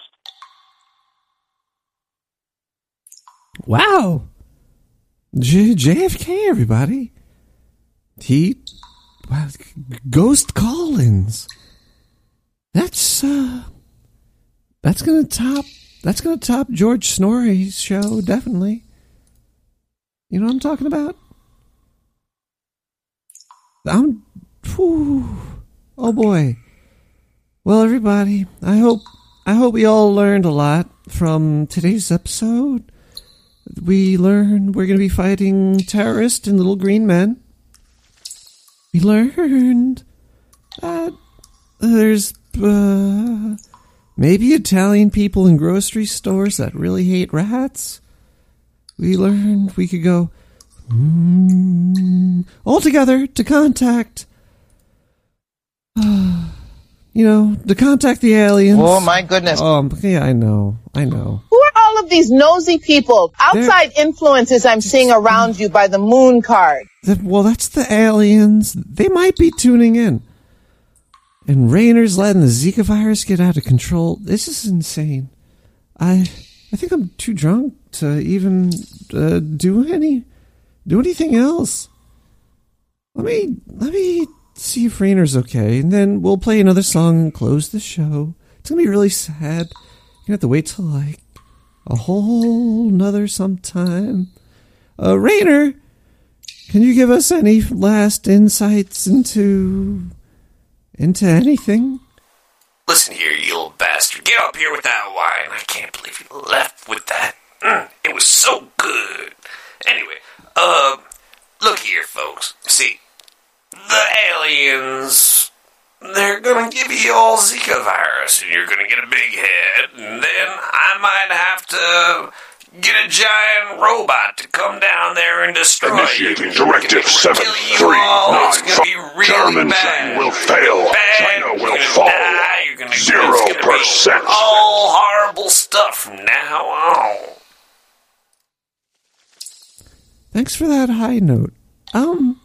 Wow. 3.67 4.23
J- 5.38 5.75
JFK, 5.75 6.49
everybody. 6.49 7.13
He. 8.19 8.55
Wow, 9.30 9.49
Ghost 10.09 10.55
Collins. 10.55 11.47
That's, 12.73 13.23
uh. 13.23 13.65
That's 14.82 15.03
gonna 15.03 15.25
top. 15.25 15.65
That's 16.03 16.21
gonna 16.21 16.37
top 16.37 16.69
George 16.71 17.19
Noory's 17.19 17.79
show, 17.79 18.21
definitely. 18.21 18.83
You 20.29 20.39
know 20.39 20.45
what 20.45 20.53
I'm 20.53 20.59
talking 20.59 20.87
about? 20.87 21.15
I'm. 23.87 24.23
Whew, 24.75 25.27
oh 25.97 26.13
boy. 26.13 26.57
Well, 27.63 27.81
everybody, 27.81 28.45
I 28.61 28.77
hope 28.77 29.01
I 29.45 29.53
hope 29.53 29.73
we 29.73 29.85
all 29.85 30.13
learned 30.13 30.45
a 30.45 30.51
lot 30.51 30.89
from 31.07 31.65
today's 31.67 32.11
episode. 32.11 32.91
We 33.83 34.17
learned 34.17 34.75
we're 34.75 34.85
going 34.85 34.97
to 34.97 35.03
be 35.03 35.09
fighting 35.09 35.79
terrorists 35.79 36.47
and 36.47 36.57
little 36.57 36.75
green 36.75 37.07
men. 37.07 37.41
We 38.93 38.99
learned 38.99 40.03
that 40.81 41.13
there's 41.79 42.33
uh, 42.61 43.55
maybe 44.20 44.49
Italian 44.49 45.09
people 45.09 45.47
in 45.47 45.55
grocery 45.55 46.05
stores 46.05 46.57
that 46.57 46.76
really 46.76 47.05
hate 47.05 47.32
rats. 47.34 48.01
We 48.97 49.15
learned 49.15 49.72
we 49.78 49.88
could 49.88 50.03
go 50.03 50.30
mm, 50.89 52.45
all 52.65 52.82
together 52.82 53.26
to 53.26 53.43
contact. 53.45 54.26
you 55.95 57.26
know, 57.26 57.55
to 57.65 57.76
contact 57.76 58.20
the 58.20 58.36
aliens. 58.36 58.80
Oh, 58.82 58.99
my 58.99 59.22
goodness. 59.22 59.61
Um, 59.61 59.91
yeah, 60.01 60.24
I 60.24 60.34
know, 60.34 60.78
I 60.93 61.05
know. 61.05 61.41
Who 61.49 61.57
are 61.57 61.72
all 61.78 61.99
of 62.03 62.09
these 62.09 62.30
nosy 62.30 62.78
people? 62.78 63.34
Outside 63.39 63.93
influences 63.97 64.65
I'm 64.65 64.82
seeing 64.82 65.11
around 65.11 65.57
you 65.57 65.70
by 65.70 65.88
the 65.88 65.97
moon 65.97 66.41
card. 66.41 66.88
That, 67.03 67.24
well, 67.24 67.43
that's 67.43 67.70
the 67.70 67.91
aliens. 67.91 68.74
They 68.74 69.07
might 69.07 69.38
be 69.38 69.51
tuning 69.51 69.95
in. 69.95 70.24
And 71.49 71.71
Rayner's 71.71 72.15
letting 72.15 72.41
the 72.41 72.47
Zika 72.47 72.83
virus 72.83 73.23
get 73.23 73.39
out 73.39 73.57
of 73.57 73.63
control. 73.63 74.17
This 74.21 74.47
is 74.47 74.67
insane. 74.67 75.29
I, 75.99 76.29
I 76.71 76.75
think 76.75 76.91
I'm 76.91 77.09
too 77.17 77.33
drunk 77.33 77.73
to 77.93 78.19
even 78.19 78.71
uh, 79.11 79.39
do 79.39 79.91
any, 79.91 80.25
do 80.85 80.99
anything 80.99 81.33
else. 81.33 81.89
Let 83.15 83.25
me, 83.25 83.57
let 83.65 83.91
me 83.91 84.27
see 84.53 84.85
if 84.85 85.01
Rayner's 85.01 85.35
okay, 85.35 85.79
and 85.79 85.91
then 85.91 86.21
we'll 86.21 86.37
play 86.37 86.61
another 86.61 86.83
song 86.83 87.19
and 87.19 87.33
close 87.33 87.69
the 87.69 87.79
show. 87.79 88.35
It's 88.59 88.69
gonna 88.69 88.83
be 88.83 88.87
really 88.87 89.09
sad. 89.09 89.71
You're 89.71 90.27
gonna 90.27 90.33
have 90.33 90.39
to 90.41 90.47
wait 90.47 90.67
till 90.67 90.85
like 90.85 91.19
a 91.87 91.95
whole 91.95 92.91
nother 92.91 93.27
sometime. 93.27 94.27
Uh, 95.01 95.17
Rayner, 95.17 95.73
can 96.69 96.83
you 96.83 96.93
give 96.93 97.09
us 97.09 97.31
any 97.31 97.61
last 97.61 98.27
insights 98.27 99.07
into 99.07 100.11
into 100.99 101.25
anything? 101.25 102.01
Listen 102.87 103.15
here, 103.15 103.31
you 103.31 103.53
little 103.55 103.73
bastard. 103.77 104.25
Get 104.25 104.41
up 104.41 104.55
here 104.55 104.71
with 104.71 104.83
that 104.83 105.13
wine. 105.15 105.49
I 105.51 105.63
can't 105.67 105.91
believe 105.93 106.19
you 106.19 106.37
left 106.39 106.89
with 106.89 107.05
that. 107.07 107.35
Mm, 107.61 107.89
it 108.03 108.13
was 108.13 108.25
so 108.25 108.67
good. 108.77 109.33
Anyway, 109.87 110.15
uh, 110.55 110.97
look 111.61 111.79
here, 111.79 112.03
folks. 112.03 112.53
See, 112.67 112.99
the 113.71 114.03
aliens, 114.31 115.51
they're 116.01 116.39
gonna 116.39 116.69
give 116.69 116.91
you 116.91 117.13
all 117.13 117.37
Zika 117.37 117.83
virus, 117.83 118.41
and 118.41 118.51
you're 118.51 118.65
gonna 118.65 118.87
get 118.87 119.03
a 119.03 119.07
big 119.07 119.35
head, 119.35 119.89
and 119.95 120.23
then 120.23 120.47
I 120.49 120.97
might 120.99 121.35
have 121.35 121.65
to 121.67 122.33
get 122.81 123.05
a 123.05 123.07
giant 123.07 123.81
robot 123.81 124.37
to 124.37 124.47
come 124.47 124.79
down 124.79 125.15
there 125.15 125.43
and 125.43 125.55
destroy 125.55 125.97
Initiating 125.99 126.47
you. 126.47 126.53
Directive 126.53 127.03
Kill 127.03 127.35
you 127.35 127.77
really 129.20 129.28
German 129.53 129.70
bad. 129.70 130.17
will 130.17 130.32
fail. 130.32 130.86
Bad. 130.91 131.17
China 131.17 131.45
You're 131.45 131.72
will 131.72 131.78
fall. 131.80 132.05
die. 132.05 132.63
You're 132.67 132.78
gonna, 132.78 132.95
Zero 132.95 133.24
it's 133.34 133.41
gonna 133.41 133.53
be 133.53 133.78
percent. 133.80 134.24
All 134.28 134.95
horrible 134.97 135.49
stuff 135.49 135.95
from 135.97 136.24
now 136.26 136.65
on. 136.65 137.17
Thanks 140.32 140.55
for 140.55 140.67
that 140.67 140.89
high 140.89 141.20
note. 141.20 141.53
Um, 141.93 142.39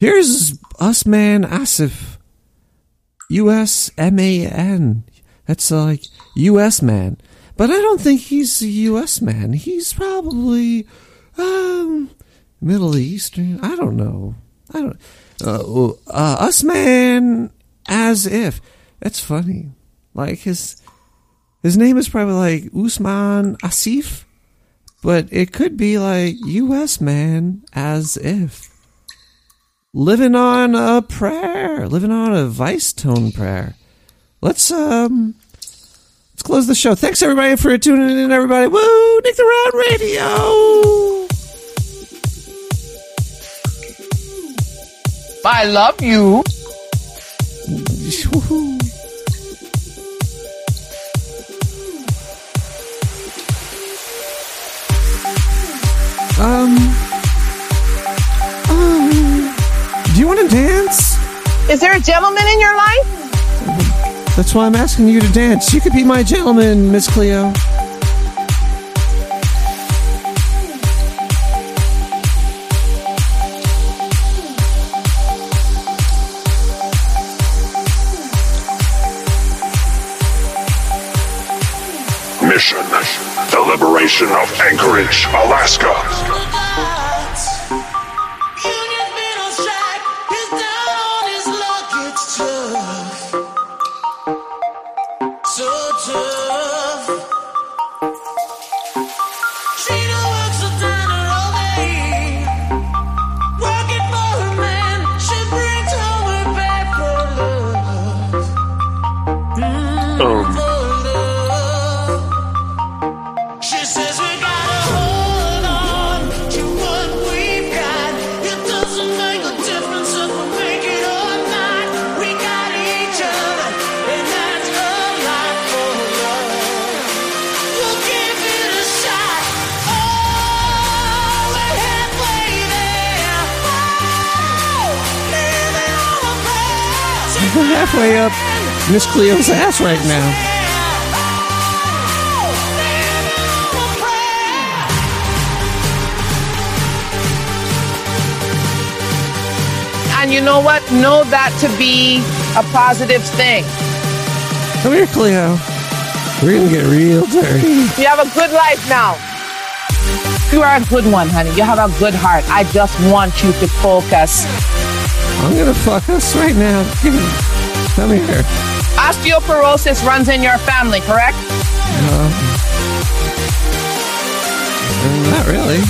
here's 0.00 0.58
us 0.78 1.06
man 1.06 1.44
Asif. 1.44 2.18
U 3.30 3.50
S 3.50 3.90
M 3.96 4.18
A 4.18 4.46
N. 4.46 5.04
That's 5.46 5.70
like 5.70 6.02
U.S. 6.36 6.80
man. 6.82 7.18
But 7.56 7.70
I 7.70 7.74
don't 7.74 8.00
think 8.00 8.20
he's 8.22 8.60
a 8.62 8.66
U.S. 8.66 9.20
man. 9.20 9.52
He's 9.52 9.92
probably 9.92 10.86
um 11.38 12.10
Middle 12.60 12.96
Eastern. 12.96 13.60
I 13.60 13.76
don't 13.76 13.96
know. 13.96 14.34
I 14.74 14.80
don't. 14.80 15.00
Uh, 15.42 15.88
uh, 16.08 16.36
us 16.40 16.62
man 16.62 17.50
as 17.88 18.26
if. 18.26 18.60
That's 19.00 19.20
funny. 19.20 19.70
Like 20.14 20.40
his 20.40 20.80
his 21.62 21.76
name 21.76 21.96
is 21.96 22.08
probably 22.08 22.34
like 22.34 22.64
Usman 22.74 23.56
Asif, 23.56 24.24
but 25.02 25.28
it 25.30 25.52
could 25.52 25.76
be 25.76 25.98
like 25.98 26.36
U.S. 26.44 27.00
man 27.00 27.62
as 27.72 28.16
if. 28.16 28.70
Living 29.92 30.34
on 30.34 30.74
a 30.74 31.02
prayer, 31.02 31.88
living 31.88 32.10
on 32.10 32.34
a 32.34 32.46
vice 32.46 32.92
tone 32.92 33.32
prayer. 33.32 33.74
Let's 34.40 34.70
um 34.70 35.36
Let's 36.34 36.42
close 36.42 36.66
the 36.66 36.74
show. 36.74 36.96
Thanks 36.96 37.22
everybody 37.22 37.54
for 37.54 37.78
tuning 37.78 38.18
in. 38.18 38.32
Everybody, 38.32 38.66
woo! 38.66 39.20
Nick 39.20 39.36
the 39.36 39.44
Round 39.44 39.86
Radio. 39.88 41.23
I 45.46 45.64
love 45.64 46.00
you. 46.00 46.42
Um. 56.40 56.76
um 58.70 59.54
do 60.14 60.20
you 60.20 60.26
want 60.26 60.40
to 60.40 60.48
dance? 60.48 61.18
Is 61.68 61.80
there 61.80 61.94
a 61.94 62.00
gentleman 62.00 62.46
in 62.46 62.60
your 62.60 62.74
life? 62.76 64.34
That's 64.36 64.54
why 64.54 64.64
I'm 64.64 64.74
asking 64.74 65.08
you 65.08 65.20
to 65.20 65.32
dance. 65.32 65.74
You 65.74 65.80
could 65.80 65.92
be 65.92 66.04
my 66.04 66.22
gentleman, 66.22 66.90
Miss 66.90 67.06
Cleo. 67.06 67.52
Mission. 82.64 82.78
The 83.50 83.60
liberation 83.60 84.28
of 84.28 84.50
Anchorage, 84.58 85.26
Alaska. 85.34 86.63
Miss 138.92 139.06
Cleo's 139.06 139.48
ass 139.48 139.80
right 139.80 139.98
now. 140.04 140.60
And 150.20 150.32
you 150.32 150.42
know 150.42 150.60
what? 150.60 150.82
Know 150.92 151.24
that 151.24 151.56
to 151.60 151.68
be 151.78 152.18
a 152.56 152.62
positive 152.72 153.24
thing. 153.36 153.64
Come 154.82 154.92
here, 154.92 155.06
Cleo. 155.06 155.56
We're 156.42 156.58
gonna 156.58 156.70
get 156.70 156.86
real 156.86 157.24
dirty. 157.26 157.88
You 158.00 158.06
have 158.06 158.20
a 158.20 158.28
good 158.34 158.52
life 158.52 158.86
now. 158.88 159.16
You 160.52 160.62
are 160.62 160.76
a 160.76 160.84
good 160.84 161.10
one, 161.10 161.28
honey. 161.28 161.50
You 161.56 161.62
have 161.62 161.78
a 161.78 161.98
good 161.98 162.14
heart. 162.14 162.44
I 162.50 162.64
just 162.64 163.00
want 163.10 163.42
you 163.42 163.50
to 163.52 163.66
focus. 163.66 164.44
I'm 165.40 165.56
gonna 165.56 165.72
fuck 165.72 166.06
us 166.10 166.36
right 166.36 166.54
now. 166.54 166.84
Come 167.96 168.10
here. 168.10 168.73
Osteoporosis 168.96 170.04
runs 170.06 170.28
in 170.28 170.42
your 170.42 170.58
family, 170.58 171.00
correct? 171.00 171.36
No. 172.06 172.30
Not 175.30 175.46
really. 175.46 175.80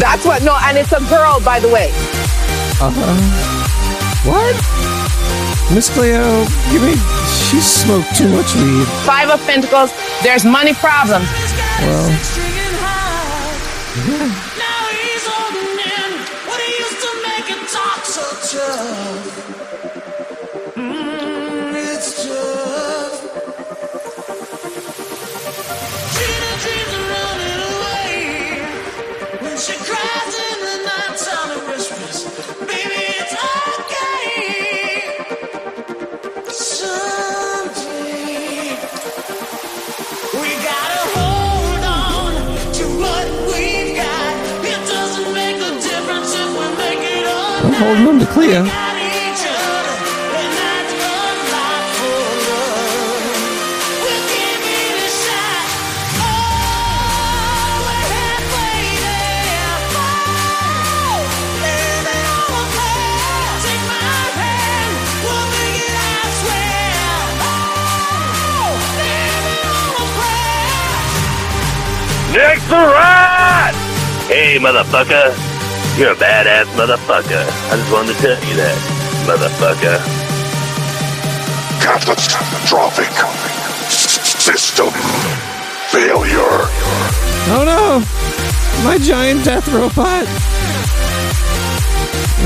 That's 0.00 0.24
what. 0.24 0.42
No, 0.42 0.56
and 0.62 0.78
it's 0.78 0.92
a 0.92 1.00
girl, 1.08 1.40
by 1.44 1.60
the 1.60 1.68
way. 1.68 1.90
Uh 2.80 2.90
huh. 2.94 3.16
What? 4.30 4.56
Miss 5.74 5.88
Cleo, 5.88 6.44
you 6.72 6.80
mean 6.80 6.98
she 7.48 7.60
smoked 7.60 8.16
too 8.16 8.28
much 8.28 8.54
weed? 8.54 8.86
Five 9.06 9.30
of 9.30 9.40
Pentacles. 9.46 9.92
There's 10.22 10.44
money 10.44 10.74
problems. 10.74 11.28
Well, 11.80 12.10
She 12.34 12.50
it 47.92 48.08
on 48.08 48.22
a 48.22 48.26
prayer. 48.26 48.64
Next 72.32 72.68
the 72.68 72.76
ride! 72.76 73.74
Hey, 74.28 74.58
motherfucker. 74.60 75.49
You're 75.98 76.12
a 76.12 76.16
badass 76.16 76.64
motherfucker. 76.78 77.44
I 77.70 77.76
just 77.76 77.92
wanted 77.92 78.14
to 78.16 78.20
tell 78.22 78.40
you 78.48 78.56
that, 78.56 78.76
motherfucker. 79.28 79.98
Catastrophic. 81.84 83.10
System 84.40 84.90
failure. 85.90 86.64
Oh 87.52 87.62
no! 87.66 88.00
My 88.88 88.96
giant 88.98 89.44
death 89.44 89.68
robot! 89.68 90.24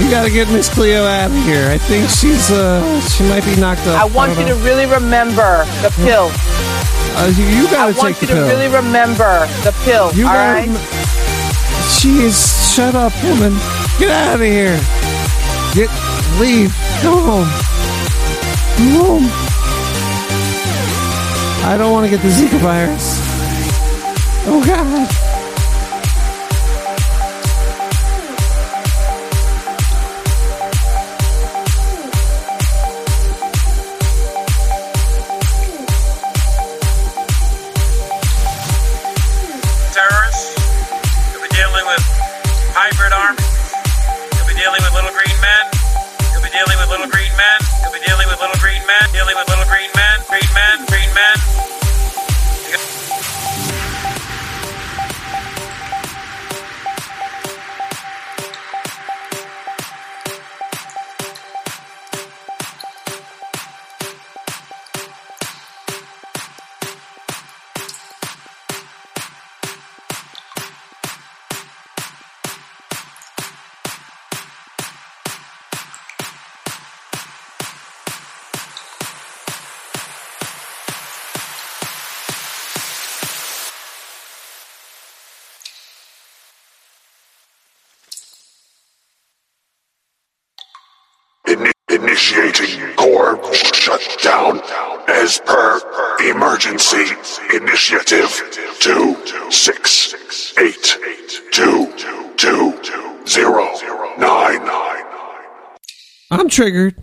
We 0.02 0.10
gotta 0.10 0.30
get 0.30 0.48
Miss 0.50 0.68
Cleo 0.68 1.04
out 1.04 1.30
of 1.30 1.36
here. 1.44 1.70
I 1.70 1.78
think 1.78 2.08
she's, 2.10 2.50
uh, 2.50 2.82
she 3.10 3.22
might 3.28 3.44
be 3.44 3.54
knocked 3.60 3.86
up. 3.86 4.00
I 4.00 4.04
want 4.06 4.34
don't 4.34 4.48
you 4.48 4.54
to 4.54 4.60
really 4.64 4.86
remember 4.86 5.64
the 5.82 5.92
pill. 6.02 6.30
Uh, 7.14 7.30
you, 7.36 7.44
you 7.44 7.68
I 7.68 7.70
gotta 7.70 7.96
want 7.96 8.16
take 8.16 8.22
you 8.28 8.34
the 8.34 8.40
to 8.42 8.48
really 8.50 8.66
remember 8.66 9.46
the 9.62 9.70
pill. 9.84 10.12
You 10.14 10.26
all 10.26 10.32
gotta 10.34 10.66
right? 10.66 10.66
rem- 10.66 10.76
Jeez, 11.94 12.53
shut 12.74 12.96
up, 12.96 13.12
woman. 13.22 13.52
Get 14.00 14.10
out 14.10 14.34
of 14.34 14.40
here. 14.40 14.76
Get, 15.74 15.88
leave. 16.40 16.74
Go 17.04 17.14
home. 17.20 17.48
Go 18.76 18.98
home. 18.98 19.28
I 21.64 21.76
don't 21.78 21.92
want 21.92 22.04
to 22.04 22.10
get 22.10 22.20
the 22.20 22.30
Zika 22.30 22.58
virus. 22.58 23.20
Oh, 24.48 24.60
God. 24.66 25.33
I'm 106.34 106.48
triggered. 106.48 106.96